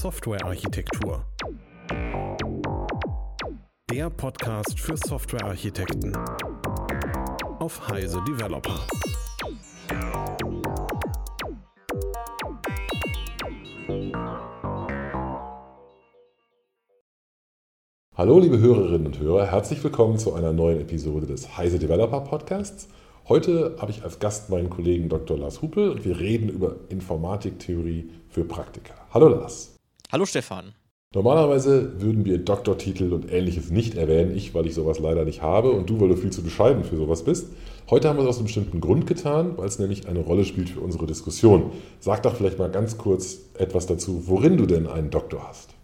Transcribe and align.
Softwarearchitektur. 0.00 1.26
Der 3.90 4.08
Podcast 4.08 4.80
für 4.80 4.96
Softwarearchitekten 4.96 6.16
auf 7.58 7.86
Heise 7.86 8.18
Developer. 8.26 8.80
Hallo 18.14 18.38
liebe 18.38 18.58
Hörerinnen 18.58 19.08
und 19.08 19.18
Hörer, 19.18 19.50
herzlich 19.50 19.84
willkommen 19.84 20.16
zu 20.16 20.32
einer 20.32 20.54
neuen 20.54 20.80
Episode 20.80 21.26
des 21.26 21.58
Heise 21.58 21.78
Developer 21.78 22.20
Podcasts. 22.22 22.88
Heute 23.28 23.76
habe 23.78 23.90
ich 23.90 24.02
als 24.02 24.18
Gast 24.18 24.48
meinen 24.48 24.70
Kollegen 24.70 25.10
Dr. 25.10 25.36
Lars 25.36 25.60
Hupel 25.60 25.90
und 25.90 26.06
wir 26.06 26.18
reden 26.18 26.48
über 26.48 26.76
Informatiktheorie 26.88 28.10
für 28.30 28.44
Praktiker. 28.44 28.94
Hallo 29.12 29.28
Lars. 29.28 29.76
Hallo 30.12 30.26
Stefan. 30.26 30.72
Normalerweise 31.14 32.00
würden 32.00 32.24
wir 32.24 32.38
Doktortitel 32.38 33.12
und 33.12 33.30
ähnliches 33.30 33.70
nicht 33.70 33.94
erwähnen, 33.94 34.36
ich, 34.36 34.54
weil 34.54 34.66
ich 34.66 34.74
sowas 34.74 34.98
leider 34.98 35.24
nicht 35.24 35.40
habe 35.40 35.70
und 35.70 35.88
du, 35.88 36.00
weil 36.00 36.08
du 36.08 36.16
viel 36.16 36.32
zu 36.32 36.42
bescheiden 36.42 36.82
für 36.82 36.96
sowas 36.96 37.22
bist. 37.22 37.46
Heute 37.88 38.08
haben 38.08 38.16
wir 38.16 38.24
es 38.24 38.28
aus 38.28 38.38
einem 38.38 38.46
bestimmten 38.46 38.80
Grund 38.80 39.06
getan, 39.06 39.56
weil 39.56 39.68
es 39.68 39.78
nämlich 39.78 40.08
eine 40.08 40.18
Rolle 40.18 40.44
spielt 40.44 40.70
für 40.70 40.80
unsere 40.80 41.06
Diskussion. 41.06 41.70
Sag 42.00 42.24
doch 42.24 42.34
vielleicht 42.34 42.58
mal 42.58 42.72
ganz 42.72 42.98
kurz 42.98 43.38
etwas 43.54 43.86
dazu, 43.86 44.26
worin 44.26 44.56
du 44.56 44.66
denn 44.66 44.88
einen 44.88 45.10
Doktor 45.10 45.46
hast. 45.46 45.74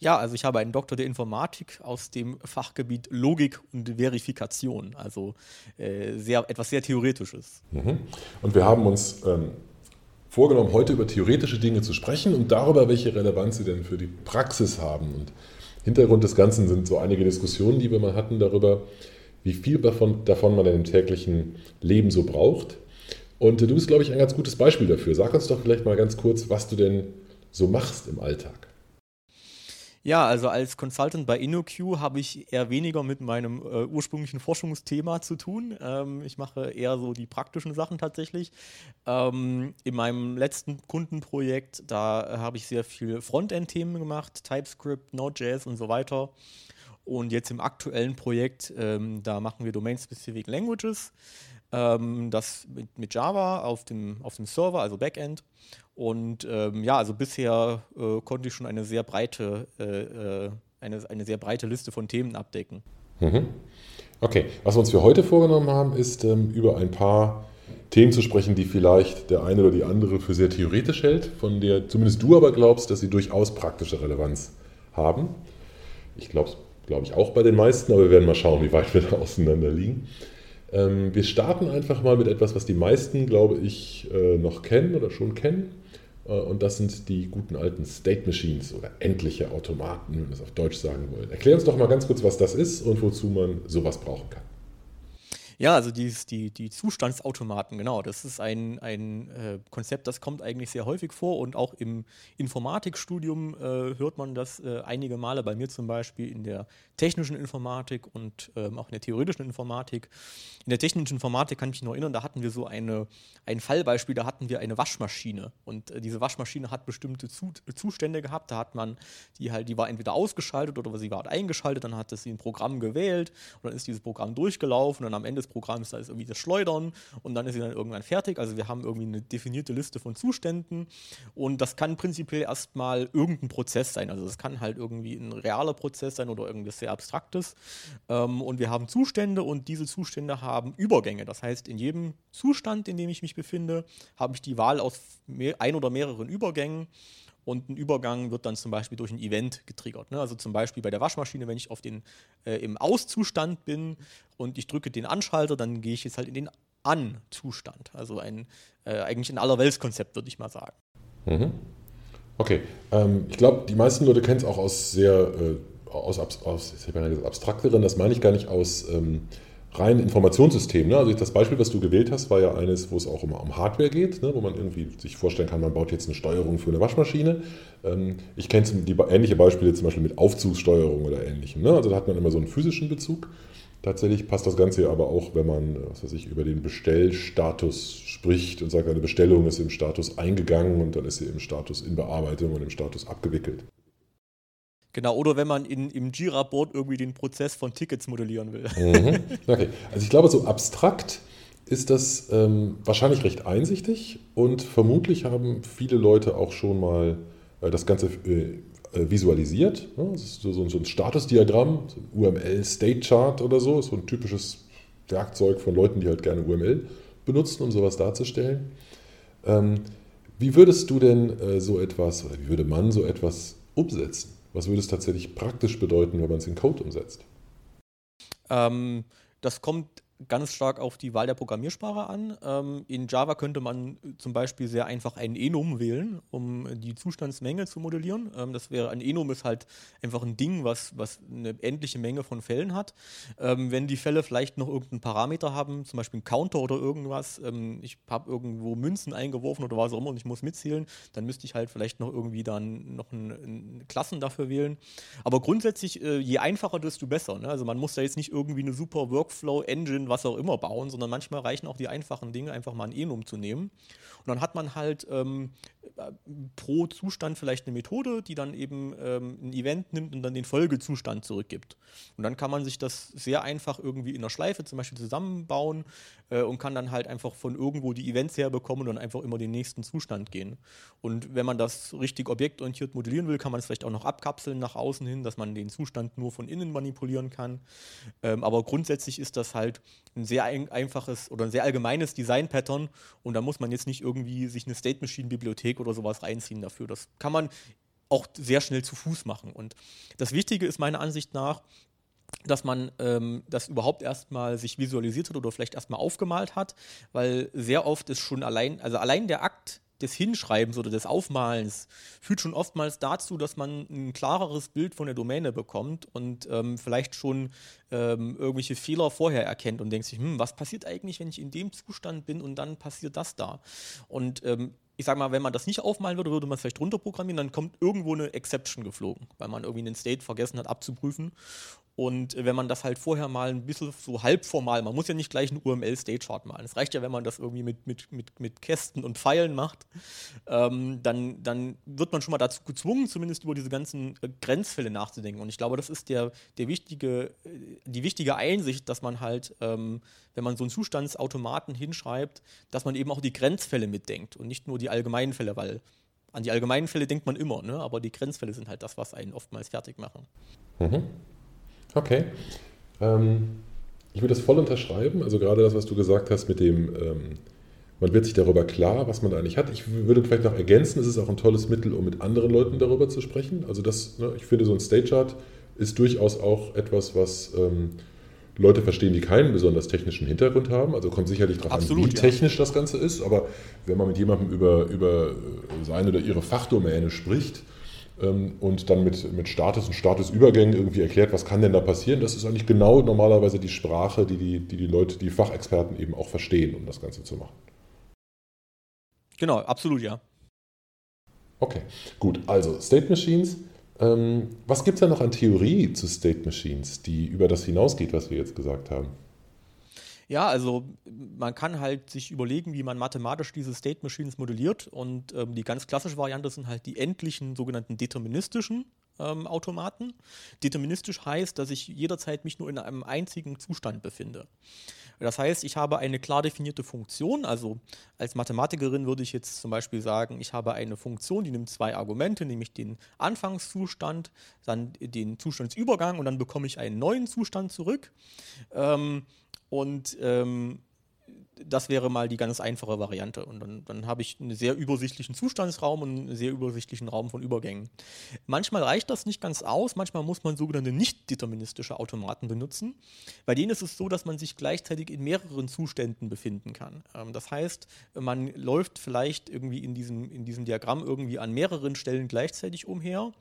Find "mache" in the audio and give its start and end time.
36.38-36.70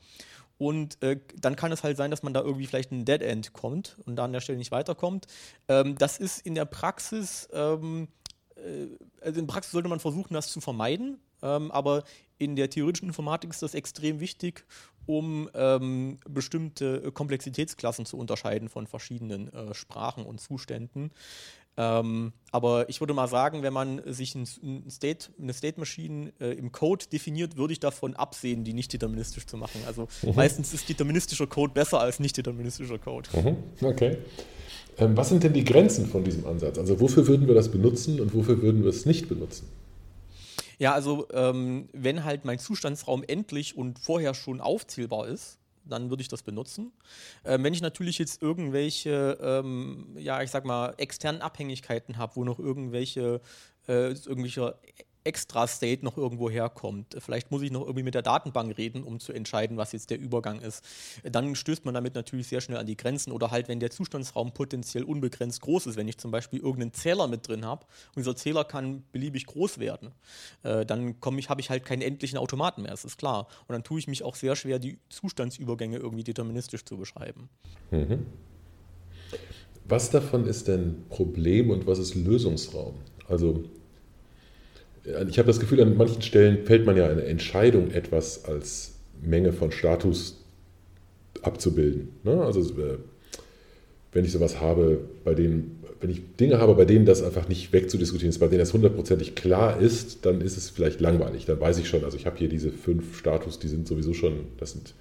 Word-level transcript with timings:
und 0.60 1.02
äh, 1.02 1.20
dann 1.40 1.56
kann 1.56 1.72
es 1.72 1.84
halt 1.84 1.98
sein, 1.98 2.12
dass 2.12 2.22
man 2.22 2.34
da 2.34 2.42
irgendwie 2.42 2.68
vielleicht 2.68 2.92
ein 2.92 3.06
Dead 3.06 3.22
End 3.22 3.54
kommt 3.54 3.98
und 4.06 4.18
da 4.18 4.26
an 4.26 4.34
der 4.34 4.42
Stelle 4.42 4.58
nicht 4.58 4.72
weiterkommt. 4.72 5.26
Ähm, 5.70 5.98
das 5.98 6.18
ist 6.18 6.46
in 6.46 6.54
der 6.54 6.66
Praxis, 6.66 7.48
ähm, 7.54 8.10
äh, 8.56 8.88
also 9.22 9.40
in 9.40 9.48
der 9.48 9.54
Praxis 9.54 9.72
sollte 9.72 9.88
man 9.88 10.02
versuchen, 10.02 10.34
das 10.34 10.52
zu 10.52 10.60
vermeiden. 10.60 11.18
Ähm, 11.42 11.72
aber 11.72 12.04
in 12.38 12.58
der 12.58 12.70
theoretischen 12.70 13.08
Informatik 13.08 13.52
ist 13.52 13.64
das 13.64 13.74
extrem 13.74 14.20
wichtig, 14.20 14.66
um 15.06 15.50
ähm, 15.54 16.20
bestimmte 16.30 17.10
Komplexitätsklassen 17.14 18.06
zu 18.06 18.18
unterscheiden 18.18 18.68
von 18.68 18.86
verschiedenen 18.86 19.52
äh, 19.54 19.74
Sprachen 19.74 20.26
und 20.26 20.42
Zuständen. 20.42 21.12
Ähm, 21.82 22.34
aber 22.52 22.90
ich 22.90 23.00
würde 23.00 23.14
mal 23.14 23.30
sagen, 23.30 23.64
wenn 23.64 23.72
man 23.72 24.02
sich 24.06 24.36
ein, 24.36 24.46
State, 24.90 25.30
eine 25.42 25.54
State 25.54 25.80
Machine 25.80 26.34
äh, 26.42 26.52
im 26.52 26.74
Code 26.74 27.06
definiert, 27.10 27.56
würde 27.56 27.72
ich 27.72 27.80
davon 27.80 28.18
absehen, 28.18 28.66
die 28.66 28.74
nicht 28.74 28.92
deterministisch 28.92 29.46
zu 29.46 29.56
machen. 29.56 29.80
Also 29.88 30.10
mhm. 30.22 30.36
meistens 30.36 30.74
ist 30.74 30.90
deterministischer 30.90 31.48
Code 31.48 31.72
besser 31.74 32.02
als 32.02 32.20
nicht 32.20 32.36
deterministischer 32.36 33.00
Code. 33.00 33.30
Mhm. 33.34 33.58
Okay. 33.82 34.18
Ähm, 34.98 35.16
was 35.16 35.30
sind 35.30 35.42
denn 35.42 35.54
die 35.54 35.64
Grenzen 35.64 36.06
von 36.06 36.26
diesem 36.26 36.46
Ansatz? 36.46 36.78
Also 36.78 37.00
wofür 37.00 37.26
würden 37.28 37.48
wir 37.48 37.56
das 37.56 37.72
benutzen 37.72 38.20
und 38.20 38.34
wofür 38.34 38.62
würden 38.62 38.84
wir 38.84 38.90
es 38.90 39.06
nicht 39.06 39.30
benutzen? 39.30 39.66
Ja, 40.80 40.94
also 40.94 41.28
ähm, 41.32 41.88
wenn 41.94 42.26
halt 42.26 42.44
mein 42.44 42.60
Zustandsraum 42.60 43.24
endlich 43.26 43.78
und 43.78 44.00
vorher 44.00 44.34
schon 44.34 44.60
aufzählbar 44.60 45.30
ist, 45.30 45.60
dann 45.90 46.10
würde 46.10 46.22
ich 46.22 46.28
das 46.28 46.44
benutzen. 46.44 46.92
Ähm, 47.46 47.64
wenn 47.64 47.74
ich 47.74 47.82
natürlich 47.82 48.18
jetzt 48.18 48.42
irgendwelche, 48.42 49.38
ähm, 49.42 50.16
ja, 50.18 50.42
ich 50.42 50.52
sag 50.52 50.66
mal, 50.66 50.94
externen 50.98 51.42
Abhängigkeiten 51.42 52.18
habe, 52.18 52.36
wo 52.36 52.44
noch 52.44 52.60
irgendwelche, 52.60 53.42
äh, 53.88 54.12
irgendwelche 54.12 54.76
Extra-State 55.30 56.04
noch 56.04 56.18
irgendwo 56.18 56.50
herkommt. 56.50 57.16
Vielleicht 57.20 57.52
muss 57.52 57.62
ich 57.62 57.70
noch 57.70 57.82
irgendwie 57.82 58.02
mit 58.02 58.16
der 58.16 58.24
Datenbank 58.24 58.76
reden, 58.80 59.04
um 59.04 59.20
zu 59.20 59.32
entscheiden, 59.32 59.78
was 59.78 59.92
jetzt 59.92 60.10
der 60.10 60.20
Übergang 60.20 60.60
ist. 60.60 60.84
Dann 61.24 61.54
stößt 61.54 61.86
man 61.86 61.94
damit 61.94 62.16
natürlich 62.16 62.48
sehr 62.48 62.62
schnell 62.62 62.80
an 62.80 62.88
die 62.88 62.98
Grenzen 62.98 63.32
oder 63.32 63.52
halt, 63.52 63.68
wenn 63.68 63.80
der 63.80 63.92
Zustandsraum 63.92 64.54
potenziell 64.54 65.04
unbegrenzt 65.04 65.62
groß 65.62 65.86
ist, 65.86 65.98
wenn 65.98 66.08
ich 66.08 66.18
zum 66.18 66.32
Beispiel 66.32 66.60
irgendeinen 66.60 66.94
Zähler 66.94 67.28
mit 67.28 67.48
drin 67.48 67.64
habe 67.64 67.86
und 68.16 68.18
dieser 68.18 68.36
Zähler 68.36 68.64
kann 68.64 69.04
beliebig 69.12 69.46
groß 69.46 69.78
werden, 69.78 70.12
äh, 70.64 70.84
dann 70.84 71.16
ich, 71.38 71.50
habe 71.50 71.62
ich 71.62 71.70
halt 71.70 71.86
keinen 71.86 72.02
endlichen 72.02 72.40
Automaten 72.40 72.82
mehr, 72.82 72.92
das 72.92 73.06
ist 73.06 73.18
klar. 73.18 73.48
Und 73.68 73.74
dann 73.74 73.84
tue 73.84 74.00
ich 74.00 74.08
mich 74.08 74.24
auch 74.24 74.36
sehr 74.36 74.56
schwer, 74.56 74.80
die 74.80 74.98
Zustandsübergänge 75.10 75.98
irgendwie 75.98 76.24
deterministisch 76.24 76.84
zu 76.86 76.98
beschreiben. 76.98 77.50
Mhm. 77.92 78.26
Was 79.88 80.10
davon 80.10 80.46
ist 80.46 80.68
denn 80.68 81.04
Problem 81.10 81.70
und 81.70 81.88
was 81.88 82.00
ist 82.00 82.16
Lösungsraum? 82.16 82.96
Also 83.28 83.64
ich 85.04 85.40
habe 85.40 85.48
das 85.48 85.60
Gefühl, 85.60 85.82
an 85.82 85.98
manchen 85.98 86.22
Stellen 86.22 86.66
fällt 86.66 86.86
man 86.86 86.98
ja 86.98 87.08
eine 87.08 87.24
Entscheidung, 87.24 87.92
etwas 87.92 88.46
als 88.46 88.96
Menge 89.22 89.54
von 89.54 89.72
Status 89.72 90.44
abzubilden. 91.42 92.10
Ne? 92.24 92.42
Also 92.42 92.62
äh, 92.62 92.98
wenn 94.12 94.26
ich 94.26 94.32
sowas 94.32 94.60
habe, 94.60 95.00
bei 95.24 95.34
denen, 95.34 95.84
wenn 96.02 96.10
ich 96.10 96.22
Dinge 96.40 96.60
habe, 96.60 96.76
bei 96.76 96.86
denen 96.86 97.06
das 97.06 97.24
einfach 97.24 97.48
nicht 97.48 97.72
wegzudiskutieren 97.74 98.30
ist, 98.30 98.40
bei 98.40 98.48
denen 98.48 98.60
das 98.60 98.74
hundertprozentig 98.74 99.36
klar 99.36 99.80
ist, 99.80 100.26
dann 100.26 100.42
ist 100.42 100.58
es 100.58 100.70
vielleicht 100.70 101.00
langweilig. 101.00 101.46
Dann 101.46 101.60
weiß 101.60 101.78
ich 101.80 101.88
schon, 101.88 102.04
also 102.04 102.18
ich 102.18 102.26
habe 102.26 102.38
hier 102.38 102.50
diese 102.50 102.72
fünf 102.72 103.18
Status, 103.18 103.60
die 103.60 103.68
sind 103.68 103.88
sowieso 103.88 104.14
schon, 104.14 104.34
das 104.58 104.72
sind 104.72 104.94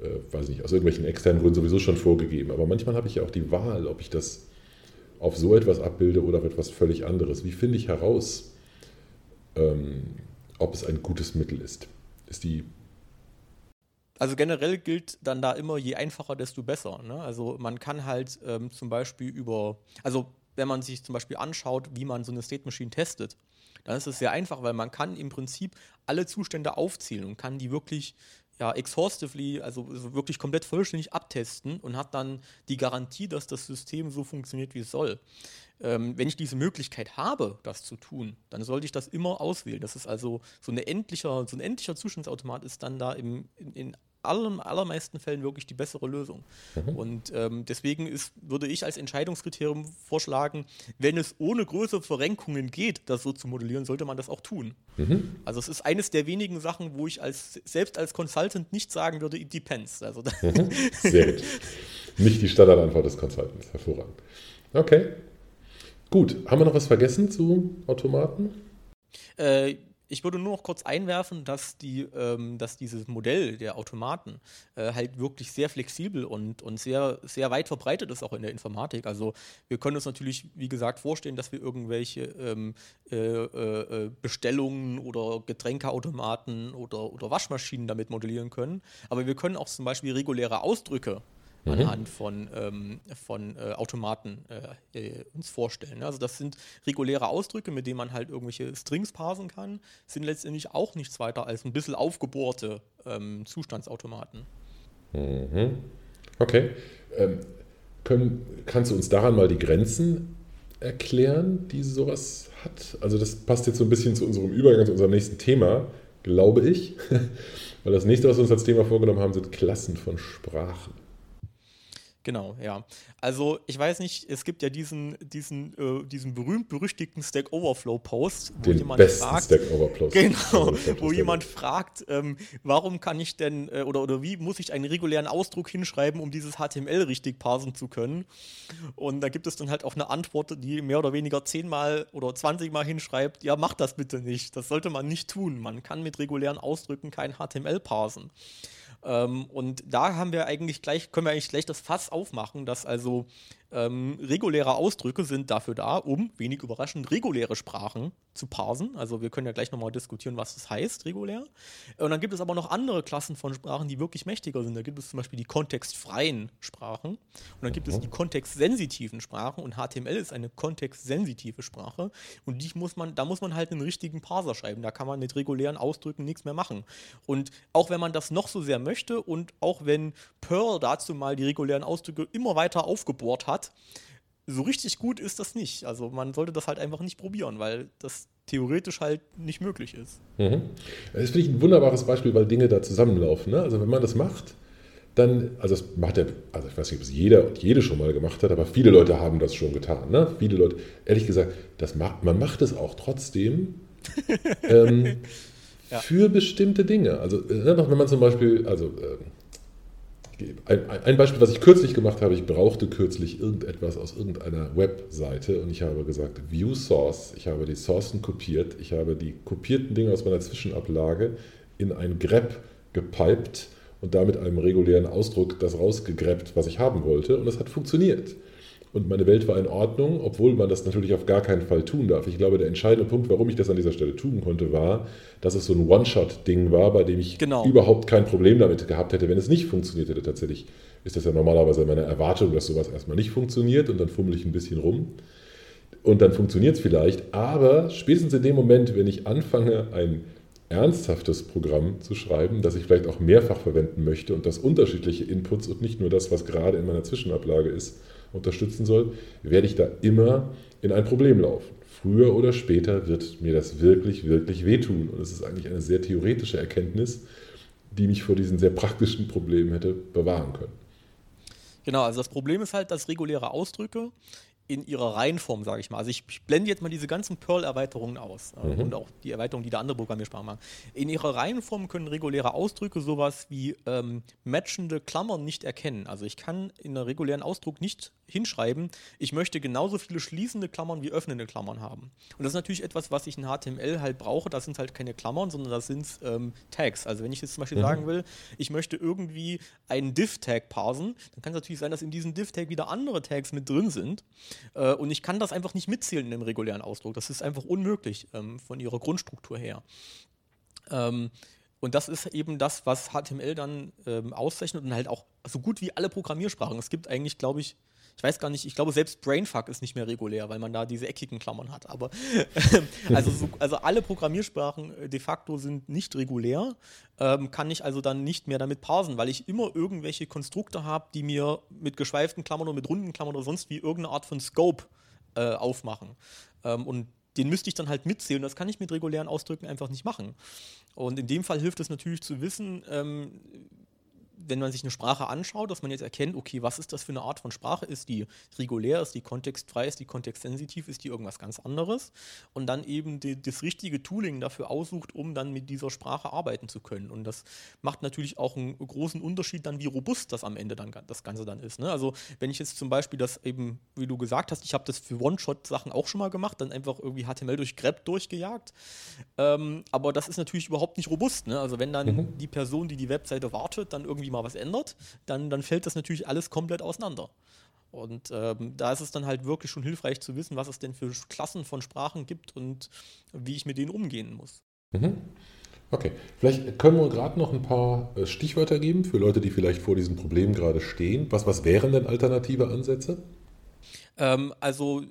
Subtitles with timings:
[0.00, 2.50] äh, weiß nicht, aus irgendwelchen externen Gründen sowieso schon vorgegeben.
[2.50, 4.46] Aber manchmal habe ich ja auch die Wahl, ob ich das
[5.18, 7.44] auf so etwas abbilde oder auf etwas völlig anderes.
[7.44, 8.52] Wie finde ich heraus,
[9.56, 10.16] ähm,
[10.58, 11.88] ob es ein gutes Mittel ist?
[12.26, 12.64] Ist die
[14.18, 17.02] also generell gilt dann da immer, je einfacher, desto besser.
[17.02, 17.20] Ne?
[17.20, 21.90] Also man kann halt ähm, zum Beispiel über, also wenn man sich zum Beispiel anschaut,
[21.94, 23.36] wie man so eine State Machine testet,
[23.84, 27.58] dann ist es sehr einfach, weil man kann im Prinzip alle Zustände aufzählen und kann
[27.58, 28.14] die wirklich
[28.58, 34.10] ja, exhaustively, also wirklich komplett vollständig abtesten und hat dann die Garantie, dass das System
[34.10, 35.20] so funktioniert, wie es soll.
[35.80, 39.80] Ähm, wenn ich diese Möglichkeit habe, das zu tun, dann sollte ich das immer auswählen.
[39.80, 43.72] Das ist also so, eine endlicher, so ein endlicher Zustandsautomat ist dann da im, in,
[43.72, 46.44] in allen, allermeisten Fällen wirklich die bessere Lösung.
[46.74, 46.96] Mhm.
[46.96, 50.66] Und ähm, deswegen ist, würde ich als Entscheidungskriterium vorschlagen,
[50.98, 54.74] wenn es ohne größere Verrenkungen geht, das so zu modellieren, sollte man das auch tun.
[54.96, 55.36] Mhm.
[55.44, 59.20] Also es ist eines der wenigen Sachen, wo ich als, selbst als Consultant nicht sagen
[59.20, 60.02] würde, it depends.
[60.02, 60.70] Also mhm.
[61.02, 61.42] Sehr gut.
[62.18, 63.72] Nicht die Standardantwort des Consultants.
[63.72, 64.22] Hervorragend.
[64.72, 65.12] Okay.
[66.10, 66.36] Gut.
[66.46, 68.50] Haben wir noch was vergessen zu Automaten?
[69.36, 69.76] Äh,
[70.08, 74.40] ich würde nur noch kurz einwerfen, dass, die, ähm, dass dieses Modell der Automaten
[74.76, 78.52] äh, halt wirklich sehr flexibel und, und sehr, sehr weit verbreitet ist, auch in der
[78.52, 79.06] Informatik.
[79.06, 79.32] Also
[79.68, 82.74] wir können uns natürlich, wie gesagt, vorstellen, dass wir irgendwelche ähm,
[83.10, 88.82] äh, äh, Bestellungen oder Getränkeautomaten oder, oder Waschmaschinen damit modellieren können.
[89.10, 91.22] Aber wir können auch zum Beispiel reguläre Ausdrücke
[91.66, 91.72] mhm.
[91.72, 94.44] anhand von, ähm, von äh, Automaten
[94.92, 96.02] äh, äh, uns vorstellen.
[96.02, 96.56] Also das sind
[96.86, 101.46] reguläre Ausdrücke, mit denen man halt irgendwelche Strings parsen kann, sind letztendlich auch nichts weiter
[101.46, 104.46] als ein bisschen aufgebohrte ähm, Zustandsautomaten.
[105.12, 105.78] Mhm.
[106.38, 106.70] Okay.
[107.16, 107.40] Ähm,
[108.04, 110.36] können, kannst du uns daran mal die Grenzen
[110.78, 112.98] erklären, die sowas hat?
[113.00, 115.86] Also das passt jetzt so ein bisschen zu unserem Übergang, zu unserem nächsten Thema,
[116.22, 116.94] glaube ich.
[117.84, 121.05] Weil das nächste, was wir uns als Thema vorgenommen haben, sind Klassen von Sprachen.
[122.26, 122.84] Genau, ja.
[123.20, 128.62] Also ich weiß nicht, es gibt ja diesen, diesen, äh, diesen berühmt-berüchtigten Stack Overflow-Post, wo
[128.62, 130.08] Den jemand besten fragt, Stack Overflow.
[130.08, 134.72] Genau, wo jemand fragt, ähm, warum kann ich denn äh, oder, oder wie muss ich
[134.72, 138.24] einen regulären Ausdruck hinschreiben, um dieses HTML richtig parsen zu können?
[138.96, 142.34] Und da gibt es dann halt auch eine Antwort, die mehr oder weniger zehnmal oder
[142.34, 144.56] zwanzigmal hinschreibt, ja, mach das bitte nicht.
[144.56, 145.60] Das sollte man nicht tun.
[145.60, 148.32] Man kann mit regulären Ausdrücken kein HTML parsen.
[149.06, 152.84] Ähm, und da haben wir eigentlich gleich, können wir eigentlich gleich das Fass aufmachen, dass
[152.84, 153.26] also
[153.70, 158.96] ähm, reguläre Ausdrücke sind dafür da, um, wenig überraschend, reguläre Sprachen zu parsen.
[158.96, 161.44] Also wir können ja gleich nochmal diskutieren, was das heißt, regulär.
[161.98, 164.74] Und dann gibt es aber noch andere Klassen von Sprachen, die wirklich mächtiger sind.
[164.74, 169.64] Da gibt es zum Beispiel die kontextfreien Sprachen und dann gibt es die kontextsensitiven Sprachen
[169.64, 172.10] und HTML ist eine kontextsensitive Sprache
[172.44, 174.82] und die muss man, da muss man halt einen richtigen Parser schreiben.
[174.82, 176.84] Da kann man mit regulären Ausdrücken nichts mehr machen.
[177.26, 181.36] Und auch wenn man das noch so sehr möchte und auch wenn Perl dazu mal
[181.36, 183.72] die regulären Ausdrücke immer weiter aufgebohrt hat,
[184.46, 185.84] so richtig gut ist das nicht.
[185.84, 190.20] Also man sollte das halt einfach nicht probieren, weil das theoretisch halt nicht möglich ist.
[190.38, 190.62] Mhm.
[191.12, 193.52] Das finde ich ein wunderbares Beispiel, weil Dinge da zusammenlaufen.
[193.52, 193.60] Ne?
[193.60, 194.54] Also wenn man das macht,
[195.16, 197.98] dann, also das macht der, also ich weiß nicht, ob es jeder und jede schon
[197.98, 200.10] mal gemacht hat, aber viele Leute haben das schon getan.
[200.10, 200.30] Ne?
[200.38, 203.80] Viele Leute, ehrlich gesagt, das macht, man macht es auch trotzdem
[204.62, 205.16] ähm,
[205.90, 205.98] ja.
[205.98, 207.18] für bestimmte Dinge.
[207.18, 209.16] Also äh, wenn man zum Beispiel, also äh,
[210.66, 215.62] ein, ein, Beispiel, was ich kürzlich gemacht habe, ich brauchte kürzlich irgendetwas aus irgendeiner Webseite
[215.62, 219.94] und ich habe gesagt, View Source, ich habe die Sourcen kopiert, ich habe die kopierten
[219.94, 221.36] Dinge aus meiner Zwischenablage
[221.78, 222.60] in ein grep
[222.92, 223.68] gepiped
[224.02, 228.34] und damit einem regulären Ausdruck das rausgegreppt, was ich haben wollte und es hat funktioniert
[228.96, 232.08] und meine Welt war in Ordnung, obwohl man das natürlich auf gar keinen Fall tun
[232.08, 232.26] darf.
[232.26, 235.06] Ich glaube, der entscheidende Punkt, warum ich das an dieser Stelle tun konnte, war,
[235.42, 237.66] dass es so ein One-Shot-Ding war, bei dem ich genau.
[237.66, 240.22] überhaupt kein Problem damit gehabt hätte, wenn es nicht funktioniert hätte.
[240.22, 240.64] Tatsächlich
[241.04, 244.46] ist das ja normalerweise meine Erwartung, dass sowas erstmal nicht funktioniert und dann fummel ich
[244.46, 245.08] ein bisschen rum.
[246.02, 247.34] und dann funktioniert es vielleicht.
[247.34, 250.24] Aber spätestens in dem Moment, wenn ich anfange, ein
[250.70, 255.68] ernsthaftes Programm zu schreiben, das ich vielleicht auch mehrfach verwenden möchte und das unterschiedliche Inputs
[255.68, 257.98] und nicht nur das, was gerade in meiner Zwischenablage ist,
[258.36, 260.50] unterstützen soll, werde ich da immer
[260.82, 261.74] in ein Problem laufen.
[262.02, 265.08] Früher oder später wird mir das wirklich, wirklich wehtun.
[265.08, 267.22] Und es ist eigentlich eine sehr theoretische Erkenntnis,
[267.90, 270.72] die mich vor diesen sehr praktischen Problemen hätte bewahren können.
[271.84, 274.10] Genau, also das Problem ist halt, dass reguläre Ausdrücke
[274.68, 275.98] in ihrer Reihenform, sage ich mal.
[275.98, 278.80] Also ich, ich, blende jetzt mal diese ganzen Perl-Erweiterungen aus äh, mhm.
[278.80, 280.58] und auch die Erweiterungen, die da andere Programmiersprachen machen.
[280.94, 286.06] In ihrer Reihenform können reguläre Ausdrücke sowas wie ähm, matchende Klammern nicht erkennen.
[286.06, 291.02] Also ich kann in einem regulären Ausdruck nicht hinschreiben, ich möchte genauso viele schließende Klammern
[291.02, 292.10] wie öffnende Klammern haben.
[292.36, 294.50] Und das ist natürlich etwas, was ich in HTML halt brauche.
[294.50, 297.06] Das sind halt keine Klammern, sondern das sind ähm, Tags.
[297.06, 297.82] Also wenn ich jetzt zum Beispiel mhm.
[297.82, 298.24] sagen will,
[298.58, 302.68] ich möchte irgendwie einen Div-Tag parsen, dann kann es natürlich sein, dass in diesem Div-Tag
[302.68, 304.24] wieder andere Tags mit drin sind.
[304.74, 307.14] Äh, und ich kann das einfach nicht mitzählen in dem regulären Ausdruck.
[307.14, 309.82] Das ist einfach unmöglich ähm, von ihrer Grundstruktur her.
[310.90, 311.30] Ähm,
[311.80, 315.80] und das ist eben das, was HTML dann ähm, auszeichnet und halt auch so gut
[315.80, 316.78] wie alle Programmiersprachen.
[316.78, 317.76] Es gibt eigentlich, glaube ich,
[318.16, 320.86] ich weiß gar nicht, ich glaube selbst Brainfuck ist nicht mehr regulär, weil man da
[320.86, 321.88] diese eckigen Klammern hat.
[321.90, 322.10] Aber
[323.14, 326.74] also, so, also alle Programmiersprachen äh, de facto sind nicht regulär,
[327.18, 331.08] ähm, kann ich also dann nicht mehr damit parsen, weil ich immer irgendwelche Konstrukte habe,
[331.12, 334.40] die mir mit geschweiften Klammern oder mit runden Klammern oder sonst wie irgendeine Art von
[334.40, 334.84] Scope
[335.34, 336.16] äh, aufmachen.
[336.64, 338.40] Ähm, und den müsste ich dann halt mitzählen.
[338.40, 340.34] Das kann ich mit regulären Ausdrücken einfach nicht machen.
[340.94, 343.42] Und in dem Fall hilft es natürlich zu wissen, ähm,
[344.36, 347.12] wenn man sich eine Sprache anschaut, dass man jetzt erkennt, okay, was ist das für
[347.12, 347.86] eine Art von Sprache?
[347.86, 348.26] Ist die
[348.58, 352.12] regulär, ist die kontextfrei, ist die kontextsensitiv, ist die irgendwas ganz anderes?
[352.52, 356.68] Und dann eben die, das richtige Tooling dafür aussucht, um dann mit dieser Sprache arbeiten
[356.68, 357.10] zu können.
[357.10, 357.44] Und das
[357.82, 361.44] macht natürlich auch einen großen Unterschied dann, wie robust das am Ende dann das Ganze
[361.44, 361.78] dann ist.
[361.78, 361.90] Ne?
[361.90, 364.98] Also wenn ich jetzt zum Beispiel das eben, wie du gesagt hast, ich habe das
[364.98, 368.72] für One-Shot-Sachen auch schon mal gemacht, dann einfach irgendwie HTML durch grep durchgejagt.
[369.38, 371.46] Ähm, aber das ist natürlich überhaupt nicht robust.
[371.46, 371.58] Ne?
[371.58, 372.38] Also wenn dann mhm.
[372.38, 375.94] die Person, die die Webseite wartet, dann irgendwie mal was ändert, dann, dann fällt das
[375.94, 377.30] natürlich alles komplett auseinander.
[377.90, 380.92] Und ähm, da ist es dann halt wirklich schon hilfreich zu wissen, was es denn
[380.92, 382.90] für Klassen von Sprachen gibt und
[383.32, 384.62] wie ich mit denen umgehen muss.
[384.92, 385.16] Mhm.
[385.90, 389.80] Okay, vielleicht können wir gerade noch ein paar äh, Stichwörter geben für Leute, die vielleicht
[389.80, 391.28] vor diesem Problem gerade stehen.
[391.30, 393.18] Was, was wären denn alternative Ansätze?
[394.18, 395.04] Ähm, also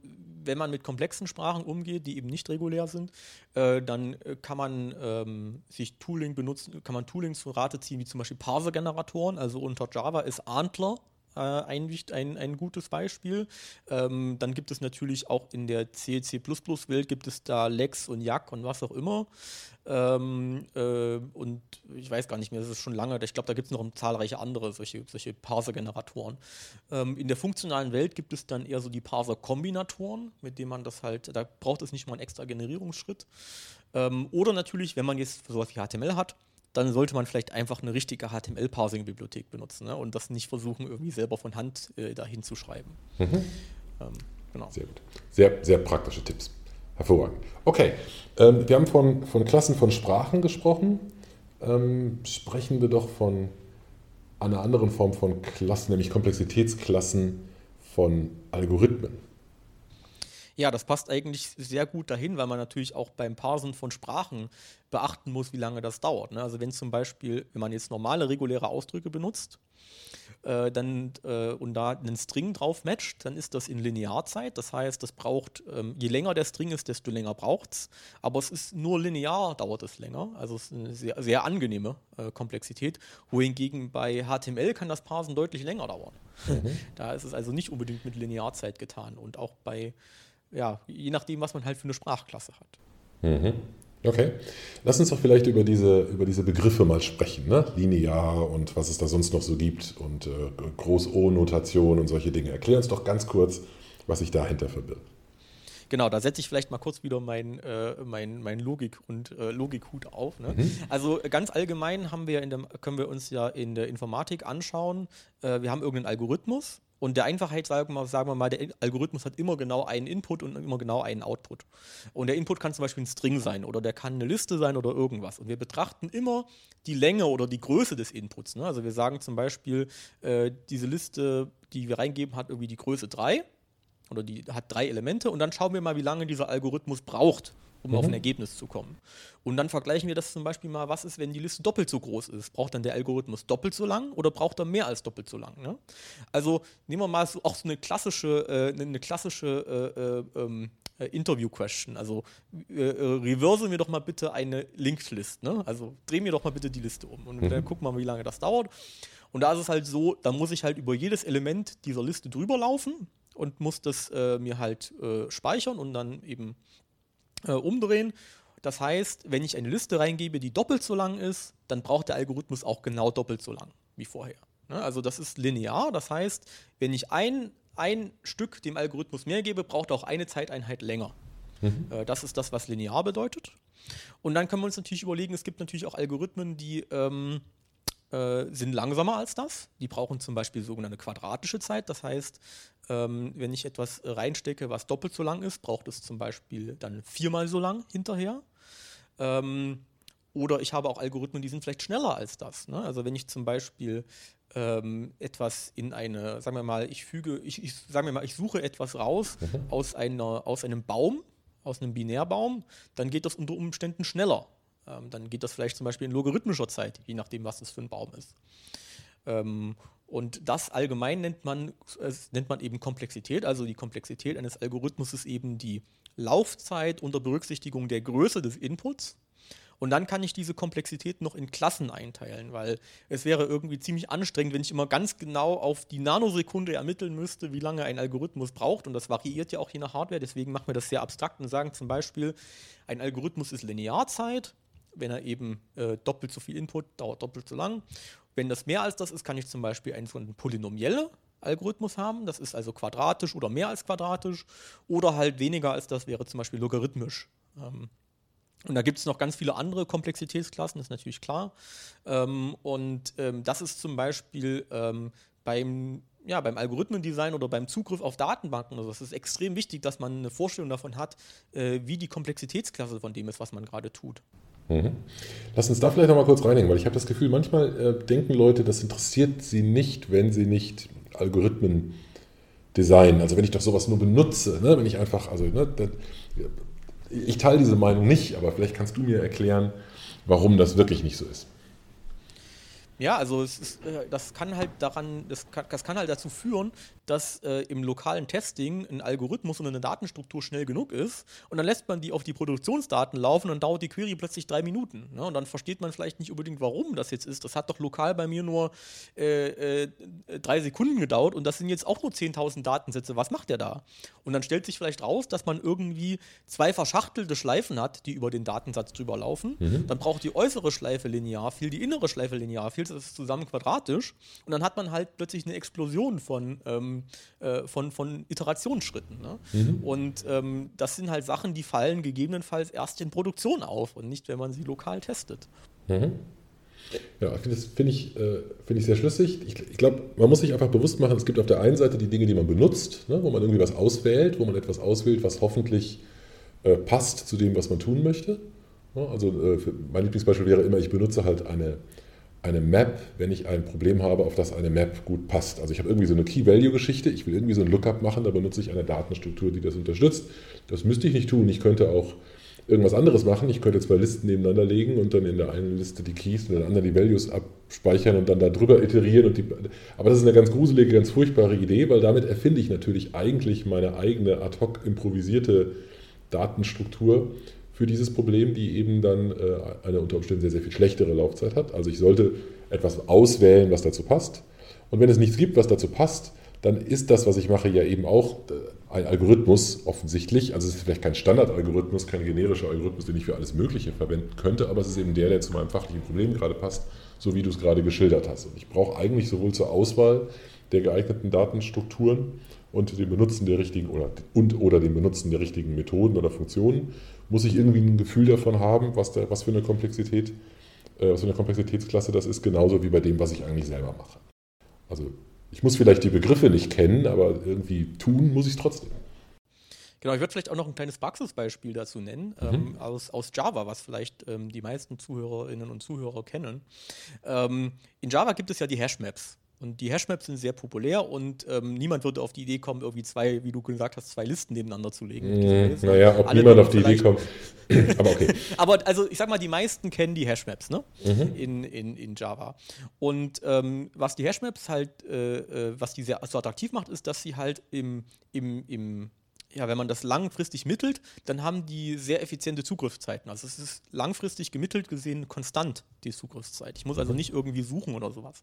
[0.46, 3.12] wenn man mit komplexen Sprachen umgeht, die eben nicht regulär sind,
[3.54, 8.00] äh, dann äh, kann man ähm, sich Tooling benutzen, kann man Tooling zu Rate ziehen,
[8.00, 9.38] wie zum Beispiel Parser-Generatoren.
[9.38, 10.96] Also unter Java ist Antler
[11.36, 13.48] äh, ein, ein, ein gutes Beispiel.
[13.90, 18.22] Ähm, dann gibt es natürlich auch in der C, C++-Welt gibt es da Lex und
[18.22, 19.28] Jack und was auch immer.
[19.88, 21.62] Ähm, äh, und
[21.96, 23.86] ich weiß gar nicht mehr, das ist schon lange, ich glaube, da gibt es noch
[23.94, 26.38] zahlreiche andere solche, solche Parser-Generatoren.
[26.92, 30.84] Ähm, in der funktionalen Welt gibt es dann eher so die Parser-Kombinatoren, mit denen man
[30.84, 33.28] das halt, da braucht es nicht mal einen extra Generierungsschritt.
[33.94, 36.36] Ähm, oder natürlich, wenn man jetzt sowas wie HTML hat,
[36.78, 39.96] dann sollte man vielleicht einfach eine richtige HTML-Parsing-Bibliothek benutzen ne?
[39.96, 42.92] und das nicht versuchen, irgendwie selber von Hand äh, dahin zu schreiben.
[43.18, 43.44] Mhm.
[44.02, 44.14] Ähm,
[44.54, 44.70] genau.
[44.70, 45.02] Sehr gut.
[45.32, 46.52] Sehr, sehr praktische Tipps.
[46.96, 47.40] Hervorragend.
[47.66, 47.94] Okay,
[48.38, 51.00] ähm, wir haben von, von Klassen von Sprachen gesprochen.
[51.62, 53.50] Ähm, sprechen wir doch von
[54.40, 57.48] einer anderen Form von Klassen, nämlich Komplexitätsklassen
[57.94, 59.18] von Algorithmen.
[60.58, 64.50] Ja, das passt eigentlich sehr gut dahin, weil man natürlich auch beim Parsen von Sprachen
[64.90, 66.32] beachten muss, wie lange das dauert.
[66.32, 66.42] Ne?
[66.42, 69.60] Also wenn zum Beispiel, wenn man jetzt normale, reguläre Ausdrücke benutzt,
[70.44, 74.58] äh, dann äh, und da einen String drauf matcht, dann ist das in Linearzeit.
[74.58, 77.90] Das heißt, das braucht, ähm, je länger der String ist, desto länger braucht es.
[78.22, 80.30] Aber es ist nur linear, dauert es länger.
[80.36, 83.00] Also es ist eine sehr, sehr angenehme äh, Komplexität.
[83.32, 86.14] Wohingegen bei HTML kann das Parsen deutlich länger dauern.
[86.48, 86.78] Mhm.
[86.96, 89.18] da ist es also nicht unbedingt mit Linearzeit getan.
[89.18, 89.94] Und auch bei
[90.56, 92.80] ja, je nachdem, was man halt für eine Sprachklasse hat.
[93.22, 93.54] Mhm.
[94.04, 94.34] Okay.
[94.84, 97.48] Lass uns doch vielleicht über diese, über diese Begriffe mal sprechen.
[97.48, 97.66] Ne?
[97.76, 100.32] Linear und was es da sonst noch so gibt und äh,
[100.78, 102.52] Groß-O-Notation und solche Dinge.
[102.52, 103.62] Erklär uns doch ganz kurz,
[104.08, 105.02] was sich dahinter verbirgt.
[105.90, 109.52] Genau, da setze ich vielleicht mal kurz wieder mein, äh, mein, mein Logik und äh,
[109.52, 110.40] Logikhut auf.
[110.40, 110.54] Ne?
[110.56, 110.72] Mhm.
[110.90, 115.08] Also ganz allgemein haben wir in der, können wir uns ja in der Informatik anschauen,
[115.42, 119.58] äh, wir haben irgendeinen Algorithmus und der Einfachheit sagen wir, mal, der Algorithmus hat immer
[119.58, 121.62] genau einen Input und immer genau einen Output.
[122.14, 124.76] Und der Input kann zum Beispiel ein String sein oder der kann eine Liste sein
[124.76, 125.38] oder irgendwas.
[125.38, 126.46] Und wir betrachten immer
[126.88, 128.56] die Länge oder die Größe des Inputs.
[128.56, 128.66] Ne?
[128.66, 129.88] Also wir sagen zum Beispiel,
[130.22, 133.44] äh, diese Liste, die wir reingeben, hat irgendwie die Größe 3
[134.10, 137.54] oder die hat drei Elemente und dann schauen wir mal, wie lange dieser Algorithmus braucht,
[137.86, 137.98] um mhm.
[137.98, 138.98] auf ein Ergebnis zu kommen.
[139.44, 142.00] Und dann vergleichen wir das zum Beispiel mal, was ist, wenn die Liste doppelt so
[142.00, 142.52] groß ist?
[142.52, 145.62] Braucht dann der Algorithmus doppelt so lang oder braucht er mehr als doppelt so lang?
[145.62, 145.78] Ne?
[146.32, 150.72] Also nehmen wir mal so, auch so eine klassische, äh, eine klassische äh, äh, ähm,
[150.98, 151.96] äh, Interview-Question.
[151.96, 152.24] Also
[152.70, 155.44] äh, äh, reverse mir doch mal bitte eine Linked-List.
[155.44, 155.62] Ne?
[155.66, 157.50] Also dreh mir doch mal bitte die Liste um und mhm.
[157.50, 158.70] dann gucken wir mal, wie lange das dauert.
[159.32, 162.30] Und da ist es halt so, da muss ich halt über jedes Element dieser Liste
[162.30, 166.56] drüber laufen und muss das äh, mir halt äh, speichern und dann eben
[167.48, 168.14] äh, umdrehen.
[168.62, 172.16] Das heißt, wenn ich eine Liste reingebe, die doppelt so lang ist, dann braucht der
[172.16, 174.38] Algorithmus auch genau doppelt so lang wie vorher.
[174.70, 174.82] Ne?
[174.82, 175.92] Also das ist linear.
[175.92, 176.46] Das heißt,
[176.80, 181.14] wenn ich ein, ein Stück dem Algorithmus mehr gebe, braucht er auch eine Zeiteinheit länger.
[181.62, 181.88] Mhm.
[181.92, 183.52] Äh, das ist das, was linear bedeutet.
[184.22, 187.42] Und dann können wir uns natürlich überlegen, es gibt natürlich auch Algorithmen, die ähm,
[188.12, 189.70] äh, sind langsamer als das.
[189.80, 191.90] Die brauchen zum Beispiel sogenannte quadratische Zeit.
[191.90, 192.40] Das heißt,
[192.90, 197.02] ähm, wenn ich etwas reinstecke, was doppelt so lang ist, braucht es zum Beispiel dann
[197.04, 198.42] viermal so lang hinterher.
[199.20, 199.86] Ähm,
[200.34, 202.68] oder ich habe auch Algorithmen, die sind vielleicht schneller als das.
[202.68, 202.82] Ne?
[202.82, 204.04] Also wenn ich zum Beispiel
[204.54, 208.36] ähm, etwas in eine, sagen wir mal, ich füge, ich, ich sagen wir mal, ich
[208.36, 209.68] suche etwas raus mhm.
[209.70, 211.24] aus, einer, aus einem Baum,
[211.64, 212.64] aus einem Binärbaum,
[212.96, 214.48] dann geht das unter Umständen schneller.
[214.88, 217.82] Ähm, dann geht das vielleicht zum Beispiel in logarithmischer Zeit, je nachdem, was das für
[217.82, 218.36] ein Baum ist.
[219.26, 219.76] Ähm,
[220.08, 223.46] und das allgemein nennt man, äh, nennt man eben Komplexität.
[223.46, 225.82] Also die Komplexität eines Algorithmus ist eben die
[226.16, 229.18] Laufzeit unter Berücksichtigung der Größe des Inputs.
[229.78, 234.10] Und dann kann ich diese Komplexität noch in Klassen einteilen, weil es wäre irgendwie ziemlich
[234.10, 238.52] anstrengend, wenn ich immer ganz genau auf die Nanosekunde ermitteln müsste, wie lange ein Algorithmus
[238.52, 238.88] braucht.
[238.88, 240.20] Und das variiert ja auch je nach Hardware.
[240.20, 242.36] Deswegen machen wir das sehr abstrakt und sagen zum Beispiel,
[242.88, 244.56] ein Algorithmus ist Linearzeit.
[244.98, 247.84] Wenn er eben äh, doppelt so viel Input, dauert doppelt so lang.
[248.36, 251.10] Wenn das mehr als das ist, kann ich zum Beispiel einen sogenannten polynomielle
[251.42, 252.26] Algorithmus haben.
[252.26, 254.46] Das ist also quadratisch oder mehr als quadratisch.
[254.88, 257.30] Oder halt weniger als das wäre zum Beispiel logarithmisch.
[257.58, 257.90] Ähm,
[258.68, 261.54] und da gibt es noch ganz viele andere Komplexitätsklassen, das ist natürlich klar.
[262.06, 265.12] Ähm, und ähm, das ist zum Beispiel ähm,
[265.44, 268.78] beim, ja, beim Algorithmendesign oder beim Zugriff auf Datenbanken.
[268.80, 271.16] Also es ist extrem wichtig, dass man eine Vorstellung davon hat,
[271.52, 274.22] äh, wie die Komplexitätsklasse von dem ist, was man gerade tut.
[274.70, 274.92] Mhm.
[275.56, 278.34] Lass uns da vielleicht nochmal kurz reinhängen, weil ich habe das Gefühl, manchmal äh, denken
[278.34, 281.94] Leute, das interessiert sie nicht, wenn sie nicht Algorithmen
[282.76, 283.22] designen.
[283.22, 284.78] Also wenn ich doch sowas nur benutze, ne?
[284.78, 285.90] wenn ich einfach, also ne, das,
[287.10, 289.72] ich teile diese Meinung nicht, aber vielleicht kannst du mir erklären,
[290.26, 291.48] warum das wirklich nicht so ist.
[292.98, 296.72] Ja, also ist, äh, das kann halt daran, das kann, das kann halt dazu führen,
[297.06, 301.66] dass äh, im lokalen Testing ein Algorithmus und eine Datenstruktur schnell genug ist und dann
[301.66, 305.10] lässt man die auf die Produktionsdaten laufen und dann dauert die Query plötzlich drei Minuten.
[305.14, 305.24] Ne?
[305.24, 307.44] Und dann versteht man vielleicht nicht unbedingt, warum das jetzt ist.
[307.44, 308.72] Das hat doch lokal bei mir nur
[309.18, 309.88] äh, äh,
[310.42, 313.16] drei Sekunden gedauert und das sind jetzt auch nur 10.000 Datensätze.
[313.16, 313.84] Was macht der da?
[314.24, 318.32] Und dann stellt sich vielleicht raus, dass man irgendwie zwei verschachtelte Schleifen hat, die über
[318.32, 319.58] den Datensatz drüber laufen.
[319.60, 319.88] Mhm.
[319.88, 322.86] Dann braucht die äußere Schleife linear viel, die innere Schleife linear viel.
[322.86, 324.16] Das ist zusammen quadratisch.
[324.46, 326.95] Und dann hat man halt plötzlich eine Explosion von ähm,
[327.40, 329.20] äh, von, von Iterationsschritten.
[329.22, 329.40] Ne?
[329.54, 329.84] Mhm.
[329.84, 334.28] Und ähm, das sind halt Sachen, die fallen gegebenenfalls erst in Produktion auf und nicht,
[334.28, 335.48] wenn man sie lokal testet.
[335.88, 336.14] Mhm.
[337.20, 339.40] Ja, das finde ich, äh, find ich sehr schlüssig.
[339.46, 341.98] Ich, ich glaube, man muss sich einfach bewusst machen, es gibt auf der einen Seite
[341.98, 345.24] die Dinge, die man benutzt, ne, wo man irgendwie was auswählt, wo man etwas auswählt,
[345.24, 346.00] was hoffentlich
[346.64, 348.40] äh, passt zu dem, was man tun möchte.
[348.94, 349.60] Ja, also äh,
[349.92, 351.78] mein Lieblingsbeispiel wäre immer, ich benutze halt eine
[352.46, 355.60] eine Map, wenn ich ein Problem habe, auf das eine Map gut passt.
[355.60, 358.30] Also ich habe irgendwie so eine Key-Value-Geschichte, ich will irgendwie so ein Lookup machen, da
[358.30, 360.26] benutze ich eine Datenstruktur, die das unterstützt.
[360.68, 361.50] Das müsste ich nicht tun.
[361.50, 362.14] Ich könnte auch
[362.68, 363.50] irgendwas anderes machen.
[363.50, 366.54] Ich könnte zwei Listen nebeneinander legen und dann in der einen Liste die Keys und
[366.54, 369.34] in der anderen die Values abspeichern und dann darüber iterieren.
[369.34, 369.44] Die,
[369.98, 373.66] aber das ist eine ganz gruselige, ganz furchtbare Idee, weil damit erfinde ich natürlich eigentlich
[373.66, 375.74] meine eigene ad hoc improvisierte
[376.32, 377.32] Datenstruktur,
[377.76, 381.56] für dieses Problem, die eben dann äh, eine unter Umständen sehr, sehr viel schlechtere Laufzeit
[381.56, 381.74] hat.
[381.74, 382.32] Also ich sollte
[382.70, 384.44] etwas auswählen, was dazu passt.
[384.92, 387.84] Und wenn es nichts gibt, was dazu passt, dann ist das, was ich mache, ja
[387.84, 390.56] eben auch äh, ein Algorithmus offensichtlich.
[390.56, 394.38] Also es ist vielleicht kein Standardalgorithmus, kein generischer Algorithmus, den ich für alles Mögliche verwenden
[394.38, 396.88] könnte, aber es ist eben der, der zu meinem fachlichen Problem gerade passt,
[397.20, 398.46] so wie du es gerade geschildert hast.
[398.46, 400.28] Und ich brauche eigentlich sowohl zur Auswahl
[400.72, 402.40] der geeigneten Datenstrukturen
[402.72, 406.94] und dem Benutzen der richtigen oder und oder dem Benutzen der richtigen Methoden oder Funktionen
[407.30, 410.30] muss ich irgendwie ein Gefühl davon haben, was, da, was für eine Komplexität,
[411.00, 413.94] äh, was für eine Komplexitätsklasse das ist, genauso wie bei dem, was ich eigentlich selber
[413.98, 414.20] mache.
[414.90, 415.12] Also
[415.52, 418.92] ich muss vielleicht die Begriffe nicht kennen, aber irgendwie tun muss ich es trotzdem.
[420.02, 422.48] Genau, ich würde vielleicht auch noch ein kleines Praxisbeispiel dazu nennen, mhm.
[422.54, 426.62] ähm, aus, aus Java, was vielleicht ähm, die meisten Zuhörerinnen und Zuhörer kennen.
[427.24, 429.40] Ähm, in Java gibt es ja die Hashmaps.
[429.60, 433.04] Und die Hashmaps sind sehr populär und ähm, niemand würde auf die Idee kommen, irgendwie
[433.04, 435.40] zwei, wie du gesagt hast, zwei Listen nebeneinander zu legen.
[435.40, 437.22] Mm, naja, ob Alle niemand auf die Idee kommt.
[437.98, 438.34] Aber okay.
[438.58, 440.84] Aber also ich sag mal, die meisten kennen die Hashmaps, ne?
[441.04, 441.36] Mhm.
[441.36, 442.56] In, in, in Java.
[443.00, 447.08] Und ähm, was die Hashmaps halt, äh, äh, was die sehr so attraktiv macht, ist,
[447.08, 449.12] dass sie halt im, im, im
[449.56, 453.32] ja, wenn man das langfristig mittelt, dann haben die sehr effiziente Zugriffszeiten.
[453.32, 456.78] Also es ist langfristig gemittelt gesehen konstant, die Zugriffszeit.
[456.78, 457.18] Ich muss also mhm.
[457.18, 458.42] nicht irgendwie suchen oder sowas.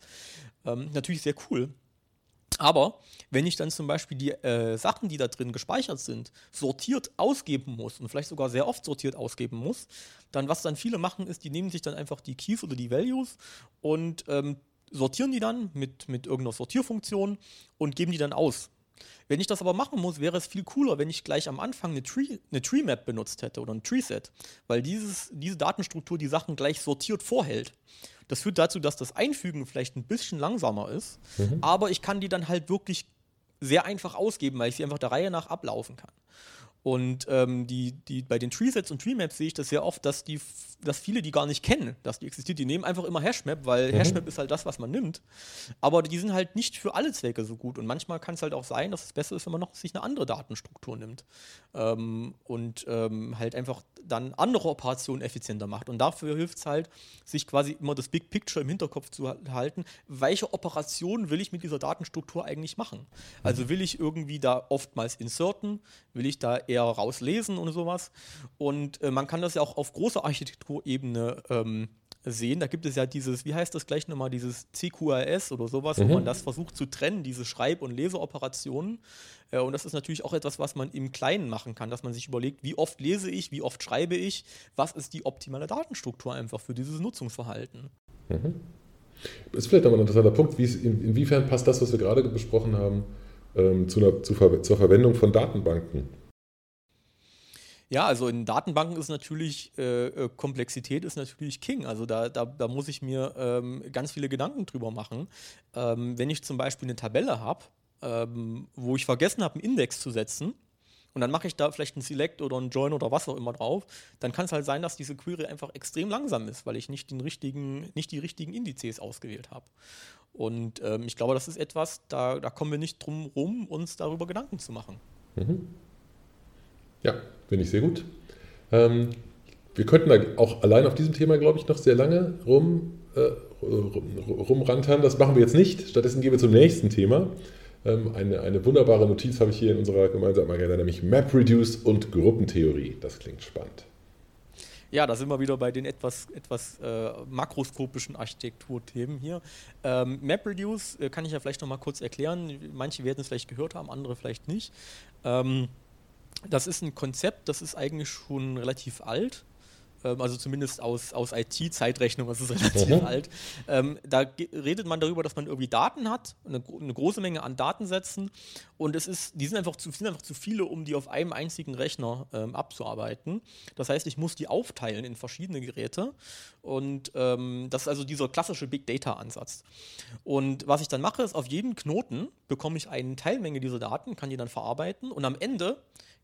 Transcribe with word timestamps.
Ähm, 0.65 0.91
natürlich 0.93 1.23
sehr 1.23 1.35
cool. 1.51 1.69
Aber 2.59 2.99
wenn 3.31 3.47
ich 3.47 3.57
dann 3.57 3.71
zum 3.71 3.87
Beispiel 3.87 4.17
die 4.17 4.31
äh, 4.31 4.79
Sachen, 4.79 5.09
die 5.09 5.17
da 5.17 5.29
drin 5.29 5.53
gespeichert 5.53 6.01
sind, 6.01 6.33
sortiert 6.51 7.11
ausgeben 7.17 7.77
muss 7.77 8.01
und 8.01 8.09
vielleicht 8.09 8.29
sogar 8.29 8.49
sehr 8.49 8.67
oft 8.67 8.85
sortiert 8.85 9.17
ausgeben 9.17 9.57
muss, 9.57 9.89
dann 10.31 10.49
was 10.49 10.63
dann 10.63 10.77
viele 10.77 10.99
machen, 10.99 11.27
ist, 11.27 11.45
die 11.45 11.51
nehmen 11.51 11.71
sich 11.71 11.83
dann 11.83 11.95
einfach 11.95 12.21
die 12.21 12.37
Keys 12.37 12.63
oder 12.65 12.77
die 12.77 12.91
Values 12.91 13.37
und 13.81 14.25
ähm, 14.29 14.57
sortieren 14.91 15.33
die 15.33 15.41
dann 15.41 15.71
mit, 15.75 16.09
mit 16.09 16.27
irgendeiner 16.27 16.53
Sortierfunktion 16.53 17.39
und 17.79 17.97
geben 17.97 18.13
die 18.13 18.19
dann 18.19 18.33
aus. 18.33 18.71
Wenn 19.29 19.41
ich 19.41 19.47
das 19.47 19.61
aber 19.61 19.73
machen 19.73 20.01
muss, 20.01 20.21
wäre 20.21 20.37
es 20.37 20.47
viel 20.47 20.65
cooler, 20.65 20.99
wenn 20.99 21.11
ich 21.11 21.25
gleich 21.25 21.49
am 21.49 21.61
Anfang 21.61 21.93
eine 21.93 22.03
Tree, 22.03 22.39
eine 22.51 22.63
Tree 22.63 22.83
Map 22.83 23.05
benutzt 23.05 23.43
hätte 23.43 23.61
oder 23.61 23.75
ein 23.75 23.83
Tree 23.83 24.01
Set, 24.01 24.31
weil 24.67 24.83
dieses, 24.83 25.31
diese 25.33 25.57
Datenstruktur 25.57 26.19
die 26.19 26.27
Sachen 26.27 26.57
gleich 26.57 26.81
sortiert 26.81 27.23
vorhält. 27.23 27.73
Das 28.29 28.43
führt 28.43 28.59
dazu, 28.59 28.79
dass 28.79 28.97
das 28.97 29.15
Einfügen 29.17 29.67
vielleicht 29.67 29.97
ein 29.97 30.05
bisschen 30.05 30.39
langsamer 30.39 30.91
ist, 30.91 31.19
mhm. 31.39 31.59
aber 31.61 31.91
ich 31.91 32.03
kann 32.03 32.21
die 32.21 32.29
dann 32.29 32.49
halt 32.49 32.69
wirklich 32.69 33.07
sehr 33.61 33.85
einfach 33.85 34.15
ausgeben, 34.15 34.59
weil 34.59 34.69
ich 34.69 34.77
sie 34.77 34.85
einfach 34.85 34.99
der 34.99 35.13
Reihe 35.13 35.31
nach 35.31 35.47
ablaufen 35.47 35.97
kann. 35.97 36.13
Und 36.83 37.27
ähm, 37.29 37.69
die, 37.69 37.93
die, 37.93 38.23
bei 38.23 38.41
den 38.41 38.51
Treesets 38.51 38.91
und 38.91 39.01
Treemaps 39.01 39.37
sehe 39.37 39.47
ich 39.47 39.55
das 39.55 39.69
sehr 39.69 39.85
oft, 39.85 40.05
dass, 40.05 40.25
die, 40.25 40.41
dass 40.83 40.99
viele 40.99 41.23
die 41.23 41.31
gar 41.31 41.47
nicht 41.47 41.63
kennen, 41.63 41.95
dass 42.03 42.19
die 42.19 42.27
existiert. 42.27 42.59
Die 42.59 42.65
nehmen 42.65 42.85
einfach 42.85 43.05
immer 43.05 43.21
Hashmap, 43.21 43.65
weil 43.67 43.93
mhm. 43.93 43.97
Hashmap 43.99 44.27
ist 44.27 44.39
halt 44.39 44.51
das, 44.51 44.67
was 44.67 44.81
man 44.81 44.91
nimmt. 44.91 45.23
Aber 45.81 46.03
die 46.03 46.19
sind 46.19 46.33
halt 46.33 46.57
nicht 46.57 46.79
für 46.79 46.97
alle 46.97 47.13
Zwecke 47.13 47.45
so 47.45 47.57
gut. 47.57 47.79
Und 47.79 47.87
manchmal 47.87 48.19
kann 48.19 48.35
es 48.35 48.43
halt 48.43 48.53
auch 48.53 48.65
sein, 48.65 48.91
dass 48.91 49.05
es 49.05 49.13
besser 49.13 49.37
ist, 49.37 49.47
wenn 49.47 49.53
man 49.53 49.61
noch 49.61 49.75
sich 49.75 49.95
eine 49.95 50.03
andere 50.03 50.27
Datenstruktur 50.27 50.97
nimmt. 50.97 51.25
Ähm, 51.75 52.35
und 52.45 52.85
ähm, 52.89 53.39
halt 53.39 53.55
einfach 53.55 53.83
dann 54.05 54.35
andere 54.35 54.69
Operationen 54.69 55.23
effizienter 55.23 55.67
macht. 55.67 55.89
Und 55.89 55.99
dafür 55.99 56.37
hilft 56.37 56.59
es 56.59 56.67
halt, 56.67 56.91
sich 57.25 57.47
quasi 57.47 57.73
immer 57.73 57.95
das 57.95 58.09
Big 58.09 58.31
Picture 58.31 58.63
im 58.63 58.69
Hinterkopf 58.69 59.11
zu 59.11 59.29
halten. 59.51 59.85
Welche 60.09 60.53
Operationen 60.53 61.31
will 61.31 61.41
ich 61.41 61.53
mit 61.53 61.63
dieser 61.63 61.79
Datenstruktur 61.79 62.45
eigentlich 62.45 62.77
machen? 62.77 63.07
Also 63.43 63.69
will 63.69 63.81
ich 63.81 63.99
irgendwie 63.99 64.39
da 64.39 64.67
oftmals 64.69 65.17
inserten? 65.17 65.81
Will 66.13 66.27
ich 66.27 66.39
da 66.39 66.57
eher 66.57 66.83
rauslesen 66.83 67.59
und 67.59 67.73
sowas. 67.73 68.11
Und 68.59 69.01
äh, 69.03 69.11
man 69.11 69.27
kann 69.27 69.41
das 69.41 69.55
ja 69.55 69.63
auch 69.63 69.77
auf 69.77 69.93
großer 69.93 70.25
Architekturebene 70.25 71.43
ähm, 71.49 71.89
sehen. 72.25 72.61
Da 72.61 72.67
gibt 72.67 72.87
es 72.87 72.95
ja 72.95 73.07
dieses, 73.07 73.45
wie 73.45 73.55
heißt 73.55 73.75
das 73.75 73.87
gleich 73.87 74.09
nochmal, 74.09 74.31
dieses 74.31 74.67
CQRS 74.73 75.53
oder 75.53 75.69
sowas, 75.69 75.99
mhm. 75.99 76.09
wo 76.09 76.15
man 76.15 76.25
das 76.25 76.43
versucht 76.43 76.77
zu 76.77 76.87
trennen, 76.87 77.23
diese 77.23 77.45
Schreib- 77.45 77.83
und 77.83 77.91
Leseoperationen. 77.91 79.01
Äh, 79.51 79.59
und 79.61 79.73
das 79.73 79.85
ist 79.85 79.93
natürlich 79.93 80.25
auch 80.25 80.33
etwas, 80.33 80.59
was 80.59 80.75
man 80.75 80.91
im 80.91 81.13
Kleinen 81.13 81.49
machen 81.49 81.75
kann, 81.75 81.91
dass 81.91 82.03
man 82.03 82.13
sich 82.13 82.29
überlegt, 82.29 82.63
wie 82.63 82.77
oft 82.77 83.01
lese 83.01 83.31
ich, 83.31 83.53
wie 83.53 83.63
oft 83.63 83.83
schreibe 83.83 84.15
ich, 84.15 84.45
was 84.77 84.93
ist 84.93 85.15
die 85.15 85.27
optimale 85.27 85.67
Datenstruktur 85.67 86.35
einfach 86.35 86.61
für 86.61 86.75
dieses 86.75 87.01
Nutzungsverhalten. 87.01 87.91
Mhm. 88.29 88.55
Das 89.53 89.65
ist 89.65 89.67
vielleicht 89.69 89.85
nochmal 89.85 90.01
ein 90.01 90.07
interessanter 90.07 90.33
Punkt, 90.33 90.59
in, 90.59 91.05
inwiefern 91.05 91.47
passt 91.47 91.67
das, 91.67 91.81
was 91.81 91.93
wir 91.93 91.99
gerade 91.99 92.25
besprochen 92.25 92.77
haben, 92.77 93.05
ähm, 93.55 93.89
zu 93.89 94.01
einer, 94.01 94.23
zu 94.23 94.35
zur 94.63 94.77
Verwendung 94.77 95.15
von 95.15 95.33
Datenbanken? 95.33 96.22
Ja, 97.93 98.07
also 98.07 98.27
in 98.29 98.47
Datenbanken 98.47 98.97
ist 98.97 99.11
natürlich, 99.11 99.71
äh, 99.77 100.07
äh, 100.07 100.31
Komplexität 100.35 101.05
ist 101.05 101.17
natürlich 101.17 101.61
King. 101.61 101.85
Also 101.85 102.07
da, 102.07 102.31
da, 102.31 102.47
da 102.47 102.67
muss 102.67 102.89
ich 102.89 103.03
mir 103.03 103.35
ähm, 103.37 103.85
ganz 103.93 104.13
viele 104.13 104.31
Gedanken 104.31 104.65
drüber 104.65 104.91
machen. 104.91 105.29
Ähm, 105.75 106.17
wenn 106.17 106.31
ich 106.31 106.43
zum 106.43 106.57
Beispiel 106.57 106.87
eine 106.87 106.97
Tabelle 106.97 107.41
habe, 107.41 107.67
ähm, 108.01 108.69
wo 108.77 108.97
ich 108.97 109.05
vergessen 109.05 109.45
habe, 109.45 109.57
einen 109.57 109.65
Index 109.65 110.01
zu 110.01 110.11
setzen, 110.11 110.55
und 111.13 111.21
dann 111.21 111.31
mache 111.31 111.47
ich 111.47 111.55
da 111.55 111.71
vielleicht 111.71 111.95
einen 111.97 112.03
Select 112.03 112.41
oder 112.41 112.57
einen 112.57 112.71
Join 112.71 112.95
oder 112.95 113.11
was 113.11 113.29
auch 113.29 113.37
immer 113.37 113.53
drauf, 113.53 113.87
dann 114.21 114.33
kann 114.33 114.47
es 114.47 114.53
halt 114.53 114.65
sein, 114.65 114.81
dass 114.81 114.97
diese 114.97 115.15
Query 115.15 115.45
einfach 115.45 115.69
extrem 115.75 116.09
langsam 116.09 116.49
ist, 116.49 116.65
weil 116.65 116.77
ich 116.77 116.89
nicht, 116.89 117.11
den 117.11 117.21
richtigen, 117.21 117.91
nicht 117.95 118.11
die 118.11 118.19
richtigen 118.19 118.55
Indizes 118.55 119.01
ausgewählt 119.01 119.51
habe. 119.51 119.67
Und 120.33 120.81
ähm, 120.83 121.03
ich 121.03 121.17
glaube, 121.17 121.35
das 121.35 121.47
ist 121.47 121.59
etwas, 121.59 122.01
da, 122.09 122.41
da 122.41 122.49
kommen 122.49 122.71
wir 122.71 122.79
nicht 122.79 123.05
drum 123.05 123.31
rum, 123.37 123.67
uns 123.67 123.97
darüber 123.97 124.27
Gedanken 124.27 124.59
zu 124.59 124.73
machen. 124.73 124.99
Mhm. 125.37 125.69
Ja, 127.03 127.15
finde 127.49 127.65
ich 127.65 127.71
sehr 127.71 127.81
gut. 127.81 128.05
Ähm, 128.71 129.11
wir 129.75 129.87
könnten 129.87 130.09
da 130.09 130.19
auch 130.37 130.63
allein 130.63 130.87
auf 130.87 130.95
diesem 130.95 131.13
Thema, 131.15 131.39
glaube 131.39 131.59
ich, 131.59 131.67
noch 131.69 131.79
sehr 131.79 131.95
lange 131.95 132.35
rum, 132.47 132.99
äh, 133.15 133.31
rumrantern. 133.63 135.03
Das 135.03 135.19
machen 135.19 135.35
wir 135.35 135.43
jetzt 135.43 135.55
nicht. 135.55 135.89
Stattdessen 135.89 136.21
gehen 136.21 136.33
wir 136.33 136.39
zum 136.39 136.53
nächsten 136.53 136.91
Thema. 136.91 137.29
Ähm, 137.85 138.15
eine, 138.15 138.41
eine 138.41 138.65
wunderbare 138.65 139.07
Notiz 139.07 139.41
habe 139.41 139.51
ich 139.51 139.59
hier 139.59 139.73
in 139.73 139.79
unserer 139.79 140.09
gemeinsamen 140.09 140.51
Agenda, 140.51 140.77
nämlich 140.77 141.03
MapReduce 141.03 141.77
und 141.77 142.13
Gruppentheorie. 142.13 142.97
Das 143.01 143.19
klingt 143.19 143.43
spannend. 143.43 143.85
Ja, 144.91 145.07
da 145.07 145.17
sind 145.17 145.29
wir 145.29 145.41
wieder 145.41 145.57
bei 145.57 145.73
den 145.73 145.87
etwas, 145.87 146.27
etwas 146.35 146.79
äh, 146.81 147.13
makroskopischen 147.31 148.15
Architekturthemen 148.15 149.19
hier. 149.19 149.41
Ähm, 149.83 150.19
MapReduce 150.21 150.97
äh, 151.01 151.09
kann 151.09 151.25
ich 151.25 151.33
ja 151.33 151.41
vielleicht 151.41 151.63
noch 151.63 151.69
mal 151.69 151.79
kurz 151.79 152.03
erklären. 152.03 152.59
Manche 152.75 153.03
werden 153.03 153.23
es 153.23 153.29
vielleicht 153.29 153.49
gehört 153.49 153.75
haben, 153.75 153.89
andere 153.89 154.17
vielleicht 154.17 154.49
nicht. 154.49 154.71
Ähm, 155.25 155.69
das 156.49 156.67
ist 156.67 156.83
ein 156.83 156.95
Konzept, 156.95 157.49
das 157.49 157.63
ist 157.63 157.75
eigentlich 157.75 158.09
schon 158.09 158.57
relativ 158.57 159.01
alt. 159.03 159.45
Ähm, 160.05 160.21
also 160.21 160.37
zumindest 160.37 160.81
aus, 160.81 161.13
aus 161.13 161.33
IT-Zeitrechnung 161.33 162.31
ist 162.31 162.41
es 162.41 162.51
relativ 162.51 162.89
mhm. 162.89 163.07
alt. 163.07 163.29
Ähm, 163.69 163.99
da 164.05 164.21
redet 164.53 164.87
man 164.87 165.01
darüber, 165.01 165.23
dass 165.23 165.37
man 165.37 165.47
irgendwie 165.47 165.69
Daten 165.69 166.11
hat, 166.11 166.35
eine, 166.45 166.63
eine, 166.81 166.95
große 166.95 167.21
Menge 167.21 167.43
an 167.43 167.57
Datensätzen 167.57 168.31
und 168.77 168.97
es 168.97 169.07
ist, 169.07 169.33
die 169.35 169.47
sind 169.47 169.59
einfach 169.59 169.77
zu, 169.77 169.91
sind 169.91 170.07
einfach 170.07 170.23
zu 170.23 170.35
viele, 170.35 170.65
um 170.65 170.85
die 170.85 170.95
auf 170.95 171.09
einem 171.09 171.33
einzigen 171.33 171.75
Rechner 171.75 172.27
ähm, 172.33 172.55
abzuarbeiten. 172.55 173.43
Das 173.77 173.89
heißt, 173.89 174.07
ich 174.07 174.19
muss 174.19 174.35
die 174.35 174.49
aufteilen 174.49 175.05
in 175.05 175.17
verschiedene 175.17 175.61
Geräte 175.61 176.15
und 176.61 177.13
ähm, 177.15 177.69
das 177.71 177.83
ist 177.83 177.89
also 177.89 178.05
dieser 178.05 178.29
klassische 178.29 178.67
Big 178.67 178.87
Data-Ansatz. 178.87 179.63
Und 180.25 180.67
was 180.67 180.81
ich 180.81 180.89
dann 180.89 181.01
mache, 181.01 181.23
ist 181.23 181.35
auf 181.35 181.47
jeden 181.47 181.77
Knoten 181.77 182.29
bekomme 182.49 182.77
ich 182.77 182.89
eine 182.89 183.17
Teilmenge 183.17 183.61
dieser 183.61 183.79
Daten, 183.79 184.17
kann 184.17 184.31
die 184.31 184.37
dann 184.37 184.49
verarbeiten 184.49 185.11
und 185.11 185.25
am 185.25 185.37
Ende 185.39 185.83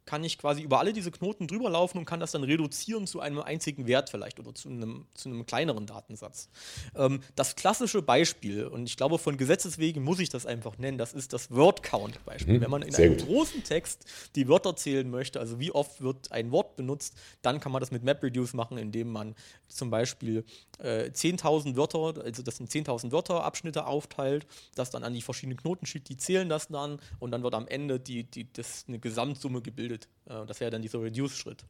kann 0.09 0.25
ich 0.25 0.39
quasi 0.39 0.63
über 0.63 0.79
alle 0.79 0.95
diese 0.95 1.11
Knoten 1.11 1.47
drüber 1.47 1.69
laufen 1.69 1.99
und 1.99 2.07
kann 2.07 2.19
das 2.19 2.33
dann 2.33 2.43
reduzieren 2.43 3.07
zu 3.07 3.21
einem 3.21 3.41
einzigen 3.41 3.87
Wert 3.87 4.09
vielleicht 4.09 4.41
oder 4.41 4.55
zu 4.55 4.71
einem, 4.71 5.05
zu 5.13 5.29
einem 5.29 5.45
kleineren 5.45 5.85
Datensatz. 5.85 6.49
Ähm, 6.97 7.21
das 7.37 7.57
klassische 7.57 8.01
Beispiel, 8.01 8.65
und 8.65 8.89
ich 8.89 8.97
glaube, 8.97 9.19
von 9.19 9.37
Gesetzes 9.37 9.77
wegen 9.77 10.03
muss 10.03 10.19
ich 10.19 10.31
das 10.31 10.47
einfach 10.47 10.79
nennen, 10.79 10.97
das 10.97 11.13
ist 11.13 11.35
das 11.35 11.51
Word-Count-Beispiel. 11.51 12.55
Mhm, 12.55 12.61
Wenn 12.63 12.71
man 12.71 12.81
in 12.81 12.95
einem 12.95 13.19
gut. 13.19 13.27
großen 13.27 13.63
Text 13.65 14.07
die 14.35 14.49
Wörter 14.49 14.77
zählen 14.77 15.11
möchte, 15.11 15.41
also 15.41 15.61
wie 15.61 15.73
oft 15.73 16.01
wird 16.01 16.33
ein 16.33 16.53
Wort 16.53 16.77
benutzt, 16.77 17.15
dann 17.43 17.61
kann 17.61 17.71
man 17.71 17.81
das 17.81 17.91
mit 17.91 18.03
MapReduce 18.03 18.55
machen, 18.55 18.79
indem 18.79 19.13
man 19.13 19.35
zum 19.69 19.91
Beispiel 19.91 20.43
äh, 20.79 21.11
10.000 21.13 21.77
Wörter, 21.77 22.23
also 22.23 22.43
das 22.43 22.57
sind 22.57 22.71
10.000 22.71 23.11
Wörterabschnitte 23.11 23.87
aufteilt, 23.87 24.47
das 24.75 24.91
dann 24.91 25.03
an 25.03 25.13
die 25.13 25.23
verschiedenen 25.23 25.59
Knoten 25.59 25.87
schickt, 25.87 26.09
die 26.09 26.17
zählen 26.17 26.49
das 26.49 26.69
dann 26.69 26.99
und 27.19 27.31
dann 27.31 27.43
wird 27.43 27.55
am 27.55 27.67
Ende 27.67 27.99
die, 27.99 28.25
die, 28.25 28.53
das 28.53 28.85
eine 28.87 28.99
Gesamtsumme 28.99 29.61
gebildet 29.61 29.89
bildet. 29.89 30.09
Äh, 30.27 30.47
das 30.47 30.61
wäre 30.61 30.71
dann 30.71 30.83
dieser 30.83 31.03
Reduce-Schritt. 31.03 31.65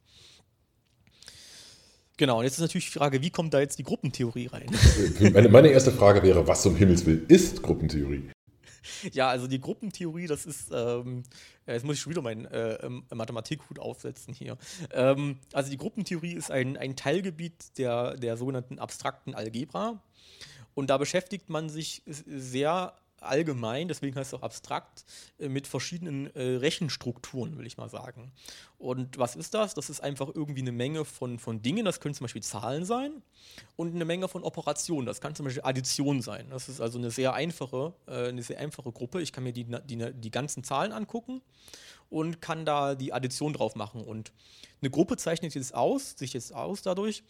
Genau, 2.17 2.39
und 2.39 2.43
jetzt 2.43 2.55
ist 2.55 2.59
natürlich 2.59 2.91
die 2.91 2.99
Frage, 2.99 3.21
wie 3.21 3.29
kommt 3.29 3.53
da 3.53 3.61
jetzt 3.61 3.79
die 3.79 3.83
Gruppentheorie 3.83 4.47
rein? 4.47 4.69
Meine, 5.33 5.47
meine 5.47 5.69
erste 5.69 5.91
Frage 5.91 6.21
wäre, 6.21 6.45
was 6.47 6.63
zum 6.63 6.75
Himmels 6.75 7.05
will 7.05 7.23
ist 7.29 7.61
Gruppentheorie? 7.61 8.29
Ja, 9.11 9.29
also 9.29 9.47
die 9.47 9.59
Gruppentheorie, 9.59 10.27
das 10.27 10.45
ist, 10.45 10.71
ähm, 10.71 11.23
jetzt 11.65 11.85
muss 11.85 11.95
ich 11.95 12.01
schon 12.01 12.11
wieder 12.11 12.21
meinen 12.21 12.45
äh, 12.45 12.75
ähm, 12.75 13.03
Mathematikhut 13.13 13.79
aufsetzen 13.79 14.33
hier. 14.33 14.57
Ähm, 14.91 15.39
also 15.53 15.69
die 15.69 15.77
Gruppentheorie 15.77 16.33
ist 16.33 16.51
ein, 16.51 16.77
ein 16.77 16.95
Teilgebiet 16.95 17.77
der, 17.77 18.15
der 18.15 18.37
sogenannten 18.37 18.79
abstrakten 18.79 19.35
Algebra. 19.35 20.01
Und 20.75 20.89
da 20.89 20.97
beschäftigt 20.97 21.49
man 21.49 21.69
sich 21.69 22.03
sehr 22.05 22.93
allgemein, 23.21 23.87
deswegen 23.87 24.15
heißt 24.15 24.33
es 24.33 24.39
auch 24.39 24.43
abstrakt, 24.43 25.05
äh, 25.39 25.49
mit 25.49 25.67
verschiedenen 25.67 26.33
äh, 26.35 26.57
Rechenstrukturen, 26.57 27.57
will 27.57 27.67
ich 27.67 27.77
mal 27.77 27.89
sagen. 27.89 28.31
Und 28.77 29.17
was 29.17 29.35
ist 29.35 29.53
das? 29.53 29.73
Das 29.73 29.89
ist 29.89 30.01
einfach 30.01 30.29
irgendwie 30.33 30.61
eine 30.61 30.71
Menge 30.71 31.05
von, 31.05 31.39
von 31.39 31.61
Dingen, 31.61 31.85
das 31.85 31.99
können 31.99 32.15
zum 32.15 32.25
Beispiel 32.25 32.43
Zahlen 32.43 32.85
sein 32.85 33.21
und 33.75 33.93
eine 33.93 34.05
Menge 34.05 34.27
von 34.27 34.43
Operationen, 34.43 35.05
das 35.05 35.21
kann 35.21 35.35
zum 35.35 35.45
Beispiel 35.45 35.63
Addition 35.63 36.21
sein. 36.21 36.47
Das 36.49 36.69
ist 36.69 36.81
also 36.81 36.97
eine 36.97 37.11
sehr 37.11 37.33
einfache, 37.33 37.93
äh, 38.07 38.29
eine 38.29 38.43
sehr 38.43 38.59
einfache 38.59 38.91
Gruppe. 38.91 39.21
Ich 39.21 39.33
kann 39.33 39.43
mir 39.43 39.53
die, 39.53 39.65
die, 39.65 40.13
die 40.13 40.31
ganzen 40.31 40.63
Zahlen 40.63 40.91
angucken 40.91 41.41
und 42.09 42.41
kann 42.41 42.65
da 42.65 42.95
die 42.95 43.13
Addition 43.13 43.53
drauf 43.53 43.75
machen. 43.75 44.03
Und 44.03 44.31
eine 44.81 44.89
Gruppe 44.89 45.17
zeichnet 45.17 45.55
jetzt 45.55 45.75
aus, 45.75 46.11
sich 46.17 46.33
jetzt 46.33 46.53
aus 46.53 46.81
dadurch, 46.81 47.23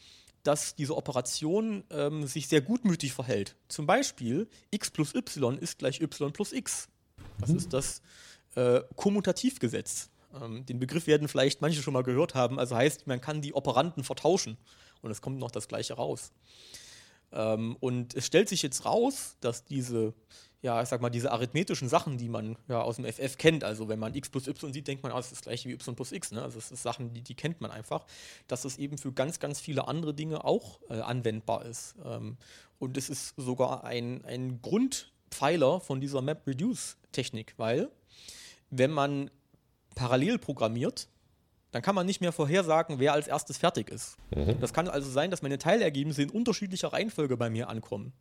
dass 0.43 0.75
diese 0.75 0.95
Operation 0.95 1.83
ähm, 1.89 2.25
sich 2.27 2.47
sehr 2.47 2.61
gutmütig 2.61 3.13
verhält. 3.13 3.55
Zum 3.67 3.85
Beispiel 3.85 4.47
x 4.71 4.91
plus 4.91 5.13
y 5.15 5.57
ist 5.57 5.79
gleich 5.79 6.01
y 6.01 6.31
plus 6.31 6.53
x. 6.53 6.87
Das 7.39 7.49
mhm. 7.49 7.57
ist 7.57 7.73
das 7.73 8.01
äh, 8.55 8.81
Kommutativgesetz. 8.95 10.09
Ähm, 10.41 10.65
den 10.65 10.79
Begriff 10.79 11.07
werden 11.07 11.27
vielleicht 11.27 11.61
manche 11.61 11.81
schon 11.81 11.93
mal 11.93 12.03
gehört 12.03 12.35
haben. 12.35 12.59
Also 12.59 12.75
heißt, 12.75 13.07
man 13.07 13.21
kann 13.21 13.41
die 13.41 13.53
Operanden 13.53 14.03
vertauschen 14.03 14.57
und 15.01 15.11
es 15.11 15.21
kommt 15.21 15.39
noch 15.39 15.51
das 15.51 15.67
gleiche 15.67 15.93
raus. 15.93 16.31
Ähm, 17.31 17.75
und 17.79 18.15
es 18.15 18.25
stellt 18.25 18.49
sich 18.49 18.61
jetzt 18.61 18.85
raus, 18.85 19.35
dass 19.39 19.65
diese, 19.65 20.13
ja, 20.61 20.81
ich 20.81 20.89
sag 20.89 21.01
mal, 21.01 21.09
diese 21.09 21.31
arithmetischen 21.31 21.87
Sachen, 21.87 22.17
die 22.17 22.27
man 22.27 22.57
ja 22.67 22.81
aus 22.81 22.97
dem 22.97 23.05
FF 23.05 23.37
kennt, 23.37 23.63
also 23.63 23.87
wenn 23.87 23.99
man 23.99 24.13
x 24.13 24.29
plus 24.29 24.47
y 24.47 24.73
sieht, 24.73 24.87
denkt 24.87 25.03
man, 25.03 25.11
ah, 25.13 25.15
das 25.15 25.27
ist 25.27 25.37
das 25.37 25.41
gleiche 25.41 25.69
wie 25.69 25.73
y 25.73 25.95
plus 25.95 26.11
x, 26.11 26.31
ne? 26.31 26.41
Also 26.41 26.57
das 26.57 26.67
sind 26.67 26.77
Sachen, 26.77 27.13
die, 27.13 27.21
die 27.21 27.35
kennt 27.35 27.61
man 27.61 27.71
einfach, 27.71 28.05
dass 28.47 28.65
es 28.65 28.77
eben 28.77 28.97
für 28.97 29.13
ganz, 29.13 29.39
ganz 29.39 29.61
viele 29.61 29.87
andere 29.87 30.13
Dinge 30.13 30.43
auch 30.43 30.81
äh, 30.89 30.99
anwendbar 30.99 31.65
ist. 31.65 31.95
Ähm, 32.03 32.37
und 32.77 32.97
es 32.97 33.09
ist 33.09 33.35
sogar 33.37 33.85
ein, 33.85 34.25
ein 34.25 34.61
Grundpfeiler 34.61 35.79
von 35.79 36.01
dieser 36.01 36.21
Map-Reduce-Technik, 36.21 37.53
weil 37.57 37.89
wenn 38.69 38.91
man 38.91 39.31
parallel 39.95 40.39
programmiert, 40.39 41.07
dann 41.71 41.81
kann 41.81 41.95
man 41.95 42.05
nicht 42.05 42.19
mehr 42.19 42.31
vorhersagen, 42.31 42.99
wer 42.99 43.13
als 43.13 43.27
erstes 43.27 43.57
fertig 43.57 43.89
ist. 43.89 44.17
Mhm. 44.35 44.59
Das 44.59 44.73
kann 44.73 44.87
also 44.87 45.09
sein, 45.09 45.31
dass 45.31 45.41
meine 45.41 45.57
Teilergebnisse 45.57 46.23
in 46.23 46.29
unterschiedlicher 46.29 46.91
Reihenfolge 46.91 47.37
bei 47.37 47.49
mir 47.49 47.69
ankommen. 47.69 48.11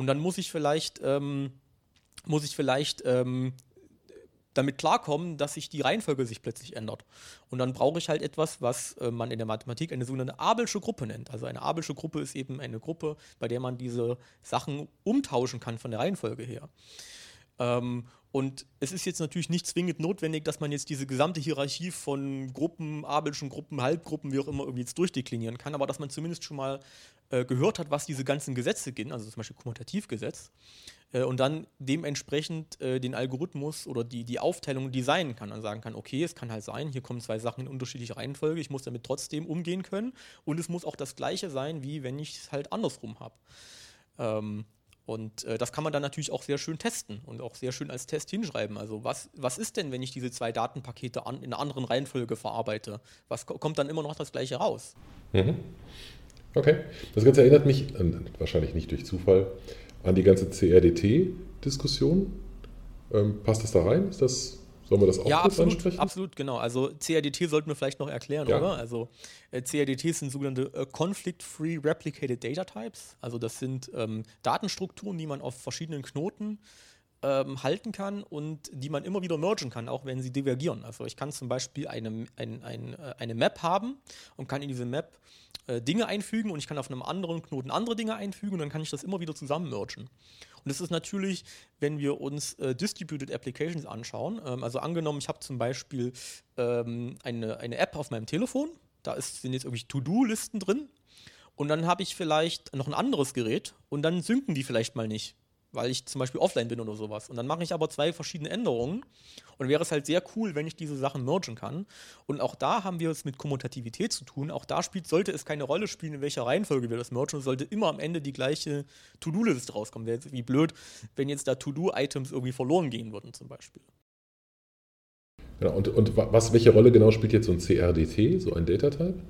Und 0.00 0.06
dann 0.06 0.18
muss 0.18 0.38
ich 0.38 0.50
vielleicht, 0.50 0.98
ähm, 1.04 1.52
muss 2.24 2.42
ich 2.42 2.56
vielleicht 2.56 3.02
ähm, 3.04 3.52
damit 4.54 4.78
klarkommen, 4.78 5.36
dass 5.36 5.52
sich 5.52 5.68
die 5.68 5.82
Reihenfolge 5.82 6.24
sich 6.24 6.40
plötzlich 6.40 6.74
ändert. 6.74 7.04
Und 7.50 7.58
dann 7.58 7.74
brauche 7.74 7.98
ich 7.98 8.08
halt 8.08 8.22
etwas, 8.22 8.62
was 8.62 8.94
äh, 8.94 9.10
man 9.10 9.30
in 9.30 9.38
der 9.38 9.44
Mathematik 9.44 9.92
eine 9.92 10.06
sogenannte 10.06 10.40
Abelsche 10.40 10.80
Gruppe 10.80 11.06
nennt. 11.06 11.30
Also 11.30 11.44
eine 11.44 11.60
Abelsche 11.60 11.94
Gruppe 11.94 12.22
ist 12.22 12.34
eben 12.34 12.60
eine 12.60 12.80
Gruppe, 12.80 13.18
bei 13.38 13.46
der 13.46 13.60
man 13.60 13.76
diese 13.76 14.16
Sachen 14.42 14.88
umtauschen 15.04 15.60
kann 15.60 15.76
von 15.76 15.90
der 15.90 16.00
Reihenfolge 16.00 16.44
her. 16.44 16.70
Ähm, 17.60 18.04
und 18.32 18.66
es 18.78 18.92
ist 18.92 19.04
jetzt 19.04 19.20
natürlich 19.20 19.50
nicht 19.50 19.66
zwingend 19.66 20.00
notwendig, 20.00 20.44
dass 20.44 20.60
man 20.60 20.70
jetzt 20.72 20.88
diese 20.88 21.06
gesamte 21.06 21.40
Hierarchie 21.40 21.90
von 21.90 22.52
Gruppen, 22.52 23.04
Abelschen 23.04 23.48
Gruppen, 23.48 23.82
Halbgruppen, 23.82 24.32
wie 24.32 24.38
auch 24.38 24.48
immer, 24.48 24.64
irgendwie 24.64 24.82
jetzt 24.82 24.98
durchdeklinieren 24.98 25.58
kann, 25.58 25.74
aber 25.74 25.86
dass 25.86 25.98
man 25.98 26.10
zumindest 26.10 26.44
schon 26.44 26.56
mal 26.56 26.80
äh, 27.30 27.44
gehört 27.44 27.78
hat, 27.80 27.90
was 27.90 28.06
diese 28.06 28.24
ganzen 28.24 28.54
Gesetze 28.54 28.92
gehen, 28.92 29.12
also 29.12 29.28
zum 29.28 29.40
Beispiel 29.40 29.56
Kommutativgesetz, 29.56 30.52
äh, 31.12 31.22
und 31.22 31.40
dann 31.40 31.66
dementsprechend 31.80 32.80
äh, 32.80 33.00
den 33.00 33.16
Algorithmus 33.16 33.88
oder 33.88 34.04
die, 34.04 34.22
die 34.22 34.38
Aufteilung 34.38 34.92
designen 34.92 35.34
kann 35.34 35.50
und 35.50 35.60
sagen 35.60 35.80
kann, 35.80 35.96
okay, 35.96 36.22
es 36.22 36.36
kann 36.36 36.52
halt 36.52 36.62
sein, 36.62 36.92
hier 36.92 37.02
kommen 37.02 37.20
zwei 37.20 37.40
Sachen 37.40 37.62
in 37.62 37.68
unterschiedlicher 37.68 38.16
Reihenfolge, 38.16 38.60
ich 38.60 38.70
muss 38.70 38.82
damit 38.82 39.02
trotzdem 39.02 39.44
umgehen 39.46 39.82
können 39.82 40.12
und 40.44 40.60
es 40.60 40.68
muss 40.68 40.84
auch 40.84 40.96
das 40.96 41.16
gleiche 41.16 41.50
sein, 41.50 41.82
wie 41.82 42.04
wenn 42.04 42.18
ich 42.20 42.36
es 42.36 42.52
halt 42.52 42.72
andersrum 42.72 43.18
habe. 43.18 43.34
Ähm, 44.18 44.66
und 45.10 45.42
äh, 45.42 45.58
das 45.58 45.72
kann 45.72 45.82
man 45.82 45.92
dann 45.92 46.02
natürlich 46.02 46.30
auch 46.30 46.44
sehr 46.44 46.56
schön 46.56 46.78
testen 46.78 47.20
und 47.26 47.40
auch 47.40 47.56
sehr 47.56 47.72
schön 47.72 47.90
als 47.90 48.06
Test 48.06 48.30
hinschreiben. 48.30 48.78
Also 48.78 49.02
was, 49.02 49.28
was 49.34 49.58
ist 49.58 49.76
denn, 49.76 49.90
wenn 49.90 50.02
ich 50.02 50.12
diese 50.12 50.30
zwei 50.30 50.52
Datenpakete 50.52 51.26
an, 51.26 51.38
in 51.38 51.52
einer 51.52 51.58
anderen 51.58 51.84
Reihenfolge 51.84 52.36
verarbeite? 52.36 53.00
Was 53.26 53.44
kommt 53.44 53.76
dann 53.80 53.88
immer 53.88 54.04
noch 54.04 54.14
das 54.14 54.30
gleiche 54.30 54.54
raus? 54.54 54.94
Mhm. 55.32 55.56
Okay. 56.54 56.76
Das 57.16 57.24
Ganze 57.24 57.40
erinnert 57.40 57.66
mich, 57.66 57.86
wahrscheinlich 58.38 58.72
nicht 58.72 58.92
durch 58.92 59.04
Zufall, 59.04 59.50
an 60.04 60.14
die 60.14 60.22
ganze 60.22 60.48
CRDT-Diskussion. 60.48 62.32
Ähm, 63.12 63.42
passt 63.42 63.64
das 63.64 63.72
da 63.72 63.82
rein? 63.82 64.10
Ist 64.10 64.22
das 64.22 64.59
Sollen 64.90 65.02
wir 65.02 65.06
das 65.06 65.20
auch 65.20 65.26
ja, 65.26 65.40
absolut, 65.40 65.74
ansprechen? 65.74 66.00
absolut, 66.00 66.34
genau. 66.34 66.56
Also 66.56 66.90
CRDT 66.98 67.48
sollten 67.48 67.68
wir 67.68 67.76
vielleicht 67.76 68.00
noch 68.00 68.08
erklären, 68.08 68.48
ja. 68.48 68.58
oder? 68.58 68.72
Also 68.72 69.08
äh, 69.52 69.62
CRDT 69.62 70.12
sind 70.16 70.32
sogenannte 70.32 70.62
äh, 70.74 70.84
Conflict-Free 70.84 71.78
Replicated 71.78 72.42
Data 72.42 72.64
Types. 72.64 73.14
Also 73.20 73.38
das 73.38 73.60
sind 73.60 73.88
ähm, 73.94 74.24
Datenstrukturen, 74.42 75.16
die 75.16 75.28
man 75.28 75.42
auf 75.42 75.54
verschiedenen 75.54 76.02
Knoten 76.02 76.58
ähm, 77.22 77.62
halten 77.62 77.92
kann 77.92 78.22
und 78.22 78.70
die 78.72 78.88
man 78.88 79.04
immer 79.04 79.22
wieder 79.22 79.36
mergen 79.36 79.70
kann, 79.70 79.88
auch 79.88 80.04
wenn 80.04 80.22
sie 80.22 80.32
divergieren. 80.32 80.84
Also 80.84 81.04
ich 81.04 81.16
kann 81.16 81.32
zum 81.32 81.48
Beispiel 81.48 81.88
eine, 81.88 82.26
ein, 82.36 82.62
ein, 82.62 82.94
äh, 82.94 83.14
eine 83.18 83.34
Map 83.34 83.62
haben 83.62 83.98
und 84.36 84.48
kann 84.48 84.62
in 84.62 84.68
diese 84.68 84.86
Map 84.86 85.18
äh, 85.66 85.82
Dinge 85.82 86.06
einfügen 86.06 86.50
und 86.50 86.58
ich 86.58 86.66
kann 86.66 86.78
auf 86.78 86.90
einem 86.90 87.02
anderen 87.02 87.42
Knoten 87.42 87.70
andere 87.70 87.96
Dinge 87.96 88.16
einfügen 88.16 88.54
und 88.54 88.58
dann 88.60 88.70
kann 88.70 88.82
ich 88.82 88.90
das 88.90 89.02
immer 89.02 89.20
wieder 89.20 89.34
zusammen 89.34 89.68
mergen. 89.68 90.02
Und 90.02 90.68
das 90.68 90.80
ist 90.80 90.90
natürlich, 90.90 91.44
wenn 91.78 91.98
wir 91.98 92.20
uns 92.20 92.54
äh, 92.54 92.74
Distributed 92.74 93.30
Applications 93.30 93.86
anschauen, 93.86 94.40
ähm, 94.44 94.64
also 94.64 94.78
angenommen, 94.78 95.18
ich 95.18 95.28
habe 95.28 95.40
zum 95.40 95.58
Beispiel 95.58 96.12
ähm, 96.56 97.16
eine, 97.22 97.60
eine 97.60 97.76
App 97.78 97.96
auf 97.96 98.10
meinem 98.10 98.26
Telefon, 98.26 98.70
da 99.02 99.14
ist, 99.14 99.42
sind 99.42 99.52
jetzt 99.52 99.64
irgendwie 99.64 99.84
To-Do-Listen 99.84 100.60
drin 100.60 100.88
und 101.54 101.68
dann 101.68 101.86
habe 101.86 102.02
ich 102.02 102.14
vielleicht 102.14 102.74
noch 102.74 102.86
ein 102.86 102.94
anderes 102.94 103.34
Gerät 103.34 103.74
und 103.88 104.02
dann 104.02 104.22
synken 104.22 104.54
die 104.54 104.64
vielleicht 104.64 104.96
mal 104.96 105.08
nicht 105.08 105.36
weil 105.72 105.90
ich 105.90 106.06
zum 106.06 106.18
Beispiel 106.18 106.40
offline 106.40 106.68
bin 106.68 106.80
oder 106.80 106.94
sowas. 106.94 107.30
Und 107.30 107.36
dann 107.36 107.46
mache 107.46 107.62
ich 107.62 107.72
aber 107.72 107.88
zwei 107.88 108.12
verschiedene 108.12 108.50
Änderungen 108.50 109.04
und 109.58 109.68
wäre 109.68 109.82
es 109.82 109.92
halt 109.92 110.06
sehr 110.06 110.22
cool, 110.34 110.54
wenn 110.54 110.66
ich 110.66 110.74
diese 110.74 110.96
Sachen 110.96 111.24
mergen 111.24 111.54
kann. 111.54 111.86
Und 112.26 112.40
auch 112.40 112.54
da 112.54 112.82
haben 112.82 112.98
wir 112.98 113.10
es 113.10 113.24
mit 113.24 113.38
Kommutativität 113.38 114.12
zu 114.12 114.24
tun. 114.24 114.50
Auch 114.50 114.64
da 114.64 114.82
spielt, 114.82 115.06
sollte 115.06 115.32
es 115.32 115.44
keine 115.44 115.64
Rolle 115.64 115.86
spielen, 115.86 116.14
in 116.14 116.20
welcher 116.20 116.42
Reihenfolge 116.42 116.90
wir 116.90 116.96
das 116.96 117.10
mergen. 117.10 117.36
Es 117.36 117.44
sollte 117.44 117.64
immer 117.64 117.88
am 117.88 118.00
Ende 118.00 118.20
die 118.20 118.32
gleiche 118.32 118.84
To-Do-Liste 119.20 119.72
rauskommen. 119.72 120.06
Wäre 120.06 120.20
wie 120.32 120.42
blöd, 120.42 120.74
wenn 121.16 121.28
jetzt 121.28 121.46
da 121.46 121.54
To-Do-Items 121.54 122.32
irgendwie 122.32 122.52
verloren 122.52 122.90
gehen 122.90 123.12
würden, 123.12 123.32
zum 123.32 123.48
Beispiel. 123.48 123.82
Ja, 125.60 125.70
und, 125.70 125.88
und 125.88 126.16
was, 126.16 126.52
welche 126.52 126.70
Rolle 126.70 126.90
genau 126.90 127.10
spielt 127.10 127.32
jetzt 127.32 127.46
so 127.46 127.52
ein 127.52 127.58
CRDT, 127.58 128.40
so 128.40 128.54
ein 128.54 128.64
Data 128.64 128.88
Type? 128.90 129.20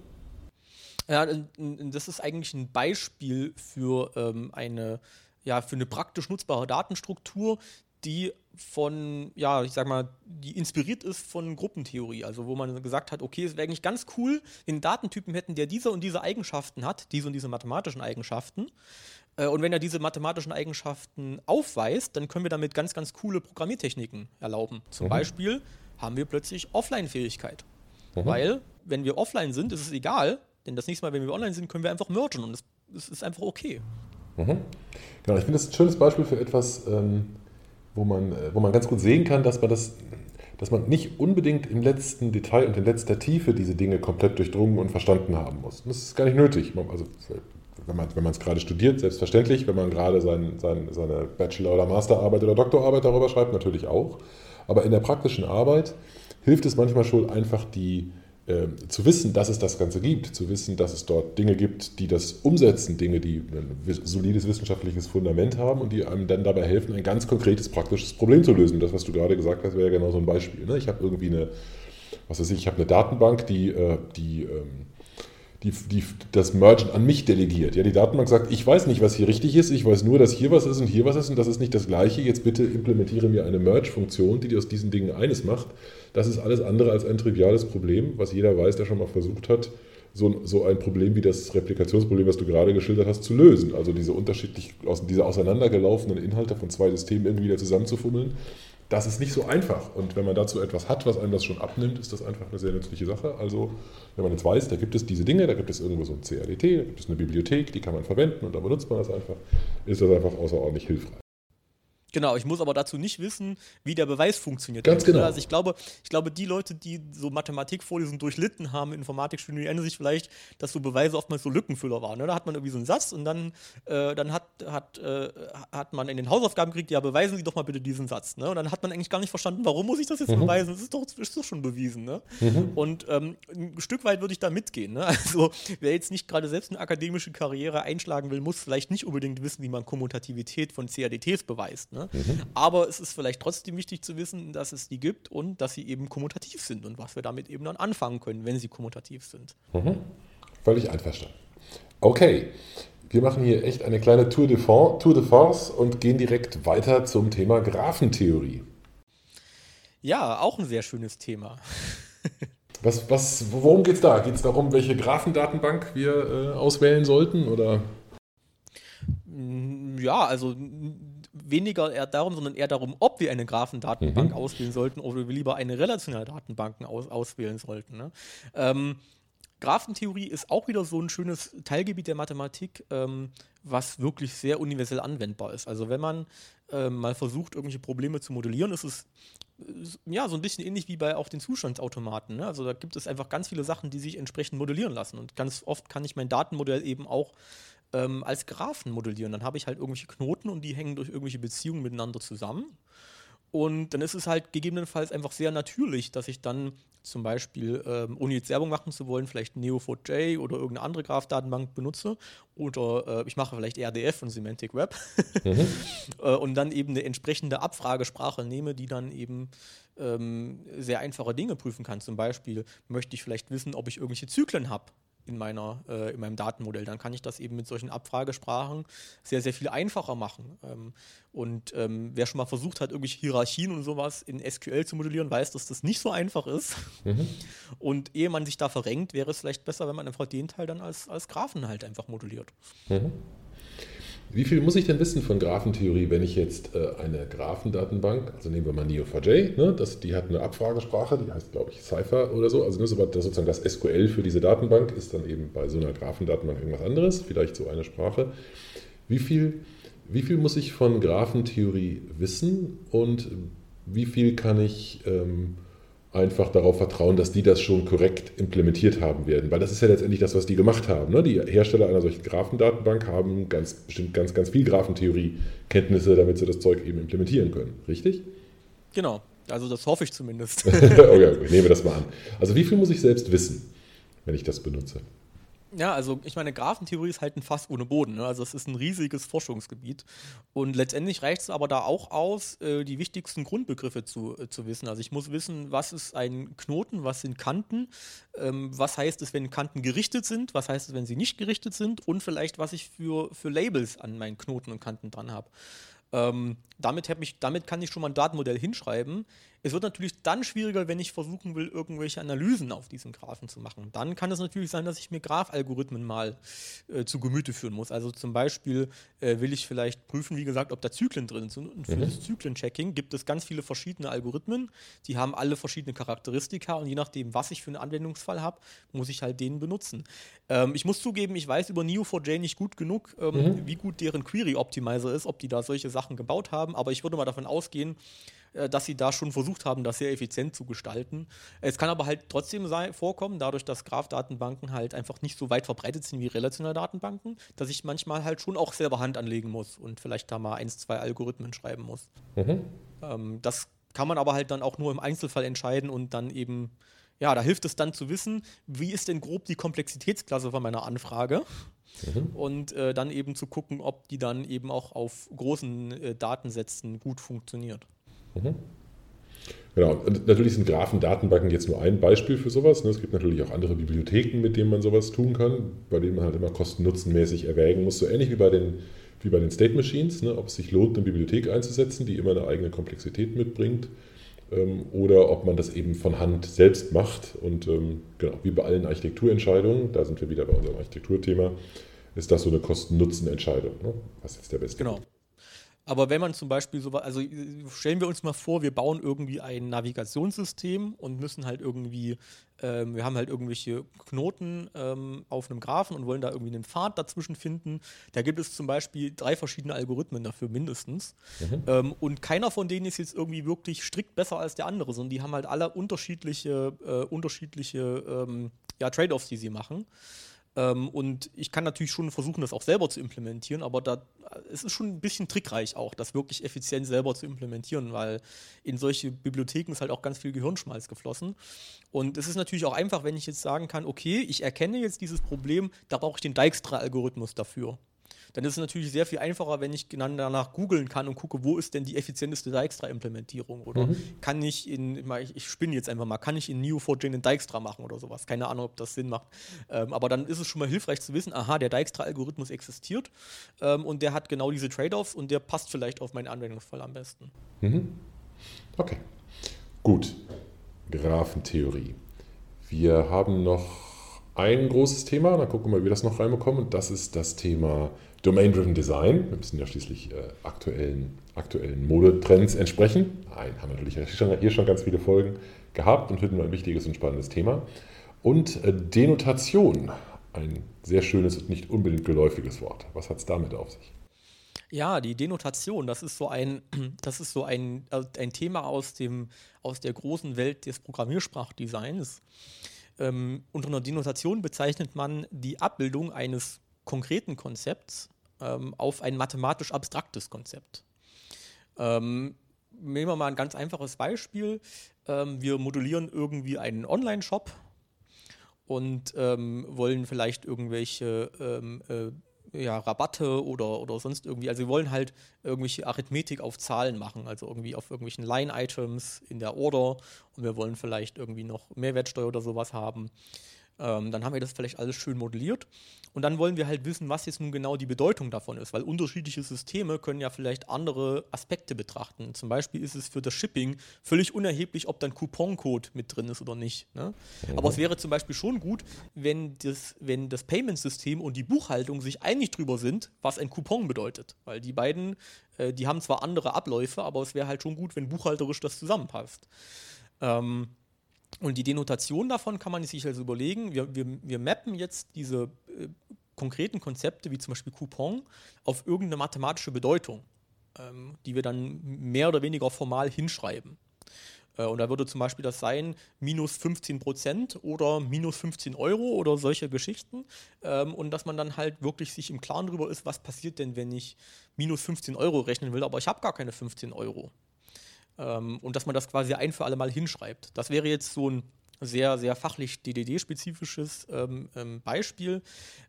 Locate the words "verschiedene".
323.63-324.09, 325.57-325.93, 409.35-409.75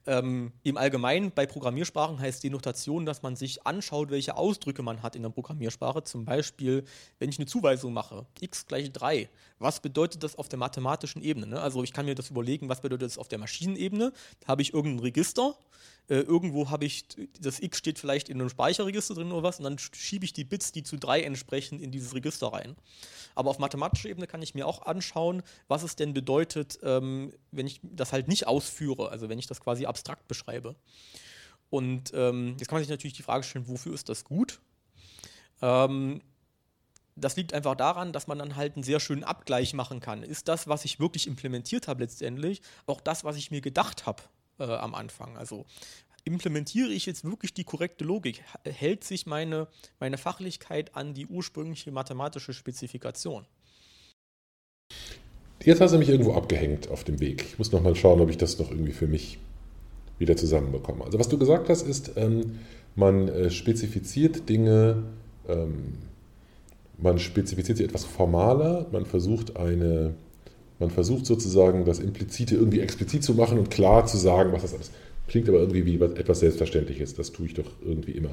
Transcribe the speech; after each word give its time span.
Ähm, 0.08 0.54
Im 0.64 0.78
Allgemeinen 0.78 1.32
bei 1.32 1.46
Programmiersprachen 1.46 2.20
heißt 2.20 2.44
Denotation, 2.44 3.06
dass 3.06 3.22
man 3.22 3.36
sich 3.36 3.66
anschaut, 3.66 4.10
welche 4.10 4.38
Ausdrücke 4.38 4.84
man 4.84 5.04
hat 5.04 5.16
in 5.16 5.24
der 5.24 5.30
Programmiersprache. 5.30 6.04
Zum 6.04 6.26
Beispiel, 6.26 6.86
wenn 7.20 7.30
ich 7.30 7.40
eine 7.40 7.46
Zuweisung 7.46 7.94
mache, 7.94 8.26
x 8.40 8.66
gleich 8.66 8.92
3, 8.92 9.30
was 9.60 9.82
bedeutet 9.82 10.24
das 10.24 10.38
auf 10.38 10.48
der 10.48 10.60
mathematischen 10.60 11.22
Ebene? 11.22 11.48
Ne? 11.48 11.62
Also 11.62 11.84
ich 11.84 11.94
kann 11.94 12.06
mir 12.06 12.16
das 12.16 12.30
überlegen, 12.30 12.70
was 12.70 12.82
bedeutet 12.82 13.08
das 13.08 13.18
auf 13.18 13.28
der 13.28 13.40
Maschinenebene? 13.40 14.14
Da 14.40 14.48
habe 14.48 14.62
ich 14.62 14.74
irgendein 14.74 15.04
Register, 15.04 15.56
äh, 16.10 16.16
irgendwo 16.16 16.70
habe 16.70 16.86
ich, 16.86 17.06
das 17.40 17.60
X 17.60 17.78
steht 17.78 18.00
vielleicht 18.00 18.28
in 18.28 18.40
einem 18.40 18.50
Speicherregister 18.50 19.14
drin 19.14 19.32
oder 19.32 19.44
was, 19.44 19.60
und 19.60 19.64
dann 19.64 19.78
schiebe 19.78 20.26
ich 20.26 20.34
die 20.34 20.44
Bits, 20.44 20.72
die 20.72 20.84
zu 20.84 20.98
3 20.98 21.22
entsprechen, 21.22 21.80
in 21.80 21.92
dieses 21.92 22.14
Register 22.14 22.48
rein. 22.48 22.76
Aber 23.36 23.50
auf 23.50 23.60
mathematischer 23.60 24.10
Ebene 24.10 24.28
kann 24.28 24.42
ich 24.42 24.54
mir 24.54 24.68
auch 24.68 24.82
anschauen, 24.82 25.44
was 25.68 25.81
es 25.84 25.96
denn 25.96 26.14
bedeutet, 26.14 26.80
ähm, 26.84 27.34
wenn 27.52 27.68
ich 27.68 27.80
das 27.84 28.14
halt 28.14 28.28
nicht 28.28 28.48
ausführe, 28.48 29.10
also 29.10 29.30
wenn 29.30 29.40
ich 29.40 29.48
das 29.48 29.60
quasi 29.60 29.86
abstrakt 29.86 30.28
beschreibe. 30.28 30.76
Und 31.70 32.12
ähm, 32.14 32.56
jetzt 32.60 32.68
kann 32.68 32.76
man 32.76 32.84
sich 32.84 32.90
natürlich 32.90 33.16
die 33.16 33.24
Frage 33.24 33.44
stellen, 33.44 33.68
wofür 33.68 33.94
ist 33.94 34.10
das 34.10 34.24
gut? 34.24 34.60
Ähm, 35.62 36.22
das 37.16 37.36
liegt 37.36 37.54
einfach 37.54 37.76
daran, 37.76 38.14
dass 38.14 38.28
man 38.28 38.40
dann 38.40 38.56
halt 38.56 38.76
einen 38.76 38.84
sehr 38.84 39.00
schönen 39.00 39.24
Abgleich 39.24 39.74
machen 39.74 40.00
kann. 40.00 40.24
Ist 40.24 40.48
das, 40.48 40.68
was 40.68 40.86
ich 40.86 41.00
wirklich 41.00 41.28
implementiert 41.28 41.88
habe 41.88 42.04
letztendlich, 42.04 42.62
auch 42.88 43.02
das, 43.02 43.24
was 43.24 43.38
ich 43.38 43.52
mir 43.52 43.62
gedacht 43.62 44.06
habe 44.06 44.24
äh, 44.60 44.64
am 44.64 44.96
Anfang? 44.96 45.38
Also 45.38 45.66
implementiere 46.24 46.90
ich 46.90 47.06
jetzt 47.06 47.24
wirklich 47.24 47.54
die 47.54 47.64
korrekte 47.64 48.04
Logik? 48.06 48.44
Hält 48.64 49.04
sich 49.04 49.26
meine, 49.26 49.68
meine 50.00 50.18
Fachlichkeit 50.18 50.96
an 50.96 51.14
die 51.14 51.28
ursprüngliche 51.28 51.92
mathematische 51.92 52.54
Spezifikation? 52.54 53.46
Jetzt 55.64 55.80
hast 55.80 55.94
du 55.94 56.00
mich 56.00 56.10
irgendwo 56.10 56.34
abgehängt 56.34 56.90
auf 56.90 57.04
dem 57.04 57.20
Weg. 57.20 57.46
Ich 57.50 57.60
muss 57.60 57.72
noch 57.72 57.84
mal 57.84 57.96
schauen, 57.96 58.20
ob 58.20 58.30
ich 58.30 58.38
das 58.38 58.58
noch 58.58 58.72
irgendwie 58.72 58.94
für 58.94 59.08
mich 59.08 59.38
wieder 60.18 60.36
zusammenbekomme. 60.36 61.06
Also 61.06 61.20
was 61.20 61.30
du 61.30 61.38
gesagt 61.38 61.70
hast, 61.70 61.88
ist, 61.88 62.14
ähm, 62.16 62.60
man 62.96 63.28
äh, 63.28 63.50
spezifiziert 63.52 64.50
Dinge, 64.50 65.04
ähm, 65.48 65.98
man 66.98 67.20
spezifiziert 67.20 67.78
sie 67.78 67.84
etwas 67.84 68.06
formaler, 68.06 68.88
man 68.92 69.06
versucht 69.06 69.58
eine, 69.58 70.14
man 70.80 70.90
versucht 70.90 71.26
sozusagen 71.26 71.86
das 71.86 72.00
Implizite 72.00 72.56
irgendwie 72.56 72.80
explizit 72.80 73.24
zu 73.24 73.34
machen 73.34 73.58
und 73.58 73.70
klar 73.72 74.06
zu 74.06 74.18
sagen, 74.18 74.54
was 74.54 74.64
das 74.64 74.74
ist. 74.74 74.92
Klingt 75.28 75.48
aber 75.48 75.60
irgendwie 75.60 75.86
wie 75.86 75.96
etwas 75.96 76.40
Selbstverständliches. 76.40 77.16
Das 77.16 77.32
tue 77.32 77.46
ich 77.46 77.54
doch 77.54 77.70
irgendwie 77.86 78.12
immer. 78.12 78.32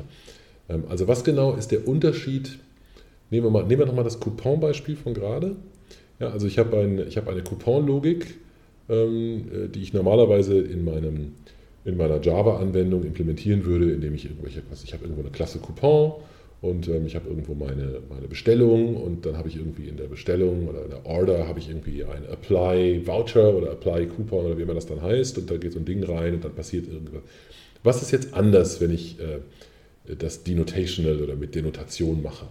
Ähm, 0.68 0.84
also 0.88 1.08
was 1.08 1.24
genau 1.24 1.54
ist 1.54 1.72
der 1.72 1.86
Unterschied? 1.86 2.58
Nehmen 3.30 3.46
wir, 3.46 3.50
mal, 3.50 3.64
nehmen 3.64 3.80
wir 3.80 3.86
nochmal 3.86 4.04
das 4.04 4.18
Coupon-Beispiel 4.18 4.96
von 4.96 5.12
gerade. 5.12 5.56
Ja, 6.20 6.30
also 6.30 6.46
ich 6.46 6.58
habe 6.58 6.76
ein, 6.78 6.98
hab 6.98 7.28
eine 7.28 7.42
Coupon-Logik, 7.42 8.34
ähm, 8.88 9.44
äh, 9.52 9.68
die 9.68 9.82
ich 9.82 9.92
normalerweise 9.92 10.58
in, 10.58 10.84
meinem, 10.84 11.34
in 11.84 11.96
meiner 11.96 12.20
Java-Anwendung 12.20 13.04
implementieren 13.04 13.64
würde, 13.64 13.92
indem 13.92 14.14
ich 14.14 14.24
irgendwelche, 14.24 14.62
was 14.70 14.84
ich 14.84 14.92
habe 14.92 15.04
irgendwo 15.04 15.22
eine 15.22 15.30
Klasse 15.30 15.58
Coupon 15.58 16.14
und 16.60 16.88
ähm, 16.88 17.06
ich 17.06 17.14
habe 17.14 17.28
irgendwo 17.28 17.54
meine, 17.54 18.00
meine 18.08 18.26
Bestellung 18.26 18.96
und 18.96 19.26
dann 19.26 19.36
habe 19.36 19.48
ich 19.48 19.56
irgendwie 19.56 19.88
in 19.88 19.96
der 19.96 20.08
Bestellung 20.08 20.68
oder 20.68 20.84
in 20.84 20.90
der 20.90 21.06
Order 21.06 21.46
habe 21.46 21.60
ich 21.60 21.68
irgendwie 21.68 22.04
ein 22.04 22.24
Apply 22.24 23.06
Voucher 23.06 23.54
oder 23.54 23.72
Apply 23.72 24.06
Coupon 24.06 24.46
oder 24.46 24.58
wie 24.58 24.62
immer 24.62 24.74
das 24.74 24.86
dann 24.86 25.00
heißt 25.00 25.38
und 25.38 25.50
da 25.50 25.56
geht 25.56 25.72
so 25.72 25.78
ein 25.78 25.84
Ding 25.84 26.02
rein 26.02 26.34
und 26.34 26.44
dann 26.44 26.54
passiert 26.54 26.88
irgendwas. 26.88 27.22
Was 27.84 28.02
ist 28.02 28.10
jetzt 28.10 28.34
anders, 28.34 28.80
wenn 28.80 28.92
ich, 28.92 29.20
äh, 29.20 29.38
das 30.16 30.42
Denotational 30.42 31.20
oder 31.20 31.36
mit 31.36 31.54
Denotation 31.54 32.22
mache. 32.22 32.46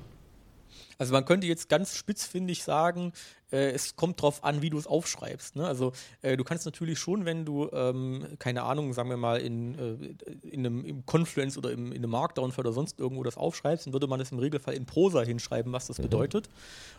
Also 0.97 1.13
man 1.13 1.25
könnte 1.25 1.47
jetzt 1.47 1.69
ganz 1.69 1.95
spitzfindig 1.95 2.63
sagen, 2.63 3.13
äh, 3.51 3.71
es 3.71 3.95
kommt 3.95 4.21
drauf 4.21 4.43
an, 4.43 4.61
wie 4.61 4.69
du 4.69 4.77
es 4.77 4.87
aufschreibst. 4.87 5.55
Ne? 5.55 5.65
Also 5.65 5.93
äh, 6.21 6.37
du 6.37 6.43
kannst 6.43 6.65
natürlich 6.65 6.99
schon, 6.99 7.25
wenn 7.25 7.45
du, 7.45 7.69
ähm, 7.71 8.25
keine 8.39 8.63
Ahnung, 8.63 8.93
sagen 8.93 9.09
wir 9.09 9.17
mal, 9.17 9.39
in, 9.39 9.75
äh, 9.75 10.47
in 10.47 10.65
einem 10.65 10.85
im 10.85 11.05
Confluence 11.05 11.57
oder 11.57 11.71
im, 11.71 11.91
in 11.91 11.97
einem 11.97 12.11
Markdown 12.11 12.53
oder 12.57 12.73
sonst 12.73 12.99
irgendwo 12.99 13.23
das 13.23 13.37
aufschreibst, 13.37 13.85
dann 13.85 13.93
würde 13.93 14.07
man 14.07 14.19
das 14.19 14.31
im 14.31 14.39
Regelfall 14.39 14.73
in 14.73 14.85
Prosa 14.85 15.21
hinschreiben, 15.21 15.71
was 15.71 15.87
das 15.87 15.97
mhm. 15.97 16.03
bedeutet. 16.03 16.49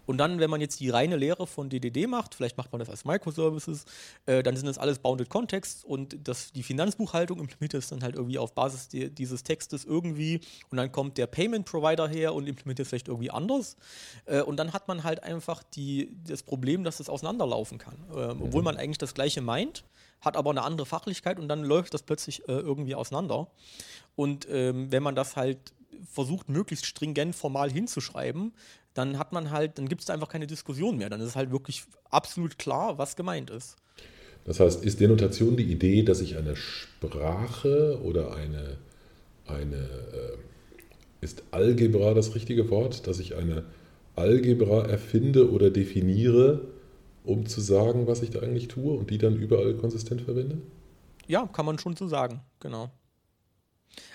Und 0.07 0.18
dann, 0.18 0.40
wenn 0.40 0.51
man 0.51 0.61
jetzt 0.61 0.80
die 0.80 0.90
reine 0.90 1.16
Lehre 1.16 1.46
von 1.46 1.68
DDD 1.68 2.07
macht, 2.07 2.34
vielleicht 2.34 2.57
macht 2.57 2.72
man 2.72 2.78
das 2.78 2.88
als 2.88 3.05
Microservices, 3.05 3.84
äh, 4.26 4.42
dann 4.42 4.57
sind 4.57 4.66
das 4.66 4.78
alles 4.78 4.99
Bounded 5.01 5.28
Contexts 5.28 5.84
und 5.84 6.16
das, 6.26 6.53
die 6.53 6.62
Finanzbuchhaltung 6.62 7.38
implementiert 7.40 7.82
es 7.82 7.90
dann 7.90 8.03
halt 8.03 8.14
irgendwie 8.14 8.38
auf 8.38 8.55
Basis 8.55 8.88
die, 8.88 9.11
dieses 9.11 9.42
Textes 9.42 9.84
irgendwie 9.84 10.40
und 10.70 10.78
dann 10.78 10.92
kommt 10.92 11.18
der 11.18 11.26
Payment 11.26 11.66
Provider 11.66 12.09
her 12.09 12.34
und 12.34 12.46
implementiert 12.46 12.86
es 12.86 12.88
vielleicht 12.88 13.09
irgendwie 13.09 13.30
anders. 13.30 13.76
Äh, 14.24 14.40
und 14.42 14.57
dann 14.57 14.72
hat 14.72 14.88
man 14.88 15.05
halt 15.05 15.22
einfach 15.22 15.62
die, 15.62 16.16
das 16.24 16.38
Problem, 16.43 16.84
dass 16.84 17.01
es 17.01 17.09
auseinanderlaufen 17.09 17.78
kann. 17.78 17.97
Äh, 18.14 18.34
mhm. 18.34 18.43
Obwohl 18.43 18.62
man 18.62 18.76
eigentlich 18.76 18.99
das 18.99 19.14
Gleiche 19.14 19.41
meint, 19.41 19.84
hat 20.20 20.36
aber 20.36 20.51
eine 20.51 20.62
andere 20.62 20.86
Fachlichkeit 20.86 21.39
und 21.39 21.49
dann 21.49 21.62
läuft 21.62 21.95
das 21.95 22.03
plötzlich 22.03 22.49
äh, 22.49 22.53
irgendwie 22.53 22.95
auseinander. 22.95 23.49
Und 24.16 24.49
ähm, 24.51 24.91
wenn 24.91 25.03
man 25.03 25.14
das 25.14 25.36
halt 25.36 25.59
versucht, 26.12 26.49
möglichst 26.49 26.86
stringent 26.86 27.34
formal 27.34 27.70
hinzuschreiben, 27.70 28.53
dann 28.95 29.18
hat 29.18 29.32
man 29.32 29.51
halt, 29.51 29.78
dann 29.78 29.89
gibt 29.89 30.01
es 30.01 30.07
da 30.07 30.14
einfach 30.14 30.28
keine 30.28 30.47
Diskussion 30.47 30.99
mehr. 30.99 31.09
Dann 31.09 31.20
ist 31.20 31.28
es 31.28 31.36
halt 31.36 31.51
wirklich 31.53 31.84
absolut 32.11 32.59
klar, 32.59 32.99
was 32.99 33.16
gemeint 33.16 33.51
ist. 33.51 33.76
Das 34.45 34.61
heißt, 34.61 34.84
ist 34.84 35.01
Denotation 35.01 35.57
die 35.57 35.70
Idee, 35.70 36.03
dass 36.03 36.20
ich 36.20 36.36
eine 36.36 36.57
Sprache 36.57 38.01
oder 38.03 38.34
eine, 38.34 38.78
eine 39.47 39.76
äh, 39.76 40.39
ist 41.20 41.43
Algebra 41.51 42.14
das 42.14 42.34
richtige 42.34 42.70
Wort, 42.70 43.07
dass 43.07 43.18
ich 43.18 43.36
eine 43.36 43.64
Algebra 44.19 44.87
erfinde 44.87 45.51
oder 45.51 45.71
definiere, 45.71 46.69
um 47.25 47.47
zu 47.47 47.61
sagen, 47.61 48.07
was 48.07 48.23
ich 48.23 48.31
da 48.31 48.41
eigentlich 48.41 48.69
tue 48.69 48.97
und 48.97 49.11
die 49.11 49.19
dann 49.19 49.37
überall 49.37 49.75
konsistent 49.75 50.23
verwende? 50.23 50.59
Ja, 51.27 51.47
kann 51.47 51.66
man 51.66 51.79
schon 51.79 51.97
so 51.97 52.09
sagen, 52.09 52.41
genau. 52.61 52.91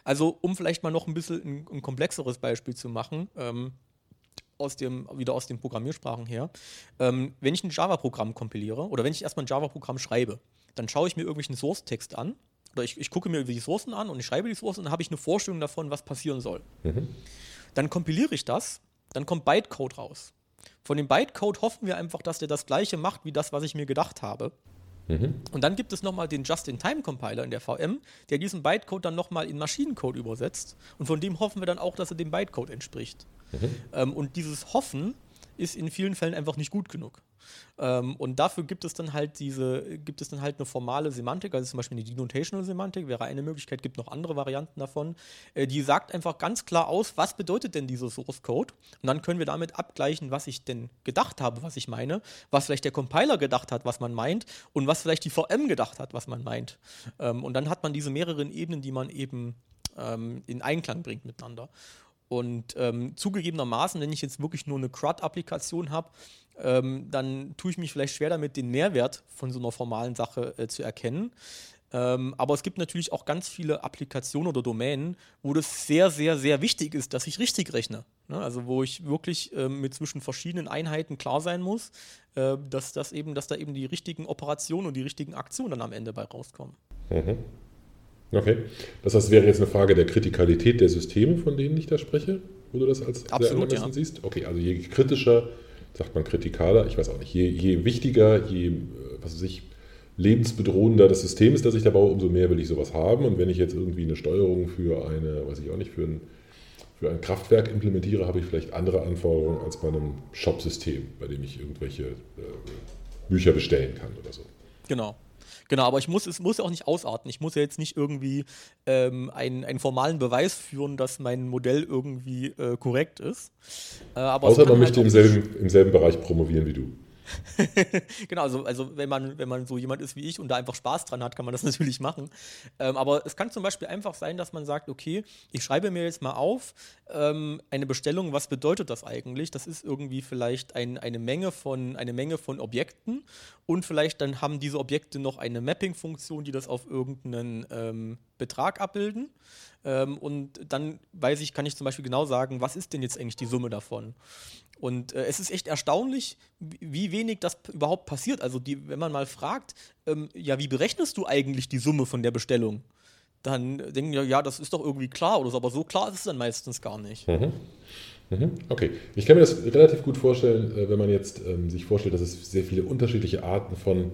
Also, 0.04 0.38
um 0.42 0.56
vielleicht 0.56 0.84
mal 0.84 0.92
noch 0.92 1.08
ein 1.08 1.14
bisschen 1.14 1.42
ein, 1.44 1.66
ein 1.72 1.82
komplexeres 1.82 2.38
Beispiel 2.38 2.76
zu 2.76 2.90
machen, 2.90 3.30
ähm, 3.36 3.74
aus 4.58 4.76
dem, 4.76 5.08
wieder 5.14 5.34
aus 5.34 5.48
den 5.48 5.60
Programmiersprachen 5.60 6.26
her. 6.26 6.50
Ähm, 7.00 7.34
wenn 7.42 7.54
ich 7.54 7.64
ein 7.64 7.70
Java-Programm 7.70 8.34
kompiliere 8.34 8.88
oder 8.88 9.04
wenn 9.04 9.12
ich 9.12 9.24
erstmal 9.24 9.46
ein 9.46 9.48
Java-Programm 9.48 9.98
schreibe, 9.98 10.40
dann 10.76 10.88
schaue 10.90 11.08
ich 11.08 11.16
mir 11.16 11.24
irgendwelchen 11.24 11.56
Source-Text 11.56 12.18
an 12.18 12.36
oder 12.74 12.84
ich, 12.84 13.00
ich, 13.00 13.10
gucke 13.10 13.30
mir 13.30 13.44
die 13.44 13.60
Sourcen 13.60 13.94
an 13.94 14.10
und 14.10 14.20
ich 14.20 14.26
schreibe 14.26 14.50
die 14.50 14.56
Sourcen 14.56 14.82
und 14.82 14.86
dann 14.86 14.92
habe 14.92 15.04
ich 15.04 15.10
eine 15.10 15.18
Vorstellung 15.18 15.60
davon, 15.60 15.92
was 15.92 16.04
passieren 16.04 16.42
soll. 16.42 16.62
Mhm. 16.84 17.08
Dann 17.74 17.90
kompiliere 17.90 18.34
ich 18.34 18.46
das, 18.46 18.82
dann 19.14 19.26
kommt 19.26 19.46
Bytecode 19.46 19.98
raus. 19.98 20.34
Von 20.84 20.98
dem 20.98 21.08
Bytecode 21.08 21.62
hoffen 21.62 21.88
wir 21.88 21.98
einfach, 21.98 22.22
dass 22.22 22.40
der 22.40 22.48
das 22.48 22.66
gleiche 22.66 22.98
macht 22.98 23.26
wie 23.26 23.32
das, 23.32 23.54
was 23.54 23.64
ich 23.64 23.76
mir 23.76 23.86
gedacht 23.86 24.22
habe. 24.22 24.52
Mhm. 25.08 25.36
Und 25.52 25.64
dann 25.64 25.76
gibt 25.76 25.94
es 25.94 26.04
nochmal 26.04 26.28
den 26.28 26.44
Just-in-Time-Compiler 26.44 27.44
in 27.44 27.52
der 27.52 27.60
VM, 27.60 28.00
der 28.30 28.38
diesen 28.38 28.64
Bytecode 28.64 29.06
dann 29.06 29.16
nochmal 29.16 29.50
in 29.50 29.58
Maschinencode 29.58 30.16
übersetzt. 30.16 30.78
Und 30.98 31.08
von 31.08 31.20
dem 31.20 31.40
hoffen 31.40 31.62
wir 31.62 31.66
dann 31.66 31.80
auch, 31.80 31.96
dass 31.96 32.12
er 32.12 32.18
dem 32.18 32.32
Bytecode 32.32 32.70
entspricht. 32.70 33.26
Mhm. 33.52 33.76
Ähm, 33.94 34.14
und 34.14 34.36
dieses 34.36 34.74
Hoffen 34.74 35.16
ist 35.58 35.76
in 35.76 35.90
vielen 35.90 36.16
Fällen 36.16 36.34
einfach 36.34 36.58
nicht 36.58 36.72
gut 36.72 36.90
genug. 36.90 37.22
Ähm, 37.78 38.16
und 38.18 38.40
dafür 38.40 38.64
gibt 38.64 38.86
es 38.86 38.94
dann 38.94 39.14
halt 39.14 39.40
diese, 39.40 39.98
gibt 40.00 40.22
es 40.22 40.30
dann 40.30 40.42
halt 40.42 40.58
eine 40.60 40.66
formale 40.66 41.12
Semantik, 41.12 41.54
also 41.54 41.70
zum 41.70 41.78
Beispiel 41.78 41.98
eine 41.98 42.06
Denotational 42.06 42.64
Semantik 42.64 43.08
wäre 43.08 43.24
eine 43.24 43.42
Möglichkeit, 43.42 43.82
gibt 43.82 43.98
noch 43.98 44.08
andere 44.08 44.36
Varianten 44.36 44.80
davon, 44.80 45.16
äh, 45.54 45.68
die 45.68 45.82
sagt 45.82 46.14
einfach 46.14 46.38
ganz 46.38 46.66
klar 46.66 46.88
aus, 46.88 47.18
was 47.18 47.36
bedeutet 47.36 47.76
denn 47.76 47.88
dieser 47.88 48.10
Source 48.10 48.42
Code? 48.42 48.74
Und 49.02 49.08
dann 49.08 49.22
können 49.22 49.40
wir 49.40 49.46
damit 49.46 49.78
abgleichen, 49.78 50.32
was 50.32 50.48
ich 50.48 50.64
denn 50.64 50.90
gedacht 51.04 51.42
habe, 51.42 51.64
was 51.64 51.76
ich 51.76 51.88
meine, 51.88 52.22
was 52.52 52.66
vielleicht 52.66 52.86
der 52.86 52.92
Compiler 52.92 53.38
gedacht 53.38 53.72
hat, 53.72 53.86
was 53.86 54.00
man 54.00 54.14
meint 54.14 54.46
und 54.74 54.88
was 54.88 55.02
vielleicht 55.02 55.26
die 55.26 55.30
VM 55.30 55.68
gedacht 55.68 56.00
hat, 56.00 56.14
was 56.14 56.28
man 56.28 56.44
meint. 56.44 56.78
Ähm, 57.20 57.44
und 57.44 57.54
dann 57.54 57.70
hat 57.70 57.84
man 57.84 57.94
diese 57.94 58.10
mehreren 58.10 58.52
Ebenen, 58.52 58.82
die 58.82 58.92
man 58.92 59.10
eben 59.10 59.56
ähm, 59.98 60.44
in 60.48 60.62
Einklang 60.62 61.04
bringt 61.04 61.26
miteinander. 61.26 61.70
Und 62.34 62.76
ähm, 62.78 63.16
zugegebenermaßen, 63.16 64.02
wenn 64.02 64.12
ich 64.12 64.24
jetzt 64.24 64.42
wirklich 64.42 64.66
nur 64.66 64.80
eine 64.80 64.90
CRUD-Applikation 64.90 65.92
habe, 65.92 66.10
ähm, 66.58 67.08
dann 67.12 67.56
tue 67.58 67.70
ich 67.70 67.78
mich 67.78 67.92
vielleicht 67.92 68.16
schwer 68.16 68.30
damit, 68.30 68.58
den 68.58 68.70
Mehrwert 68.70 69.24
von 69.28 69.52
so 69.52 69.60
einer 69.60 69.72
formalen 69.72 70.16
Sache 70.16 70.56
äh, 70.58 70.68
zu 70.68 70.82
erkennen. 70.82 71.32
Ähm, 71.92 72.34
aber 72.40 72.56
es 72.56 72.64
gibt 72.64 72.80
natürlich 72.80 73.12
auch 73.12 73.26
ganz 73.26 73.48
viele 73.48 73.84
Applikationen 73.84 74.48
oder 74.48 74.64
Domänen, 74.64 75.16
wo 75.44 75.54
das 75.54 75.86
sehr, 75.86 76.10
sehr, 76.10 76.40
sehr 76.40 76.60
wichtig 76.60 76.96
ist, 76.96 77.14
dass 77.14 77.28
ich 77.28 77.38
richtig 77.38 77.72
rechne. 77.72 78.04
Ne? 78.28 78.40
Also 78.40 78.66
wo 78.66 78.82
ich 78.82 79.06
wirklich 79.06 79.54
äh, 79.54 79.70
mit 79.70 79.94
zwischen 79.94 80.20
verschiedenen 80.20 80.68
Einheiten 80.68 81.20
klar 81.20 81.40
sein 81.40 81.62
muss, 81.62 81.92
äh, 82.34 82.58
dass, 82.68 82.94
das 82.94 83.12
eben, 83.12 83.36
dass 83.36 83.46
da 83.46 83.56
eben 83.56 83.76
die 83.76 83.86
richtigen 83.86 84.26
Operationen 84.26 84.88
und 84.88 84.96
die 84.96 85.04
richtigen 85.04 85.36
Aktionen 85.36 85.70
dann 85.70 85.82
am 85.82 85.94
Ende 85.94 86.14
bei 86.14 86.24
rauskommen. 86.24 86.76
Mhm. 87.12 87.38
Okay. 88.34 88.58
Das 89.04 89.14
heißt, 89.14 89.32
wäre 89.32 89.46
jetzt 89.46 89.58
eine 89.58 89.68
Frage 89.68 89.96
der 89.96 90.06
Kritikalität 90.06 90.82
der 90.82 90.90
Systeme, 90.90 91.38
von 91.38 91.56
denen 91.56 91.78
ich 91.78 91.86
da 91.86 91.98
spreche, 91.98 92.40
wo 92.72 92.80
du 92.80 92.86
das 92.86 93.02
als 93.02 93.32
Absolut, 93.32 93.72
ja. 93.72 93.88
siehst? 93.92 94.24
Okay, 94.24 94.46
also 94.46 94.60
je 94.60 94.80
kritischer, 94.80 95.50
sagt 95.94 96.16
man 96.16 96.24
kritikaler, 96.24 96.88
ich 96.88 96.98
weiß 96.98 97.10
auch 97.10 97.20
nicht, 97.20 97.34
je, 97.34 97.48
je 97.48 97.86
wichtiger, 97.86 98.48
je, 98.50 98.68
äh, 98.68 98.72
was 99.22 99.36
weiß 99.36 99.44
ich, 99.44 99.64
lebensbedrohender 100.18 101.08
das 101.08 101.22
System 101.22 101.54
ist, 101.54 101.66
das 101.66 101.76
ich 101.76 101.84
da 101.84 101.90
baue, 101.90 102.12
umso 102.12 102.30
mehr 102.30 102.50
will 102.50 102.60
ich 102.60 102.68
sowas 102.68 102.94
haben. 102.94 103.26
Und 103.26 103.38
wenn 103.38 103.50
ich 103.50 103.58
jetzt 103.58 103.74
irgendwie 103.74 104.04
eine 104.04 104.16
Steuerung 104.16 104.68
für 104.68 105.08
eine, 105.10 105.48
weiß 105.48 105.60
ich 105.60 105.72
auch 105.72 105.78
nicht, 105.78 105.92
für 105.92 106.04
ein, 106.04 106.22
für 107.00 107.10
ein 107.10 107.20
Kraftwerk 107.22 107.70
implementiere, 107.70 108.28
habe 108.28 108.40
ich 108.40 108.46
vielleicht 108.46 108.74
andere 108.74 109.02
Anforderungen 109.02 109.60
als 109.64 109.78
bei 109.78 109.88
einem 109.88 110.16
Shop-System, 110.32 111.08
bei 111.20 111.28
dem 111.28 111.44
ich 111.44 111.60
irgendwelche 111.60 112.04
äh, 112.04 112.42
Bücher 113.30 113.54
bestellen 113.54 113.96
kann 113.96 114.10
oder 114.22 114.32
so. 114.32 114.44
Genau. 114.88 115.16
Genau, 115.70 115.84
aber 115.84 115.98
ich 115.98 116.08
muss, 116.08 116.28
es 116.28 116.40
muss 116.40 116.58
ja 116.58 116.64
auch 116.64 116.70
nicht 116.70 116.88
ausarten. 116.88 117.30
Ich 117.30 117.42
muss 117.42 117.56
ja 117.56 117.62
jetzt 117.62 117.80
nicht 117.80 117.98
irgendwie 117.98 118.46
ähm, 118.86 119.30
einen, 119.34 119.64
einen 119.64 119.80
formalen 119.80 120.20
Beweis 120.20 120.54
führen, 120.54 120.98
dass 120.98 121.20
mein 121.20 121.48
Modell 121.48 121.84
irgendwie 121.84 122.48
äh, 122.48 122.78
korrekt 122.78 123.20
ist. 123.20 123.52
Äh, 124.16 124.20
Außer 124.20 124.62
man 124.62 124.70
halt 124.70 124.80
möchte 124.80 125.02
im 125.02 125.10
selben, 125.10 125.56
im 125.58 125.70
selben 125.70 125.92
Bereich 125.92 126.22
promovieren 126.22 126.66
wie 126.66 126.74
du. 126.74 126.92
genau, 128.28 128.44
also, 128.44 128.64
also 128.66 128.96
wenn, 128.98 129.10
man, 129.10 129.38
wenn 129.38 129.50
man 129.50 129.66
so 129.66 129.78
jemand 129.78 130.02
ist 130.02 130.16
wie 130.16 130.22
ich 130.22 130.40
und 130.40 130.48
da 130.48 130.56
einfach 130.56 130.76
Spaß 130.76 131.06
dran 131.06 131.24
hat, 131.24 131.36
kann 131.36 131.46
man 131.46 131.52
das 131.52 131.64
natürlich 131.64 132.00
machen. 132.00 132.30
Ähm, 132.80 132.98
aber 132.98 133.26
es 133.26 133.36
kann 133.36 133.52
zum 133.52 133.64
Beispiel 133.64 133.88
einfach 133.88 134.14
sein, 134.14 134.38
dass 134.38 134.54
man 134.54 134.66
sagt, 134.66 134.90
okay, 134.90 135.24
ich 135.52 135.64
schreibe 135.64 135.92
mir 135.92 136.04
jetzt 136.04 136.22
mal 136.22 136.34
auf 136.34 136.74
ähm, 137.10 137.62
eine 137.70 137.86
Bestellung, 137.86 138.34
was 138.34 138.48
bedeutet 138.48 138.90
das 138.90 139.04
eigentlich? 139.04 139.52
Das 139.52 139.68
ist 139.68 139.84
irgendwie 139.84 140.22
vielleicht 140.22 140.76
ein, 140.76 140.98
eine, 140.98 141.20
Menge 141.20 141.52
von, 141.52 141.96
eine 141.96 142.14
Menge 142.14 142.38
von 142.38 142.60
Objekten 142.60 143.24
und 143.66 143.86
vielleicht 143.86 144.22
dann 144.22 144.42
haben 144.42 144.60
diese 144.60 144.80
Objekte 144.80 145.20
noch 145.20 145.38
eine 145.38 145.62
Mapping-Funktion, 145.62 146.44
die 146.44 146.52
das 146.52 146.68
auf 146.68 146.86
irgendeinen 146.90 147.66
ähm, 147.72 148.18
Betrag 148.38 148.82
abbilden. 148.82 149.30
Ähm, 149.86 150.18
und 150.18 150.60
dann 150.72 151.00
weiß 151.14 151.42
ich, 151.42 151.54
kann 151.54 151.66
ich 151.66 151.76
zum 151.76 151.86
Beispiel 151.86 152.04
genau 152.04 152.26
sagen, 152.26 152.62
was 152.62 152.76
ist 152.76 152.94
denn 152.94 153.02
jetzt 153.02 153.20
eigentlich 153.20 153.36
die 153.36 153.46
Summe 153.46 153.70
davon? 153.70 154.16
Und 154.84 155.14
äh, 155.14 155.28
es 155.28 155.40
ist 155.40 155.50
echt 155.50 155.70
erstaunlich, 155.70 156.38
wie 156.60 157.14
wenig 157.14 157.40
das 157.40 157.58
überhaupt 157.74 158.06
passiert. 158.06 158.42
Also 158.42 158.60
die, 158.60 158.90
wenn 158.90 159.00
man 159.00 159.14
mal 159.14 159.26
fragt, 159.26 159.76
ähm, 160.06 160.28
ja, 160.34 160.60
wie 160.60 160.68
berechnest 160.68 161.16
du 161.16 161.26
eigentlich 161.26 161.70
die 161.70 161.78
Summe 161.78 162.06
von 162.06 162.22
der 162.22 162.32
Bestellung? 162.32 162.82
Dann 163.44 163.78
denken 163.78 164.12
ja, 164.12 164.24
ja, 164.24 164.42
das 164.42 164.60
ist 164.60 164.74
doch 164.74 164.84
irgendwie 164.84 165.08
klar 165.08 165.40
oder 165.40 165.52
so, 165.52 165.56
aber 165.56 165.72
so 165.72 165.86
klar 165.86 166.10
ist 166.10 166.16
es 166.16 166.24
dann 166.24 166.38
meistens 166.38 166.82
gar 166.82 166.98
nicht. 166.98 167.30
Mhm. 167.30 167.54
Mhm. 168.30 168.52
Okay, 168.68 168.90
ich 169.16 169.26
kann 169.26 169.38
mir 169.38 169.42
das 169.42 169.64
relativ 169.64 170.04
gut 170.04 170.18
vorstellen, 170.18 170.78
äh, 170.78 170.90
wenn 170.90 171.00
man 171.00 171.10
jetzt 171.10 171.40
ähm, 171.48 171.70
sich 171.70 171.86
vorstellt, 171.86 172.14
dass 172.14 172.20
es 172.20 172.52
sehr 172.52 172.66
viele 172.66 172.84
unterschiedliche 172.84 173.42
Arten 173.42 173.78
von 173.78 174.12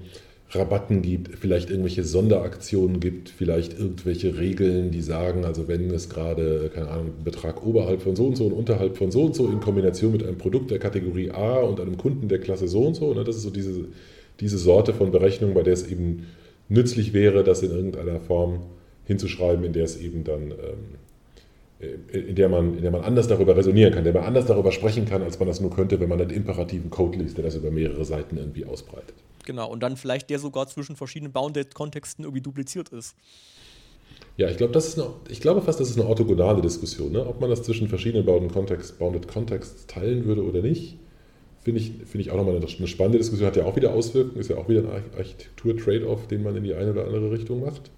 Rabatten 0.52 1.04
gibt, 1.04 1.38
vielleicht 1.38 1.70
irgendwelche 1.70 2.04
Sonderaktionen 2.04 3.00
gibt, 3.00 3.30
vielleicht 3.30 3.78
irgendwelche 3.78 4.40
Regeln, 4.40 4.90
die 4.90 5.02
sagen, 5.02 5.46
also 5.46 5.68
wenn 5.68 5.92
es 5.92 6.10
gerade, 6.10 6.72
keine 6.74 6.90
Ahnung, 6.90 7.12
Betrag 7.24 7.64
oberhalb 7.64 8.02
von 8.02 8.16
so 8.16 8.26
und 8.26 8.36
so 8.36 8.48
und 8.48 8.54
unterhalb 8.54 8.98
von 8.98 9.12
so 9.12 9.26
und 9.26 9.36
so 9.36 9.48
in 9.48 9.60
Kombination 9.60 10.12
mit 10.12 10.24
einem 10.24 10.40
Produkt 10.40 10.72
der 10.72 10.80
Kategorie 10.80 11.30
A 11.30 11.60
und 11.60 11.80
einem 11.80 11.98
Kunden 11.98 12.30
der 12.30 12.40
Klasse 12.40 12.68
so 12.68 12.82
und 12.82 12.96
so, 12.96 13.14
ne, 13.14 13.24
das 13.24 13.36
ist 13.36 13.44
so 13.44 13.52
diese, 13.52 13.86
diese 14.40 14.58
Sorte 14.58 14.94
von 14.94 15.12
Berechnung, 15.12 15.54
bei 15.54 15.62
der 15.62 15.74
es 15.74 15.88
eben 15.88 16.26
nützlich 16.68 17.14
wäre, 17.14 17.44
das 17.44 17.62
in 17.62 17.72
irgendeiner 17.72 18.20
Form 18.20 18.62
hinzuschreiben, 19.06 19.64
in 19.64 19.74
der 19.74 19.84
es 19.84 20.00
eben 20.02 20.24
dann, 20.24 20.52
ähm, 20.52 20.98
in, 21.80 22.36
der 22.36 22.50
man, 22.50 22.76
in 22.76 22.82
der 22.82 22.92
man 22.92 23.02
anders 23.02 23.28
darüber 23.28 23.56
resonieren 23.56 23.92
kann, 23.92 24.00
in 24.00 24.12
der 24.12 24.14
man 24.14 24.24
anders 24.24 24.46
darüber 24.46 24.72
sprechen 24.72 25.06
kann, 25.06 25.22
als 25.22 25.40
man 25.40 25.48
das 25.48 25.62
nur 25.62 25.72
könnte, 25.72 26.00
wenn 26.00 26.10
man 26.10 26.20
einen 26.20 26.32
imperativen 26.32 26.90
Code 26.90 27.18
liest, 27.18 27.38
der 27.38 27.46
das 27.46 27.56
über 27.56 27.72
mehrere 27.72 28.04
Seiten 28.04 28.38
irgendwie 28.38 28.66
ausbreitet. 28.66 29.16
Genau, 29.46 29.72
und 29.72 29.82
dann 29.82 29.96
vielleicht 29.96 30.30
der 30.30 30.40
sogar 30.40 30.68
zwischen 30.68 30.96
verschiedenen 30.98 31.32
Bounded-Kontexten 31.32 32.26
irgendwie 32.26 32.42
dupliziert 32.42 32.90
ist. 32.90 33.16
Ja, 34.36 34.50
ich 34.50 34.58
glaube, 34.58 34.78
ich 35.30 35.42
glaube 35.42 35.62
fast, 35.62 35.80
das 35.80 35.90
ist 35.90 36.00
eine 36.00 36.08
orthogonale 36.08 36.62
Diskussion. 36.62 37.14
Ne? 37.14 37.26
Ob 37.26 37.40
man 37.42 37.50
das 37.50 37.64
zwischen 37.64 37.88
verschiedenen 37.88 38.26
Bounded 38.26 38.52
Contexts, 38.52 38.94
Bounded 38.94 39.28
Contexts 39.28 39.88
teilen 39.88 40.26
würde 40.26 40.44
oder 40.44 40.62
nicht, 40.62 40.98
finde 41.62 41.80
ich, 41.80 41.92
find 42.06 42.22
ich 42.22 42.32
auch 42.32 42.38
nochmal 42.38 42.56
eine, 42.56 42.66
eine 42.66 42.88
spannende 42.88 43.18
Diskussion. 43.18 43.48
Hat 43.48 43.56
ja 43.56 43.66
auch 43.66 43.76
wieder 43.76 43.94
Auswirkungen, 43.94 44.40
ist 44.40 44.50
ja 44.50 44.58
auch 44.58 44.70
wieder 44.70 44.82
ein 44.82 45.04
Architektur-Trade-off, 45.18 46.28
den 46.28 46.44
man 46.44 46.56
in 46.56 46.64
die 46.64 46.74
eine 46.74 46.92
oder 46.92 47.06
andere 47.06 47.32
Richtung 47.32 47.62
macht. 47.62 47.92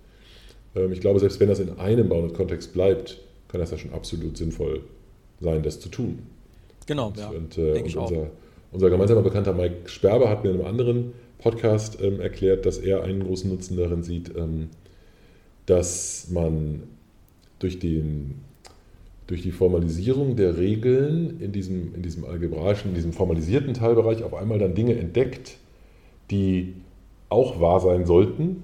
Ähm, 0.75 0.91
ich 0.91 1.01
glaube, 1.01 1.19
selbst 1.19 1.39
wenn 1.39 1.49
das 1.49 1.59
in 1.59 1.77
einem 1.77 2.09
Bounded 2.09 2.36
Kontext 2.36 2.73
bleibt, 2.73 3.19
kann 3.52 3.60
das 3.60 3.72
ja 3.72 3.78
schon 3.78 3.93
absolut 3.93 4.38
sinnvoll 4.38 4.82
sein, 5.39 5.64
das 5.64 5.80
zu 5.80 5.89
tun. 5.89 6.20
Genau, 6.88 7.08
und, 7.08 7.18
ja. 7.18 7.30
Und, 7.30 7.58
äh, 7.58 7.74
und 7.74 7.95
unser, 7.95 8.28
unser, 8.72 8.89
gemeinsamer 8.89 9.22
Bekannter 9.22 9.54
Mike 9.54 9.89
Sperber 9.89 10.30
hat 10.30 10.43
mir 10.43 10.52
in 10.52 10.58
einem 10.58 10.66
anderen 10.66 11.14
Podcast 11.38 12.02
ähm, 12.02 12.20
erklärt, 12.20 12.66
dass 12.66 12.78
er 12.78 13.04
einen 13.04 13.24
großen 13.24 13.49
Nutzen 13.49 13.78
darin 13.78 14.04
sieht, 14.04 14.36
ähm, 14.36 14.70
dass 15.66 16.28
man 16.30 16.84
durch, 17.60 17.80
den, 17.80 18.36
durch 19.28 19.41
die 19.41 19.52
Formalisierung 19.52 20.36
der 20.36 20.58
Regeln 20.58 21.39
in 21.39 21.52
diesem, 21.52 21.93
in 21.95 22.02
diesem 22.02 22.26
algebraischen, 22.26 22.89
in 22.89 22.95
diesem 22.95 23.14
formalisierten 23.14 23.74
Teilbereich 23.74 24.24
auf 24.24 24.34
einmal 24.34 24.60
dann 24.60 24.76
Dinge 24.76 24.97
entdeckt, 24.97 25.58
die 26.30 26.74
auch 27.30 27.60
wahr 27.60 27.80
sein 27.80 28.06
sollten. 28.06 28.64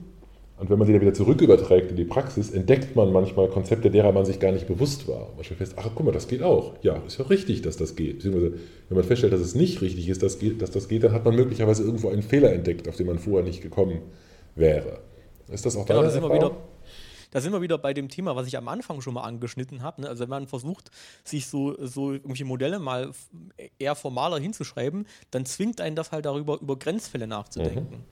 Und 0.58 0.72
wenn 0.72 0.80
man 0.80 0.88
sie 0.88 0.93
dann 0.93 1.01
wieder 1.01 1.14
zurück 1.14 1.39
überträgt 1.41 1.91
in 1.91 1.97
die 1.97 2.03
Praxis, 2.03 2.49
entdeckt 2.49 2.95
man 2.95 3.12
manchmal 3.12 3.47
Konzepte, 3.47 3.91
derer 3.91 4.12
man 4.12 4.26
sich 4.26 4.39
gar 4.39 4.51
nicht 4.51 4.68
bewusst 4.68 5.08
war. 5.08 5.32
Man 5.36 5.43
stellt 5.43 5.60
fest, 5.60 5.76
ach 5.78 5.89
guck 5.93 6.05
mal, 6.05 6.12
das 6.12 6.28
geht 6.28 6.41
auch. 6.41 6.74
Ja, 6.82 6.95
ist 7.05 7.20
ja 7.20 7.26
richtig, 7.26 7.62
dass 7.62 7.78
das 7.78 7.95
geht. 7.95 8.16
Beziehungsweise, 8.16 8.53
wenn 8.89 8.97
man 8.97 9.03
feststellt, 9.03 9.34
dass 9.34 9.41
es 9.41 9.53
nicht 9.53 9.82
richtig 9.82 10.10
ist, 10.10 10.24
dass, 10.24 10.39
das 10.39 10.88
geht, 10.88 11.03
dann 11.03 11.14
hat 11.14 11.26
man 11.26 11.36
möglicherweise 11.36 11.84
irgendwo 11.84 12.10
einen 12.10 12.24
Fehler 12.24 12.51
entdeckt, 12.53 12.89
auf 12.89 12.95
den 12.95 13.05
man 13.05 13.20
vorher 13.20 13.43
nicht 13.43 13.62
gekommen 13.62 14.01
wäre. 14.55 14.99
Ist 15.47 15.66
das 15.66 15.78
auch 15.78 15.86
genau, 15.86 15.99
deine 15.99 16.08
da 16.08 16.14
sind, 16.14 16.24
wir 16.24 16.34
wieder, 16.34 16.58
da 17.30 17.41
sind 17.41 17.53
wir 17.53 17.62
wieder 17.62 17.78
bei 17.78 17.93
dem 17.93 18.10
Thema, 18.10 18.36
was 18.36 18.47
ich 18.47 18.58
am 18.58 18.68
Anfang 18.68 18.99
schon 19.01 19.14
mal 19.14 19.22
angeschnitten 19.22 19.84
habe. 19.84 20.01
Ne? 20.01 20.10
Also 20.10 20.24
wenn 20.24 20.30
man 20.30 20.47
versucht, 20.47 20.89
sich 21.24 21.45
so, 21.45 21.76
so 21.86 22.14
irgendwelche 22.14 22.45
Modelle 22.45 22.80
mal 22.80 23.12
eher 23.78 23.93
formaler 23.93 24.39
hinzuschreiben, 24.39 25.05
dann 25.30 25.45
zwingt 25.45 25.82
einen 25.82 25.95
das 25.95 26.12
halt 26.12 26.26
darüber, 26.26 26.60
über 26.60 26.80
Grenzfälle 26.80 27.28
nachzudenken. 27.28 27.97
Mhm. 27.97 28.03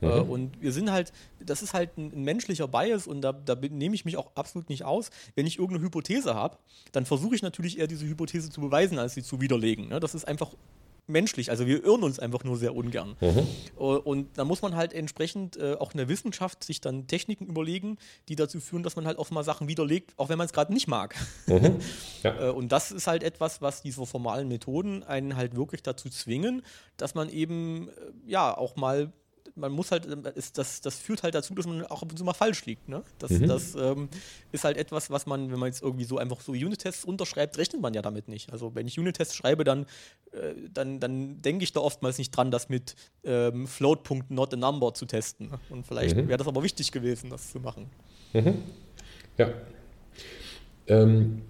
Äh, 0.00 0.20
mhm. 0.20 0.30
Und 0.30 0.62
wir 0.62 0.72
sind 0.72 0.90
halt, 0.90 1.12
das 1.44 1.62
ist 1.62 1.74
halt 1.74 1.96
ein, 1.96 2.12
ein 2.12 2.22
menschlicher 2.22 2.68
Bias 2.68 3.06
und 3.06 3.20
da, 3.20 3.32
da 3.32 3.54
nehme 3.54 3.94
ich 3.94 4.04
mich 4.04 4.16
auch 4.16 4.30
absolut 4.34 4.68
nicht 4.68 4.84
aus. 4.84 5.10
Wenn 5.34 5.46
ich 5.46 5.58
irgendeine 5.58 5.84
Hypothese 5.84 6.34
habe, 6.34 6.58
dann 6.92 7.06
versuche 7.06 7.34
ich 7.34 7.42
natürlich 7.42 7.78
eher 7.78 7.86
diese 7.86 8.06
Hypothese 8.06 8.50
zu 8.50 8.60
beweisen, 8.60 8.98
als 8.98 9.14
sie 9.14 9.22
zu 9.22 9.40
widerlegen. 9.40 9.88
Ne? 9.88 10.00
Das 10.00 10.14
ist 10.14 10.26
einfach 10.26 10.54
menschlich. 11.10 11.50
Also 11.50 11.66
wir 11.66 11.84
irren 11.84 12.02
uns 12.02 12.18
einfach 12.18 12.44
nur 12.44 12.56
sehr 12.56 12.74
ungern. 12.74 13.16
Mhm. 13.20 13.46
Äh, 13.78 13.82
und 13.82 14.38
da 14.38 14.44
muss 14.44 14.62
man 14.62 14.76
halt 14.76 14.92
entsprechend 14.92 15.56
äh, 15.56 15.74
auch 15.74 15.92
in 15.92 15.98
der 15.98 16.08
Wissenschaft 16.08 16.64
sich 16.64 16.80
dann 16.80 17.06
Techniken 17.06 17.46
überlegen, 17.46 17.98
die 18.28 18.36
dazu 18.36 18.60
führen, 18.60 18.82
dass 18.82 18.96
man 18.96 19.06
halt 19.06 19.18
auch 19.18 19.30
mal 19.30 19.44
Sachen 19.44 19.68
widerlegt, 19.68 20.12
auch 20.16 20.28
wenn 20.28 20.38
man 20.38 20.46
es 20.46 20.52
gerade 20.52 20.72
nicht 20.72 20.88
mag. 20.88 21.14
Mhm. 21.46 21.76
Ja. 22.22 22.50
und 22.52 22.72
das 22.72 22.92
ist 22.92 23.06
halt 23.06 23.22
etwas, 23.22 23.60
was 23.60 23.82
diese 23.82 24.06
formalen 24.06 24.48
Methoden 24.48 25.02
einen 25.02 25.36
halt 25.36 25.56
wirklich 25.56 25.82
dazu 25.82 26.08
zwingen, 26.08 26.62
dass 26.96 27.14
man 27.14 27.28
eben 27.28 27.90
ja 28.26 28.56
auch 28.56 28.76
mal 28.76 29.12
man 29.60 29.72
muss 29.72 29.90
halt, 29.92 30.06
ähm, 30.06 30.24
ist, 30.34 30.58
das, 30.58 30.80
das 30.80 30.96
führt 30.96 31.22
halt 31.22 31.34
dazu, 31.34 31.54
dass 31.54 31.66
man 31.66 31.84
auch 31.86 32.02
ab 32.02 32.10
und 32.10 32.16
zu 32.16 32.24
mal 32.24 32.32
falsch 32.32 32.64
liegt. 32.66 32.88
Ne? 32.88 33.02
Das, 33.18 33.30
mhm. 33.30 33.46
das 33.46 33.74
ähm, 33.74 34.08
ist 34.52 34.64
halt 34.64 34.76
etwas, 34.76 35.10
was 35.10 35.26
man, 35.26 35.50
wenn 35.52 35.58
man 35.58 35.68
jetzt 35.68 35.82
irgendwie 35.82 36.04
so 36.04 36.18
einfach 36.18 36.40
so 36.40 36.52
Unit-Tests 36.52 37.04
unterschreibt, 37.04 37.58
rechnet 37.58 37.80
man 37.80 37.94
ja 37.94 38.02
damit 38.02 38.28
nicht. 38.28 38.52
Also 38.52 38.74
wenn 38.74 38.86
ich 38.86 38.98
Unit-Tests 38.98 39.34
schreibe, 39.34 39.64
dann, 39.64 39.86
äh, 40.32 40.54
dann, 40.72 41.00
dann 41.00 41.42
denke 41.42 41.64
ich 41.64 41.72
da 41.72 41.80
oftmals 41.80 42.18
nicht 42.18 42.30
dran, 42.30 42.50
das 42.50 42.68
mit 42.68 42.96
ähm, 43.24 43.66
float.not 43.66 44.54
a 44.54 44.56
number 44.56 44.94
zu 44.94 45.06
testen. 45.06 45.50
Und 45.68 45.86
vielleicht 45.86 46.16
mhm. 46.16 46.28
wäre 46.28 46.38
das 46.38 46.48
aber 46.48 46.62
wichtig 46.62 46.92
gewesen, 46.92 47.30
das 47.30 47.50
zu 47.50 47.60
machen. 47.60 47.90
Mhm. 48.32 48.62
Ja. 49.36 49.50
Ähm, 50.86 51.42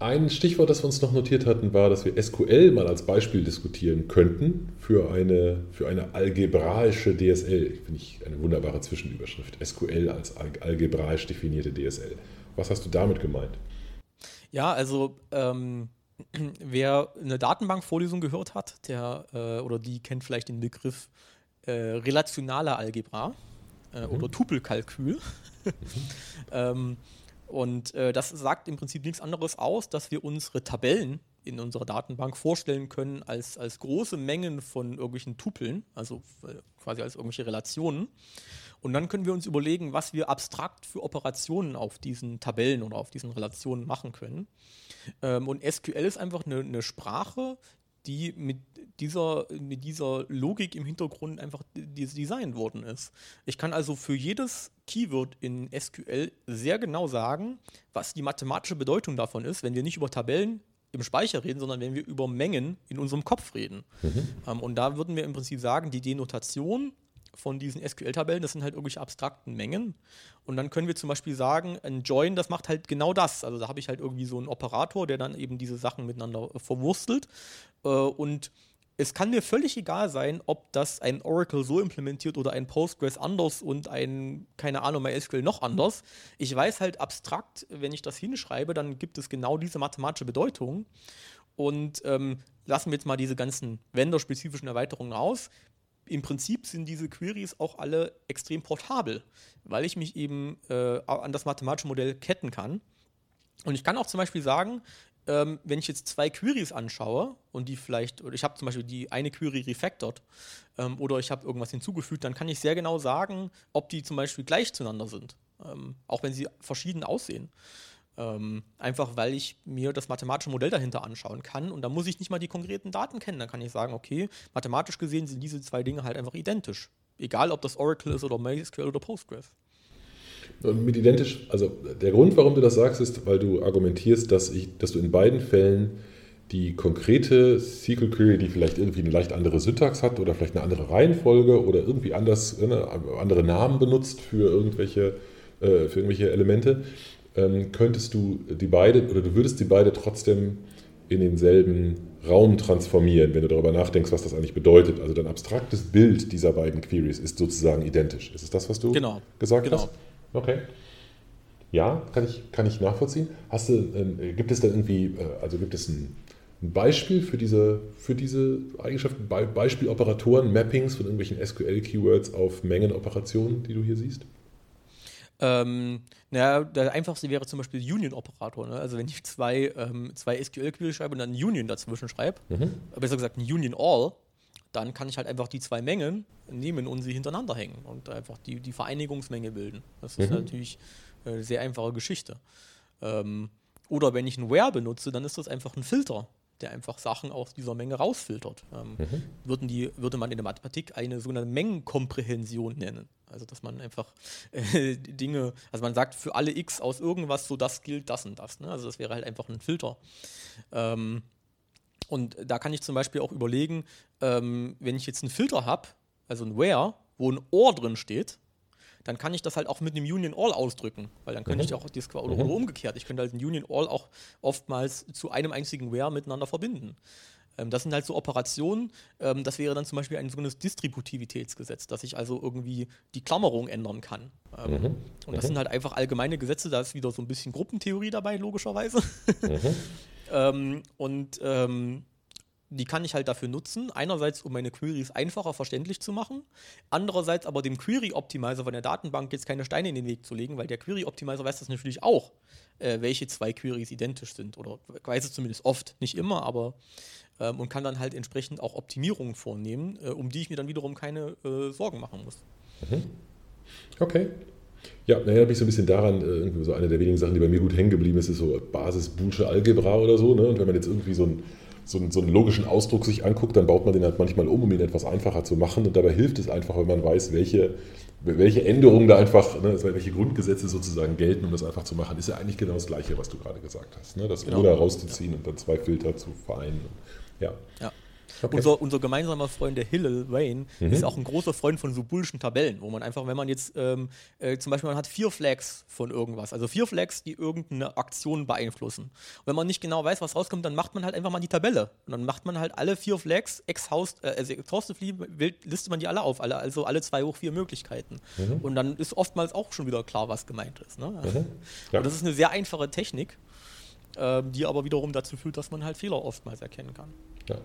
ein 0.00 0.30
Stichwort, 0.30 0.70
das 0.70 0.82
wir 0.82 0.86
uns 0.86 1.02
noch 1.02 1.12
notiert 1.12 1.44
hatten, 1.46 1.74
war, 1.74 1.90
dass 1.90 2.06
wir 2.06 2.20
SQL 2.20 2.72
mal 2.72 2.86
als 2.86 3.04
Beispiel 3.04 3.44
diskutieren 3.44 4.08
könnten 4.08 4.72
für 4.78 5.10
eine, 5.12 5.64
für 5.72 5.88
eine 5.88 6.14
algebraische 6.14 7.14
DSL. 7.14 7.78
Finde 7.84 7.96
ich 7.96 8.20
eine 8.24 8.40
wunderbare 8.40 8.80
Zwischenüberschrift. 8.80 9.58
SQL 9.64 10.08
als 10.08 10.36
algebraisch 10.36 11.26
definierte 11.26 11.72
DSL. 11.72 12.16
Was 12.56 12.70
hast 12.70 12.86
du 12.86 12.90
damit 12.90 13.20
gemeint? 13.20 13.58
Ja, 14.50 14.72
also 14.72 15.20
ähm, 15.32 15.90
wer 16.60 17.12
eine 17.22 17.38
Datenbankvorlesung 17.38 18.22
gehört 18.22 18.54
hat, 18.54 18.88
der 18.88 19.26
äh, 19.34 19.60
oder 19.60 19.78
die 19.78 20.00
kennt 20.00 20.24
vielleicht 20.24 20.48
den 20.48 20.60
Begriff 20.60 21.10
äh, 21.66 21.72
relationaler 21.72 22.78
Algebra 22.78 23.34
äh, 23.94 24.06
mhm. 24.06 24.12
oder 24.12 24.30
Tupelkalkül. 24.30 25.18
Mhm. 25.62 25.72
ähm, 26.52 26.96
und 27.50 27.94
äh, 27.94 28.12
das 28.12 28.30
sagt 28.30 28.68
im 28.68 28.76
Prinzip 28.76 29.04
nichts 29.04 29.20
anderes 29.20 29.58
aus, 29.58 29.88
dass 29.88 30.10
wir 30.10 30.24
unsere 30.24 30.62
Tabellen 30.62 31.20
in 31.42 31.58
unserer 31.58 31.84
Datenbank 31.84 32.36
vorstellen 32.36 32.88
können 32.88 33.22
als, 33.22 33.58
als 33.58 33.78
große 33.78 34.16
Mengen 34.16 34.60
von 34.60 34.92
irgendwelchen 34.92 35.36
Tupeln, 35.36 35.84
also 35.94 36.22
äh, 36.46 36.54
quasi 36.78 37.02
als 37.02 37.16
irgendwelche 37.16 37.46
Relationen. 37.46 38.08
Und 38.82 38.92
dann 38.92 39.08
können 39.08 39.26
wir 39.26 39.32
uns 39.32 39.46
überlegen, 39.46 39.92
was 39.92 40.12
wir 40.12 40.30
abstrakt 40.30 40.86
für 40.86 41.02
Operationen 41.02 41.76
auf 41.76 41.98
diesen 41.98 42.40
Tabellen 42.40 42.82
oder 42.82 42.96
auf 42.96 43.10
diesen 43.10 43.30
Relationen 43.30 43.86
machen 43.86 44.12
können. 44.12 44.46
Ähm, 45.20 45.48
und 45.48 45.62
SQL 45.62 46.04
ist 46.04 46.18
einfach 46.18 46.46
eine, 46.46 46.60
eine 46.60 46.82
Sprache, 46.82 47.58
die 48.06 48.32
mit 48.36 48.58
dieser, 49.00 49.46
mit 49.50 49.84
dieser 49.84 50.24
Logik 50.28 50.74
im 50.74 50.84
Hintergrund 50.84 51.40
einfach 51.40 51.62
designt 51.74 52.54
worden 52.54 52.82
ist. 52.82 53.12
Ich 53.46 53.58
kann 53.58 53.72
also 53.72 53.96
für 53.96 54.14
jedes 54.14 54.70
Keyword 54.86 55.36
in 55.40 55.70
SQL 55.78 56.32
sehr 56.46 56.78
genau 56.78 57.06
sagen, 57.06 57.58
was 57.92 58.12
die 58.14 58.22
mathematische 58.22 58.76
Bedeutung 58.76 59.16
davon 59.16 59.44
ist, 59.44 59.62
wenn 59.62 59.74
wir 59.74 59.82
nicht 59.82 59.96
über 59.96 60.10
Tabellen 60.10 60.60
im 60.92 61.02
Speicher 61.02 61.44
reden, 61.44 61.60
sondern 61.60 61.80
wenn 61.80 61.94
wir 61.94 62.06
über 62.06 62.26
Mengen 62.26 62.76
in 62.88 62.98
unserem 62.98 63.24
Kopf 63.24 63.54
reden. 63.54 63.84
Mhm. 64.02 64.28
Ähm, 64.46 64.60
und 64.60 64.74
da 64.74 64.96
würden 64.96 65.16
wir 65.16 65.24
im 65.24 65.32
Prinzip 65.32 65.60
sagen, 65.60 65.90
die 65.90 66.00
Denotation 66.00 66.92
von 67.34 67.58
diesen 67.58 67.86
SQL-Tabellen, 67.86 68.42
das 68.42 68.52
sind 68.52 68.62
halt 68.62 68.74
irgendwelche 68.74 69.00
abstrakten 69.00 69.54
Mengen. 69.54 69.94
Und 70.44 70.56
dann 70.56 70.70
können 70.70 70.88
wir 70.88 70.96
zum 70.96 71.08
Beispiel 71.08 71.34
sagen, 71.34 71.78
ein 71.82 72.02
Join, 72.02 72.36
das 72.36 72.48
macht 72.48 72.68
halt 72.68 72.88
genau 72.88 73.12
das. 73.12 73.44
Also 73.44 73.58
da 73.58 73.68
habe 73.68 73.78
ich 73.78 73.88
halt 73.88 74.00
irgendwie 74.00 74.24
so 74.24 74.38
einen 74.38 74.48
Operator, 74.48 75.06
der 75.06 75.18
dann 75.18 75.34
eben 75.34 75.58
diese 75.58 75.78
Sachen 75.78 76.06
miteinander 76.06 76.48
verwurstelt. 76.56 77.28
Äh, 77.84 77.88
und 77.88 78.50
es 79.00 79.14
kann 79.14 79.30
mir 79.30 79.40
völlig 79.40 79.78
egal 79.78 80.10
sein, 80.10 80.42
ob 80.44 80.72
das 80.72 81.00
ein 81.00 81.22
Oracle 81.22 81.64
so 81.64 81.80
implementiert 81.80 82.36
oder 82.36 82.52
ein 82.52 82.66
Postgres 82.66 83.16
anders 83.16 83.62
und 83.62 83.88
ein, 83.88 84.46
keine 84.58 84.82
Ahnung, 84.82 85.02
MySQL 85.02 85.40
noch 85.40 85.62
anders. 85.62 86.02
Ich 86.36 86.54
weiß 86.54 86.80
halt 86.80 87.00
abstrakt, 87.00 87.66
wenn 87.70 87.92
ich 87.92 88.02
das 88.02 88.18
hinschreibe, 88.18 88.74
dann 88.74 88.98
gibt 88.98 89.16
es 89.16 89.30
genau 89.30 89.56
diese 89.56 89.78
mathematische 89.78 90.26
Bedeutung. 90.26 90.84
Und 91.56 92.02
ähm, 92.04 92.40
lassen 92.66 92.90
wir 92.90 92.96
jetzt 92.96 93.06
mal 93.06 93.16
diese 93.16 93.36
ganzen 93.36 93.80
vendor-spezifischen 93.92 94.68
Erweiterungen 94.68 95.12
aus 95.12 95.48
im 96.10 96.22
Prinzip 96.22 96.66
sind 96.66 96.86
diese 96.86 97.08
Queries 97.08 97.58
auch 97.60 97.78
alle 97.78 98.12
extrem 98.26 98.62
portabel, 98.62 99.22
weil 99.64 99.84
ich 99.84 99.96
mich 99.96 100.16
eben 100.16 100.58
äh, 100.68 101.00
an 101.06 101.32
das 101.32 101.44
mathematische 101.44 101.86
Modell 101.86 102.14
ketten 102.14 102.50
kann. 102.50 102.80
Und 103.64 103.74
ich 103.74 103.84
kann 103.84 103.96
auch 103.96 104.06
zum 104.06 104.18
Beispiel 104.18 104.42
sagen, 104.42 104.82
ähm, 105.26 105.60
wenn 105.62 105.78
ich 105.78 105.86
jetzt 105.86 106.08
zwei 106.08 106.28
Queries 106.28 106.72
anschaue 106.72 107.36
und 107.52 107.68
die 107.68 107.76
vielleicht, 107.76 108.22
oder 108.22 108.34
ich 108.34 108.42
habe 108.42 108.54
zum 108.58 108.66
Beispiel 108.66 108.84
die 108.84 109.12
eine 109.12 109.30
Query 109.30 109.60
refactored 109.60 110.20
ähm, 110.78 110.98
oder 110.98 111.18
ich 111.18 111.30
habe 111.30 111.46
irgendwas 111.46 111.70
hinzugefügt, 111.70 112.24
dann 112.24 112.34
kann 112.34 112.48
ich 112.48 112.58
sehr 112.58 112.74
genau 112.74 112.98
sagen, 112.98 113.50
ob 113.72 113.88
die 113.88 114.02
zum 114.02 114.16
Beispiel 114.16 114.44
gleich 114.44 114.72
zueinander 114.72 115.06
sind, 115.06 115.36
ähm, 115.64 115.94
auch 116.08 116.24
wenn 116.24 116.32
sie 116.32 116.48
verschieden 116.58 117.04
aussehen. 117.04 117.50
Ähm, 118.16 118.64
einfach 118.78 119.16
weil 119.16 119.34
ich 119.34 119.56
mir 119.64 119.92
das 119.92 120.08
mathematische 120.08 120.50
Modell 120.50 120.70
dahinter 120.70 121.04
anschauen 121.04 121.42
kann 121.42 121.70
und 121.70 121.82
da 121.82 121.88
muss 121.88 122.06
ich 122.06 122.18
nicht 122.18 122.30
mal 122.30 122.38
die 122.38 122.48
konkreten 122.48 122.90
Daten 122.90 123.18
kennen. 123.18 123.38
Dann 123.38 123.48
kann 123.48 123.62
ich 123.62 123.72
sagen, 123.72 123.94
okay, 123.94 124.28
mathematisch 124.52 124.98
gesehen 124.98 125.26
sind 125.26 125.42
diese 125.42 125.60
zwei 125.60 125.82
Dinge 125.82 126.02
halt 126.02 126.16
einfach 126.16 126.34
identisch. 126.34 126.90
Egal, 127.18 127.50
ob 127.50 127.62
das 127.62 127.76
Oracle 127.76 128.12
ist 128.12 128.24
oder 128.24 128.38
MySQL 128.38 128.88
oder 128.88 129.00
Postgres. 129.00 129.52
Und 130.62 130.84
mit 130.84 130.96
identisch, 130.96 131.46
also 131.50 131.68
der 131.68 132.10
Grund, 132.10 132.36
warum 132.36 132.54
du 132.54 132.60
das 132.60 132.74
sagst, 132.74 133.00
ist, 133.00 133.24
weil 133.26 133.38
du 133.38 133.62
argumentierst, 133.62 134.30
dass, 134.30 134.50
ich, 134.50 134.76
dass 134.78 134.92
du 134.92 134.98
in 134.98 135.10
beiden 135.10 135.40
Fällen 135.40 136.00
die 136.52 136.74
konkrete 136.74 137.60
SQL 137.60 138.10
Query, 138.10 138.38
die 138.38 138.48
vielleicht 138.48 138.78
irgendwie 138.78 139.00
eine 139.00 139.10
leicht 139.10 139.32
andere 139.32 139.60
Syntax 139.60 140.02
hat 140.02 140.18
oder 140.18 140.34
vielleicht 140.34 140.56
eine 140.56 140.64
andere 140.64 140.90
Reihenfolge 140.90 141.64
oder 141.64 141.80
irgendwie 141.80 142.12
anders, 142.12 142.58
ne, 142.58 142.88
andere 143.20 143.42
Namen 143.44 143.78
benutzt 143.78 144.20
für 144.20 144.50
irgendwelche, 144.50 145.14
äh, 145.60 145.88
für 145.88 146.00
irgendwelche 146.00 146.30
Elemente, 146.30 146.82
ähm, 147.36 147.72
könntest 147.72 148.14
du 148.14 148.40
die 148.48 148.66
beide 148.66 149.08
oder 149.08 149.20
du 149.20 149.34
würdest 149.34 149.60
die 149.60 149.64
beide 149.64 149.92
trotzdem 149.92 150.58
in 151.08 151.20
denselben 151.20 151.96
Raum 152.28 152.58
transformieren, 152.58 153.34
wenn 153.34 153.42
du 153.42 153.48
darüber 153.48 153.72
nachdenkst, 153.72 154.12
was 154.12 154.22
das 154.22 154.34
eigentlich 154.34 154.54
bedeutet. 154.54 155.00
Also 155.00 155.14
dein 155.14 155.26
abstraktes 155.26 155.82
Bild 155.82 156.32
dieser 156.32 156.52
beiden 156.52 156.80
Queries 156.80 157.18
ist 157.18 157.38
sozusagen 157.38 157.82
identisch. 157.82 158.32
Ist 158.34 158.42
es 158.42 158.50
das, 158.50 158.68
was 158.68 158.78
du 158.78 158.92
genau. 158.92 159.20
gesagt 159.38 159.64
genau. 159.64 159.78
hast? 159.78 159.90
Okay. 160.32 160.58
Ja, 161.72 162.02
kann 162.12 162.24
ich, 162.24 162.50
kann 162.52 162.66
ich 162.66 162.80
nachvollziehen. 162.80 163.28
Hast 163.48 163.68
du, 163.68 163.74
äh, 163.74 164.32
gibt 164.32 164.50
es 164.50 164.60
da 164.60 164.68
irgendwie, 164.68 165.06
äh, 165.06 165.42
also 165.42 165.56
gibt 165.58 165.72
es 165.74 165.88
ein, 165.88 166.16
ein, 166.62 166.72
Beispiel 166.72 167.22
für 167.22 167.38
diese, 167.38 167.80
für 167.96 168.14
diese 168.14 168.58
Eigenschaften, 168.78 169.28
Be 169.28 169.48
Beispieloperatoren, 169.52 170.52
Mappings 170.52 170.96
von 170.96 171.06
irgendwelchen 171.06 171.44
SQL-Keywords 171.44 172.34
auf 172.34 172.64
Mengenoperationen, 172.64 173.62
die 173.62 173.74
du 173.74 173.82
hier 173.82 173.96
siehst? 173.96 174.26
Ähm, 175.40 176.02
naja, 176.30 176.64
der 176.64 176.92
einfachste 176.92 177.30
wäre 177.30 177.46
zum 177.46 177.58
Beispiel 177.58 177.80
Union-Operator. 177.80 178.66
Ne? 178.66 178.78
Also 178.78 178.98
wenn 178.98 179.08
ich 179.08 179.24
zwei, 179.24 179.72
ähm, 179.76 180.12
zwei 180.14 180.42
SQL-Queries 180.42 180.96
schreibe 180.96 181.12
und 181.12 181.18
dann 181.18 181.30
ein 181.32 181.44
Union 181.44 181.66
dazwischen 181.66 182.08
schreibe, 182.08 182.40
mhm. 182.48 182.74
besser 182.98 183.16
gesagt 183.16 183.38
ein 183.38 183.42
Union 183.42 183.74
All, 183.76 184.12
dann 184.72 184.94
kann 184.94 185.08
ich 185.08 185.16
halt 185.16 185.26
einfach 185.26 185.48
die 185.48 185.60
zwei 185.60 185.82
Mengen 185.82 186.26
nehmen 186.48 186.86
und 186.86 187.02
sie 187.02 187.12
hintereinander 187.12 187.54
hängen 187.54 187.84
und 187.84 188.08
einfach 188.08 188.38
die, 188.38 188.60
die 188.60 188.72
Vereinigungsmenge 188.72 189.50
bilden. 189.50 189.82
Das 190.00 190.16
ist 190.18 190.30
mhm. 190.30 190.36
natürlich 190.36 190.78
eine 191.24 191.42
sehr 191.42 191.60
einfache 191.60 191.92
Geschichte. 191.92 192.36
Ähm, 193.02 193.50
Oder 193.88 194.14
wenn 194.14 194.26
ich 194.26 194.38
ein 194.38 194.50
Where 194.50 194.70
benutze, 194.70 195.10
dann 195.10 195.24
ist 195.24 195.38
das 195.38 195.48
einfach 195.48 195.76
ein 195.76 195.82
Filter, 195.82 196.28
der 196.60 196.70
einfach 196.70 196.98
Sachen 196.98 197.32
aus 197.32 197.54
dieser 197.54 197.74
Menge 197.74 197.96
rausfiltert. 197.96 198.64
Ähm, 198.72 198.96
mhm. 198.98 199.22
würden 199.44 199.68
die, 199.68 199.90
würde 199.96 200.16
man 200.16 200.30
in 200.30 200.36
der 200.36 200.44
Mathematik 200.44 200.96
eine 200.96 201.20
sogenannte 201.20 201.50
Mengenkomprehension 201.50 202.76
nennen. 202.76 203.08
Also 203.26 203.46
dass 203.46 203.62
man 203.62 203.80
einfach 203.80 204.12
äh, 204.52 204.96
Dinge, 204.96 205.52
also 205.72 205.82
man 205.82 205.94
sagt 205.94 206.14
für 206.14 206.34
alle 206.34 206.56
x 206.56 206.80
aus 206.80 207.00
irgendwas, 207.00 207.46
so 207.46 207.56
das 207.56 207.82
gilt 207.82 208.10
das 208.10 208.26
und 208.26 208.38
das. 208.38 208.60
Ne? 208.60 208.70
Also 208.70 208.86
das 208.86 208.98
wäre 208.98 209.14
halt 209.14 209.24
einfach 209.24 209.48
ein 209.48 209.60
Filter. 209.60 209.96
Ähm, 210.72 211.22
und 212.08 212.36
da 212.44 212.58
kann 212.58 212.72
ich 212.72 212.82
zum 212.82 212.94
Beispiel 212.94 213.20
auch 213.20 213.32
überlegen, 213.32 213.84
ähm, 214.20 214.76
wenn 214.80 214.96
ich 214.96 215.06
jetzt 215.06 215.22
einen 215.22 215.30
Filter 215.30 215.64
habe, 215.64 215.88
also 216.28 216.44
ein 216.44 216.58
Where, 216.58 216.94
wo 217.18 217.30
ein 217.30 217.40
OR 217.50 217.74
drin 217.74 217.96
steht, 217.96 218.38
dann 219.04 219.18
kann 219.18 219.34
ich 219.34 219.42
das 219.42 219.56
halt 219.56 219.66
auch 219.66 219.80
mit 219.80 219.96
einem 219.96 220.04
Union 220.04 220.34
All 220.34 220.52
ausdrücken, 220.52 221.10
weil 221.24 221.34
dann 221.34 221.44
könnte 221.44 221.64
mhm. 221.64 221.68
ich 221.68 221.74
auch 221.74 221.88
das 221.88 222.14
oder, 222.14 222.34
mhm. 222.34 222.42
oder 222.42 222.54
umgekehrt, 222.54 222.96
ich 222.96 223.06
könnte 223.06 223.22
halt 223.22 223.32
ein 223.32 223.44
Union 223.44 223.64
All 223.68 223.88
auch 223.88 224.08
oftmals 224.42 225.06
zu 225.12 225.30
einem 225.30 225.52
einzigen 225.52 225.92
Where 225.92 226.10
miteinander 226.10 226.46
verbinden. 226.46 226.96
Ähm, 227.58 227.70
das 227.70 227.82
sind 227.82 227.92
halt 227.92 228.06
so 228.06 228.16
Operationen, 228.16 228.92
ähm, 229.18 229.44
das 229.44 229.58
wäre 229.58 229.74
dann 229.74 229.84
zum 229.84 229.96
Beispiel 229.96 230.18
ein 230.18 230.28
sogenanntes 230.28 230.58
Distributivitätsgesetz, 230.58 231.86
dass 231.86 232.02
ich 232.04 232.16
also 232.16 232.40
irgendwie 232.42 232.88
die 233.14 233.22
Klammerung 233.22 233.68
ändern 233.68 234.00
kann. 234.00 234.30
Ähm, 234.56 234.70
mhm. 234.70 234.84
Und 235.26 235.36
das 235.36 235.44
mhm. 235.44 235.48
sind 235.48 235.58
halt 235.58 235.68
einfach 235.68 235.92
allgemeine 235.92 236.38
Gesetze, 236.38 236.70
da 236.70 236.80
ist 236.80 236.94
wieder 236.94 237.10
so 237.10 237.22
ein 237.22 237.28
bisschen 237.28 237.52
Gruppentheorie 237.52 238.10
dabei, 238.10 238.36
logischerweise. 238.36 239.02
Mhm. 240.30 240.82
und 240.96 241.40
ähm, 241.42 242.04
die 242.70 242.84
kann 242.84 243.04
ich 243.04 243.14
halt 243.14 243.26
dafür 243.26 243.48
nutzen. 243.48 243.90
Einerseits, 243.90 244.42
um 244.42 244.52
meine 244.52 244.70
Queries 244.70 245.10
einfacher 245.10 245.52
verständlich 245.52 246.00
zu 246.00 246.12
machen. 246.12 246.44
Andererseits 246.88 247.46
aber 247.46 247.62
dem 247.62 247.76
Query-Optimizer 247.76 248.64
von 248.64 248.72
der 248.72 248.82
Datenbank 248.82 249.32
jetzt 249.32 249.46
keine 249.46 249.64
Steine 249.64 249.88
in 249.88 249.96
den 249.96 250.06
Weg 250.06 250.24
zu 250.24 250.34
legen, 250.34 250.56
weil 250.56 250.68
der 250.68 250.78
Query-Optimizer 250.78 251.44
weiß 251.44 251.58
das 251.58 251.68
natürlich 251.68 252.02
auch, 252.02 252.32
äh, 252.78 253.00
welche 253.00 253.26
zwei 253.26 253.52
Queries 253.52 253.90
identisch 253.90 254.34
sind. 254.34 254.56
Oder 254.56 254.78
weiß 255.04 255.24
es 255.24 255.32
zumindest 255.32 255.64
oft, 255.64 255.96
nicht 256.00 256.16
immer, 256.16 256.44
aber 256.44 256.74
ähm, 257.40 257.58
und 257.58 257.68
kann 257.68 257.82
dann 257.82 257.98
halt 257.98 258.14
entsprechend 258.14 258.62
auch 258.62 258.74
Optimierungen 258.74 259.34
vornehmen, 259.34 259.98
äh, 260.02 260.10
um 260.10 260.30
die 260.30 260.40
ich 260.40 260.50
mir 260.50 260.56
dann 260.56 260.68
wiederum 260.68 260.94
keine 260.94 261.36
äh, 261.44 261.72
Sorgen 261.72 261.98
machen 261.98 262.24
muss. 262.24 262.38
Mhm. 262.88 263.02
Okay. 263.98 264.28
Ja, 265.06 265.18
naja, 265.20 265.40
bin 265.40 265.50
ich 265.50 265.58
so 265.58 265.64
ein 265.64 265.66
bisschen 265.66 265.86
daran, 265.86 266.22
äh, 266.22 266.24
irgendwie 266.24 266.64
so 266.64 266.72
eine 266.72 266.88
der 266.88 267.00
wenigen 267.00 267.18
Sachen, 267.18 267.34
die 267.34 267.40
bei 267.40 267.48
mir 267.48 267.60
gut 267.60 267.76
hängen 267.76 267.90
geblieben 267.90 268.18
ist, 268.18 268.28
ist 268.28 268.38
so 268.38 268.60
Basis 268.72 269.08
Boolsche 269.08 269.48
Algebra 269.48 269.96
oder 269.96 270.16
so. 270.16 270.34
Ne? 270.34 270.46
Und 270.46 270.58
wenn 270.58 270.66
man 270.66 270.74
jetzt 270.74 270.86
irgendwie 270.86 271.14
so 271.14 271.24
ein 271.24 271.42
so 271.84 271.98
einen, 271.98 272.10
so 272.10 272.20
einen, 272.20 272.30
logischen 272.30 272.66
Ausdruck 272.66 273.04
sich 273.04 273.24
anguckt, 273.24 273.56
dann 273.56 273.66
baut 273.66 273.84
man 273.84 273.92
den 273.92 274.04
halt 274.04 274.18
manchmal 274.18 274.48
um, 274.48 274.62
um 274.62 274.72
ihn 274.72 274.80
etwas 274.80 275.04
einfacher 275.04 275.44
zu 275.44 275.56
machen. 275.56 275.86
Und 275.86 275.96
dabei 275.96 276.12
hilft 276.12 276.38
es 276.38 276.48
einfach, 276.48 276.76
wenn 276.76 276.86
man 276.86 277.04
weiß, 277.04 277.32
welche, 277.32 277.74
welche 278.22 278.64
Änderungen 278.64 279.08
da 279.08 279.16
einfach, 279.16 279.60
ne, 279.62 279.76
welche 279.82 280.12
Grundgesetze 280.12 280.68
sozusagen 280.68 281.16
gelten, 281.16 281.44
um 281.44 281.52
das 281.52 281.64
einfach 281.64 281.84
zu 281.84 281.94
machen. 281.94 282.18
Ist 282.18 282.28
ja 282.28 282.36
eigentlich 282.36 282.58
genau 282.58 282.74
das 282.74 282.86
Gleiche, 282.86 283.16
was 283.18 283.28
du 283.28 283.38
gerade 283.38 283.60
gesagt 283.60 283.96
hast. 283.98 284.16
Ne? 284.16 284.28
Das 284.28 284.44
genau. 284.44 284.60
Oder 284.60 284.74
rauszuziehen 284.74 285.32
ja. 285.32 285.36
und 285.36 285.46
dann 285.46 285.56
zwei 285.56 285.76
Filter 285.76 286.16
zu 286.16 286.28
vereinen. 286.46 286.80
Ja. 287.40 287.52
ja. 287.80 287.92
Okay. 288.42 288.56
Unser, 288.56 288.80
unser 288.80 288.98
gemeinsamer 288.98 289.48
Freund, 289.48 289.76
der 289.76 289.84
Hillel 289.84 290.30
Wayne, 290.30 290.66
mhm. 290.78 290.92
ist 290.92 291.04
auch 291.04 291.16
ein 291.16 291.24
großer 291.24 291.52
Freund 291.52 291.78
von 291.80 291.92
so 291.92 292.02
bullischen 292.02 292.40
Tabellen, 292.40 292.80
wo 292.80 292.90
man 292.90 293.02
einfach, 293.02 293.26
wenn 293.26 293.36
man 293.36 293.48
jetzt 293.48 293.72
ähm, 293.76 294.08
äh, 294.38 294.58
zum 294.58 294.70
Beispiel, 294.70 294.88
man 294.88 294.96
hat 294.96 295.06
vier 295.06 295.30
Flags 295.30 295.84
von 295.88 296.10
irgendwas, 296.10 296.52
also 296.52 296.68
vier 296.68 296.86
Flags, 296.86 297.22
die 297.22 297.32
irgendeine 297.32 297.96
Aktion 297.96 298.46
beeinflussen. 298.46 299.04
Und 299.04 299.46
wenn 299.46 299.56
man 299.56 299.66
nicht 299.66 299.80
genau 299.80 300.04
weiß, 300.04 300.20
was 300.20 300.34
rauskommt, 300.34 300.64
dann 300.64 300.74
macht 300.74 300.94
man 300.94 301.04
halt 301.04 301.14
einfach 301.14 301.30
mal 301.30 301.40
die 301.40 301.48
Tabelle. 301.48 301.90
Und 302.06 302.12
dann 302.12 302.24
macht 302.24 302.46
man 302.46 302.58
halt 302.58 302.76
alle 302.78 302.96
vier 302.96 303.18
Flags, 303.18 303.62
exhaust, 303.66 304.22
äh, 304.24 304.34
also 304.36 304.52
exhaustively 304.52 305.14
listet 305.64 305.90
man 305.90 306.00
die 306.00 306.08
alle 306.08 306.22
auf, 306.22 306.40
alle, 306.40 306.56
also 306.56 306.84
alle 306.84 307.02
zwei 307.02 307.22
hoch 307.22 307.36
vier 307.36 307.52
Möglichkeiten. 307.52 308.20
Mhm. 308.38 308.58
Und 308.62 308.74
dann 308.74 308.96
ist 308.96 309.16
oftmals 309.16 309.54
auch 309.54 309.72
schon 309.72 309.86
wieder 309.86 310.02
klar, 310.02 310.28
was 310.28 310.46
gemeint 310.46 310.78
ist. 310.80 310.98
Ne? 310.98 311.10
Mhm. 311.10 311.46
Ja. 311.92 311.98
Und 312.00 312.06
das 312.06 312.14
ist 312.14 312.22
eine 312.22 312.32
sehr 312.32 312.50
einfache 312.50 312.90
Technik, 312.90 313.38
äh, 314.16 314.42
die 314.44 314.66
aber 314.66 314.84
wiederum 314.84 315.12
dazu 315.12 315.36
führt, 315.36 315.56
dass 315.56 315.70
man 315.70 315.84
halt 315.84 315.96
Fehler 315.96 316.24
oftmals 316.24 316.62
erkennen 316.62 316.94
kann. 316.94 317.12
Ja, 317.48 317.56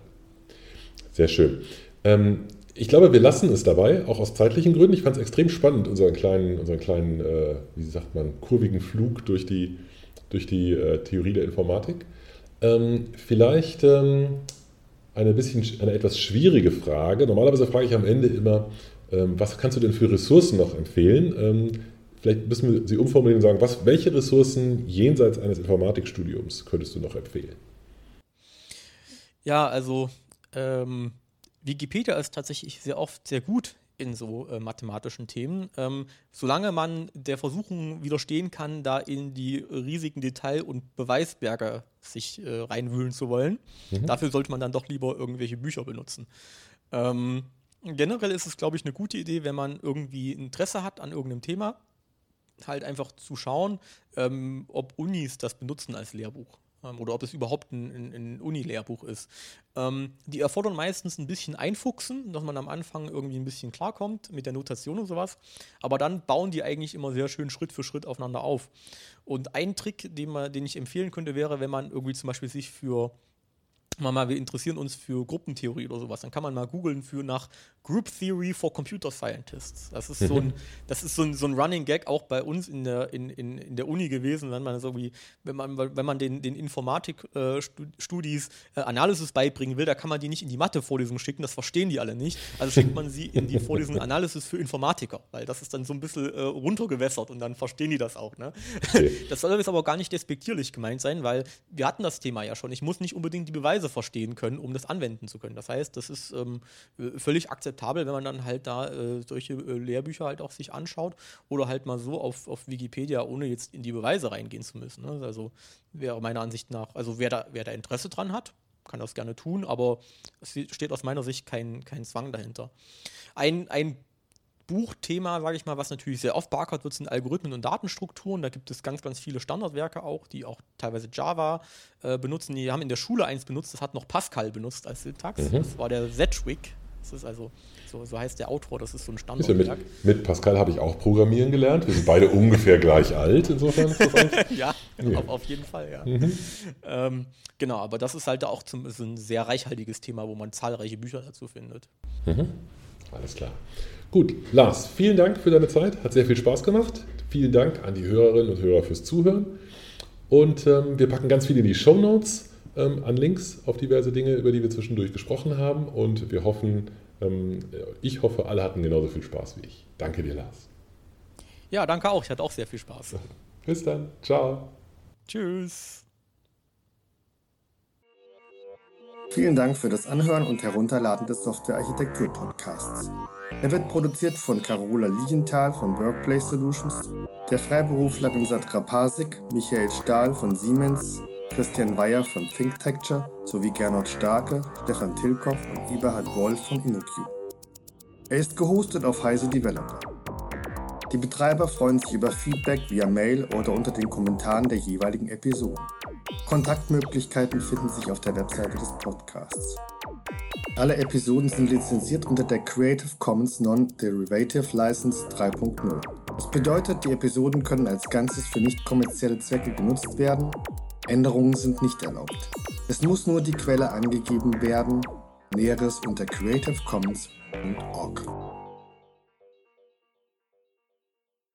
sehr 1.12 1.28
schön. 1.28 1.62
Ähm, 2.04 2.46
ich 2.78 2.90
glaube, 2.90 3.14
wir 3.14 3.22
lassen 3.22 3.52
es 3.54 3.64
dabei, 3.64 4.06
auch 4.06 4.20
aus 4.20 4.34
zeitlichen 4.34 4.74
Gründen. 4.74 4.94
Ich 4.94 5.04
fand 5.04 5.16
es 5.16 5.22
extrem 5.22 5.48
spannend, 5.48 5.88
unseren 5.88 6.14
kleinen, 6.14 6.60
unseren 6.60 6.80
kleinen 6.80 7.22
äh, 7.22 7.56
wie 7.76 7.84
sagt 7.84 8.14
man, 8.16 8.42
kurvigen 8.42 8.82
Flug 8.82 9.26
durch 9.26 9.46
die, 9.46 9.78
durch 10.30 10.46
die 10.46 10.74
äh, 10.74 11.02
Theorie 11.04 11.34
der 11.34 11.46
Informatik. 11.46 12.06
Ähm, 12.62 13.08
vielleicht 13.16 13.84
ähm, 13.86 14.28
eine, 15.14 15.34
bisschen, 15.34 15.64
eine 15.82 15.94
etwas 15.94 16.20
schwierige 16.20 16.72
Frage. 16.72 17.28
Normalerweise 17.28 17.66
frage 17.66 17.86
ich 17.86 17.96
am 17.96 18.06
Ende 18.06 18.28
immer, 18.28 18.70
ähm, 19.12 19.36
was 19.38 19.58
kannst 19.58 19.78
du 19.78 19.82
denn 19.82 19.94
für 19.94 20.12
Ressourcen 20.12 20.58
noch 20.58 20.78
empfehlen? 20.78 21.34
Ähm, 21.40 21.72
vielleicht 22.22 22.48
müssen 22.48 22.74
wir 22.74 22.88
sie 22.88 22.98
umformulieren 22.98 23.38
und 23.38 23.48
sagen, 23.48 23.62
was, 23.62 23.86
welche 23.86 24.14
Ressourcen 24.14 24.88
jenseits 24.88 25.40
eines 25.40 25.60
Informatikstudiums 25.60 26.66
könntest 26.66 26.94
du 26.96 27.00
noch 27.00 27.16
empfehlen? 27.16 27.56
Ja, 29.46 29.68
also 29.68 30.10
ähm, 30.56 31.12
Wikipedia 31.62 32.16
ist 32.16 32.34
tatsächlich 32.34 32.82
sehr 32.82 32.98
oft 32.98 33.28
sehr 33.28 33.42
gut 33.42 33.76
in 33.98 34.14
so 34.14 34.48
äh, 34.50 34.60
mathematischen 34.60 35.28
Themen. 35.28 35.70
Ähm, 35.78 36.08
solange 36.32 36.72
man 36.72 37.10
der 37.14 37.38
Versuchung 37.38 38.04
widerstehen 38.04 38.52
kann, 38.52 38.84
da 38.84 39.00
in 39.00 39.34
die 39.34 39.58
riesigen 39.58 40.22
Detail- 40.22 40.64
und 40.64 40.96
Beweisberge 40.96 41.84
sich 42.02 42.44
äh, 42.46 42.62
reinwühlen 42.62 43.12
zu 43.12 43.30
wollen, 43.30 43.60
mhm. 43.92 44.06
dafür 44.06 44.32
sollte 44.32 44.52
man 44.52 44.60
dann 44.60 44.72
doch 44.72 44.88
lieber 44.88 45.16
irgendwelche 45.16 45.58
Bücher 45.58 45.84
benutzen. 45.86 46.28
Ähm, 46.92 47.44
generell 47.84 48.32
ist 48.32 48.48
es, 48.48 48.58
glaube 48.58 48.78
ich, 48.78 48.84
eine 48.84 48.94
gute 48.94 49.18
Idee, 49.18 49.44
wenn 49.44 49.56
man 49.56 49.80
irgendwie 49.82 50.34
Interesse 50.34 50.84
hat 50.84 51.00
an 51.00 51.12
irgendeinem 51.12 51.42
Thema, 51.42 51.80
halt 52.68 52.84
einfach 52.84 53.12
zu 53.14 53.36
schauen, 53.36 53.80
ähm, 54.16 54.66
ob 54.68 54.94
Unis 54.98 55.38
das 55.38 55.56
benutzen 55.58 55.96
als 55.96 56.14
Lehrbuch 56.14 56.60
oder 57.00 57.14
ob 57.14 57.24
es 57.24 57.34
überhaupt 57.34 57.72
ein, 57.72 58.14
ein, 58.14 58.42
Uni-Lehrbuch 58.42 59.04
ist. 59.04 59.30
Ähm, 59.76 60.14
die 60.26 60.40
erfordern 60.40 60.76
meistens 60.76 61.18
ein 61.18 61.28
bisschen 61.28 61.56
Einfuchsen, 61.56 62.32
dass 62.32 62.44
man 62.44 62.58
am 62.58 62.68
Anfang 62.68 63.08
irgendwie 63.08 63.38
ein 63.38 63.46
bisschen 63.46 63.72
klarkommt 63.72 64.32
mit 64.32 64.46
der 64.46 64.54
Notation 64.54 65.00
und 65.00 65.08
sowas. 65.08 65.38
Aber 65.82 65.98
dann 65.98 66.26
bauen 66.26 66.52
die 66.52 66.64
eigentlich 66.64 66.96
immer 66.96 67.12
sehr 67.12 67.28
schön 67.28 67.50
Schritt 67.50 67.72
für 67.72 67.84
Schritt 67.84 68.06
aufeinander 68.06 68.44
auf. 68.44 68.70
Und 69.24 69.56
ein 69.56 69.76
Trick, 69.76 70.16
den, 70.16 70.30
man, 70.30 70.52
den 70.54 70.66
ich 70.66 70.78
empfehlen 70.78 71.12
könnte, 71.12 71.36
wäre, 71.36 71.60
wenn 71.60 71.70
man 71.70 71.92
irgendwie 71.92 72.14
zum 72.14 72.28
Beispiel 72.28 72.50
sich 72.50 72.70
für 72.70 73.12
mal, 73.98 74.30
wir 74.30 74.38
interessieren 74.38 74.78
uns 74.78 74.96
für 74.96 75.26
Gruppentheorie 75.26 75.88
oder 75.88 76.00
sowas, 76.00 76.22
dann 76.22 76.32
kann 76.32 76.44
man 76.44 76.54
mal 76.54 76.68
googeln 76.68 77.02
für 77.02 77.24
nach 77.24 77.50
Group 77.86 78.10
Theory 78.20 78.52
for 78.52 78.74
Computer 78.74 79.12
Scientists. 79.12 79.92
Das 79.92 80.10
ist 80.10 80.20
so 80.20 80.38
ein, 80.38 80.54
das 80.88 81.04
ist 81.04 81.16
so 81.16 81.22
ein, 81.22 81.36
so 81.36 81.46
ein 81.46 81.54
Running 81.54 81.86
Gag 81.86 82.08
auch 82.08 82.24
bei 82.24 82.42
uns 82.42 82.68
in 82.68 82.84
der, 82.84 83.14
in, 83.14 83.30
in, 83.30 83.60
in 83.60 83.76
der 83.76 83.88
Uni 83.88 84.10
gewesen, 84.10 84.50
wenn 84.50 84.64
man 84.64 84.80
so 84.80 84.98
wie, 84.98 85.12
wenn 85.44 85.56
man, 85.56 85.78
wenn 85.78 86.06
man 86.06 86.18
den, 86.18 86.42
den 86.42 86.56
Informatik-Studis 86.56 88.48
äh, 88.76 88.80
äh, 88.80 88.84
Analysis 88.84 89.32
beibringen 89.32 89.78
will, 89.78 89.86
da 89.86 89.94
kann 89.94 90.10
man 90.10 90.20
die 90.20 90.30
nicht 90.30 90.42
in 90.42 90.50
die 90.50 90.58
Mathe-Vorlesung 90.58 91.20
schicken, 91.20 91.44
das 91.44 91.54
verstehen 91.54 91.90
die 91.90 92.00
alle 92.00 92.16
nicht. 92.16 92.40
Also 92.58 92.72
schickt 92.72 92.96
man 92.96 93.10
sie 93.10 93.28
in 93.28 93.48
die 93.48 93.60
Vorlesung 93.60 94.00
Analysis 94.02 94.46
für 94.46 94.58
Informatiker, 94.58 95.22
weil 95.30 95.46
das 95.46 95.62
ist 95.62 95.72
dann 95.74 95.86
so 95.86 95.94
ein 95.94 96.00
bisschen 96.00 96.34
äh, 96.34 96.42
runtergewässert 96.42 97.30
und 97.30 97.40
dann 97.40 97.54
verstehen 97.54 97.92
die 97.92 98.00
das 98.00 98.16
auch. 98.16 98.38
Ne? 98.38 98.52
Das 99.30 99.42
soll 99.42 99.56
jetzt 99.58 99.70
aber 99.70 99.84
gar 99.84 99.98
nicht 99.98 100.12
despektierlich 100.12 100.72
gemeint 100.72 101.02
sein, 101.02 101.24
weil 101.24 101.44
wir 101.70 101.86
hatten 101.86 102.04
das 102.04 102.20
Thema 102.20 102.44
ja 102.44 102.56
schon. 102.56 102.72
Ich 102.72 102.82
muss 102.82 103.00
nicht 103.00 103.16
unbedingt 103.16 103.48
die 103.48 103.52
Beweise 103.52 103.90
verstehen 103.90 104.36
können, 104.36 104.58
um 104.58 104.74
das 104.74 104.86
anwenden 104.86 105.28
zu 105.28 105.40
können. 105.40 105.56
Das 105.56 105.70
heißt, 105.70 105.96
das 105.98 106.10
ist 106.10 106.32
ähm, 106.32 106.62
völlig 107.18 107.52
akzeptabel, 107.52 107.75
wenn 107.82 108.08
man 108.08 108.24
dann 108.24 108.46
halt 108.46 108.68
da 108.68 108.88
äh, 108.88 109.22
solche 109.28 109.54
äh, 109.54 109.78
Lehrbücher 109.78 110.26
halt 110.26 110.42
auch 110.42 110.52
sich 110.52 110.74
anschaut 110.74 111.16
oder 111.50 111.68
halt 111.68 111.86
mal 111.86 112.00
so 112.00 112.20
auf, 112.20 112.48
auf 112.48 112.68
Wikipedia, 112.68 113.24
ohne 113.24 113.46
jetzt 113.46 113.74
in 113.74 113.84
die 113.84 113.92
Beweise 113.92 114.32
reingehen 114.32 114.64
zu 114.64 114.78
müssen. 114.78 115.06
Ne? 115.06 115.26
Also 115.26 115.52
wäre 115.94 116.22
meiner 116.22 116.42
Ansicht 116.42 116.72
nach, 116.72 116.94
also 116.96 117.20
wer 117.20 117.30
da, 117.30 117.46
wer 117.52 117.64
da 117.64 117.72
Interesse 117.72 118.10
dran 118.10 118.32
hat, 118.32 118.54
kann 118.84 119.00
das 119.00 119.16
gerne 119.16 119.36
tun, 119.36 119.66
aber 119.66 120.00
es 120.42 120.52
steht 120.52 120.92
aus 120.92 121.04
meiner 121.04 121.24
Sicht 121.24 121.46
kein, 121.46 121.84
kein 121.86 122.06
Zwang 122.06 122.32
dahinter. 122.32 122.70
Ein, 123.34 123.68
ein 123.70 123.98
Buchthema, 124.68 125.42
sage 125.42 125.58
ich 125.58 125.66
mal, 125.66 125.78
was 125.78 125.90
natürlich 125.90 126.22
sehr 126.22 126.36
oft 126.36 126.50
beackert 126.50 126.84
wird, 126.84 126.94
sind 126.94 127.08
Algorithmen 127.08 127.54
und 127.54 127.64
Datenstrukturen. 127.64 128.42
Da 128.42 128.50
gibt 128.50 128.72
es 128.72 128.84
ganz, 128.84 129.02
ganz 129.02 129.20
viele 129.20 129.40
Standardwerke 129.40 130.04
auch, 130.04 130.28
die 130.28 130.46
auch 130.46 130.60
teilweise 130.78 131.08
Java 131.12 131.62
äh, 132.02 132.18
benutzen. 132.18 132.56
Die 132.56 132.72
haben 132.72 132.82
in 132.82 132.90
der 132.90 132.96
Schule 132.96 133.26
eins 133.26 133.46
benutzt, 133.46 133.74
das 133.74 133.82
hat 133.82 133.94
noch 133.94 134.08
Pascal 134.08 134.52
benutzt 134.52 134.88
als 134.88 135.04
Syntax. 135.04 135.52
Mhm. 135.52 135.58
Das 135.58 135.78
war 135.78 135.90
der 135.90 136.10
Sedgwick. 136.10 136.76
Das 137.12 137.22
ist 137.22 137.26
also, 137.26 137.52
so, 137.92 138.04
so, 138.06 138.18
heißt 138.18 138.40
der 138.40 138.50
Autor, 138.50 138.80
das 138.80 138.94
ist 138.94 139.06
so 139.06 139.12
ein 139.12 139.18
Standardwerk. 139.18 139.68
Ja 139.68 139.76
mit, 139.76 140.04
mit, 140.04 140.24
Pascal 140.24 140.58
habe 140.58 140.72
ich 140.72 140.80
auch 140.80 140.98
programmieren 140.98 141.52
gelernt. 141.52 141.86
Wir 141.86 141.94
sind 141.94 142.06
beide 142.06 142.30
ungefähr 142.30 142.78
gleich 142.80 143.16
alt, 143.16 143.50
insofern 143.50 143.90
ist 143.90 144.00
das 144.00 144.14
Ja, 144.58 144.74
ja. 145.04 145.18
Auf, 145.20 145.30
auf, 145.30 145.44
jeden 145.46 145.64
Fall, 145.64 145.90
ja. 145.92 146.06
Mhm. 146.06 146.38
Ähm, 146.84 147.26
genau, 147.58 147.78
aber 147.78 147.98
das 147.98 148.16
ist 148.16 148.28
halt 148.28 148.44
auch 148.44 148.64
zum, 148.64 148.86
ist 148.86 149.00
ein 149.00 149.18
sehr 149.18 149.44
reichhaltiges 149.44 150.02
Thema, 150.02 150.28
wo 150.28 150.36
man 150.36 150.52
zahlreiche 150.52 150.98
Bücher 150.98 151.22
dazu 151.22 151.48
findet. 151.48 151.88
Mhm. 152.26 152.48
Alles 153.12 153.36
klar. 153.36 153.52
Gut, 154.12 154.34
Lars, 154.52 154.88
vielen 154.88 155.18
Dank 155.18 155.38
für 155.38 155.52
deine 155.52 155.68
Zeit. 155.68 156.04
Hat 156.04 156.14
sehr 156.14 156.26
viel 156.26 156.38
Spaß 156.38 156.64
gemacht. 156.64 157.06
Vielen 157.30 157.52
Dank 157.52 157.84
an 157.84 157.94
die 157.94 158.04
Hörerinnen 158.04 158.56
und 158.56 158.62
Hörer 158.62 158.84
fürs 158.84 159.04
Zuhören. 159.04 159.46
Und 160.30 160.66
ähm, 160.66 160.98
wir 160.98 161.08
packen 161.08 161.28
ganz 161.28 161.46
viel 161.46 161.58
in 161.58 161.66
die 161.66 161.76
Show 161.76 161.96
Notes 161.96 162.50
ähm, 162.76 163.04
an 163.04 163.18
Links 163.18 163.64
auf 163.66 163.78
diverse 163.78 164.12
Dinge, 164.12 164.36
über 164.36 164.52
die 164.52 164.62
wir 164.62 164.70
zwischendurch 164.70 165.14
gesprochen 165.14 165.58
haben. 165.58 165.88
Und 165.88 166.32
wir 166.32 166.44
hoffen, 166.44 166.92
ähm, 167.22 167.60
ich 168.02 168.22
hoffe, 168.22 168.46
alle 168.48 168.64
hatten 168.64 168.84
genauso 168.84 169.08
viel 169.08 169.24
Spaß 169.24 169.58
wie 169.62 169.68
ich. 169.68 169.86
Danke 169.98 170.24
dir, 170.24 170.36
Lars. 170.36 170.70
Ja, 171.72 171.86
danke 171.86 172.10
auch. 172.10 172.24
Ich 172.24 172.30
hatte 172.30 172.44
auch 172.44 172.52
sehr 172.52 172.68
viel 172.68 172.80
Spaß. 172.80 173.16
Bis 173.66 173.84
dann. 173.84 174.10
Ciao. 174.22 174.70
Tschüss. 175.28 176.06
Vielen 179.32 179.56
Dank 179.56 179.76
für 179.76 179.90
das 179.90 180.08
Anhören 180.08 180.48
und 180.48 180.62
Herunterladen 180.64 181.28
des 181.28 181.44
Software 181.44 181.78
Architektur 181.78 182.32
Podcasts. 182.32 183.10
Er 183.62 183.72
wird 183.72 183.90
produziert 183.90 184.38
von 184.38 184.62
Carola 184.62 185.08
Lienthal 185.08 185.74
von 185.74 185.98
Workplace 185.98 186.52
Solutions, 186.52 187.10
der 187.50 187.60
Freiberuflerin 187.60 188.46
Sandra 188.46 188.80
Pasik, 188.80 189.42
Michael 189.52 189.90
Stahl 189.90 190.34
von 190.34 190.56
Siemens, 190.56 191.22
Christian 191.52 191.96
Weyer 191.98 192.24
von 192.24 192.48
ThinkTecture 192.48 193.30
sowie 193.46 193.72
Gernot 193.72 194.08
Starke, 194.08 194.62
Stefan 194.84 195.16
Tilkoff 195.16 195.58
und 195.70 195.96
Eberhard 195.96 196.28
Wolf 196.36 196.60
von 196.68 196.84
InnoQ. 196.84 197.28
Er 198.30 198.38
ist 198.38 198.58
gehostet 198.58 199.06
auf 199.06 199.24
Heise 199.24 199.48
Developer. 199.48 200.00
Die 201.12 201.18
Betreiber 201.18 201.68
freuen 201.68 202.00
sich 202.00 202.14
über 202.14 202.32
Feedback 202.32 202.82
via 202.90 203.08
Mail 203.08 203.46
oder 203.56 203.72
unter 203.72 203.92
den 203.92 204.10
Kommentaren 204.10 204.68
der 204.68 204.80
jeweiligen 204.80 205.30
Episoden. 205.30 205.86
Kontaktmöglichkeiten 206.48 207.62
finden 207.62 207.90
sich 207.90 208.12
auf 208.12 208.20
der 208.20 208.36
Webseite 208.36 208.78
des 208.78 208.92
Podcasts. 208.98 209.78
Alle 210.78 210.98
Episoden 210.98 211.48
sind 211.48 211.70
lizenziert 211.70 212.26
unter 212.26 212.44
der 212.44 212.60
Creative 212.60 213.12
Commons 213.20 213.62
Non-Derivative 213.62 214.76
License 214.76 215.26
3.0. 215.30 216.02
Das 216.36 216.52
bedeutet, 216.52 217.06
die 217.06 217.14
Episoden 217.14 217.64
können 217.64 217.88
als 217.88 218.10
Ganzes 218.10 218.46
für 218.48 218.60
nicht 218.60 218.84
kommerzielle 218.84 219.40
Zwecke 219.40 219.72
genutzt 219.72 220.18
werden. 220.18 220.52
Änderungen 221.08 221.56
sind 221.56 221.82
nicht 221.82 222.04
erlaubt. 222.04 222.50
Es 222.88 223.02
muss 223.02 223.26
nur 223.28 223.42
die 223.42 223.52
Quelle 223.52 223.92
angegeben 223.92 224.62
werden. 224.62 225.02
Näheres 225.56 226.00
unter 226.06 226.26
creativecommons.org. 226.26 228.45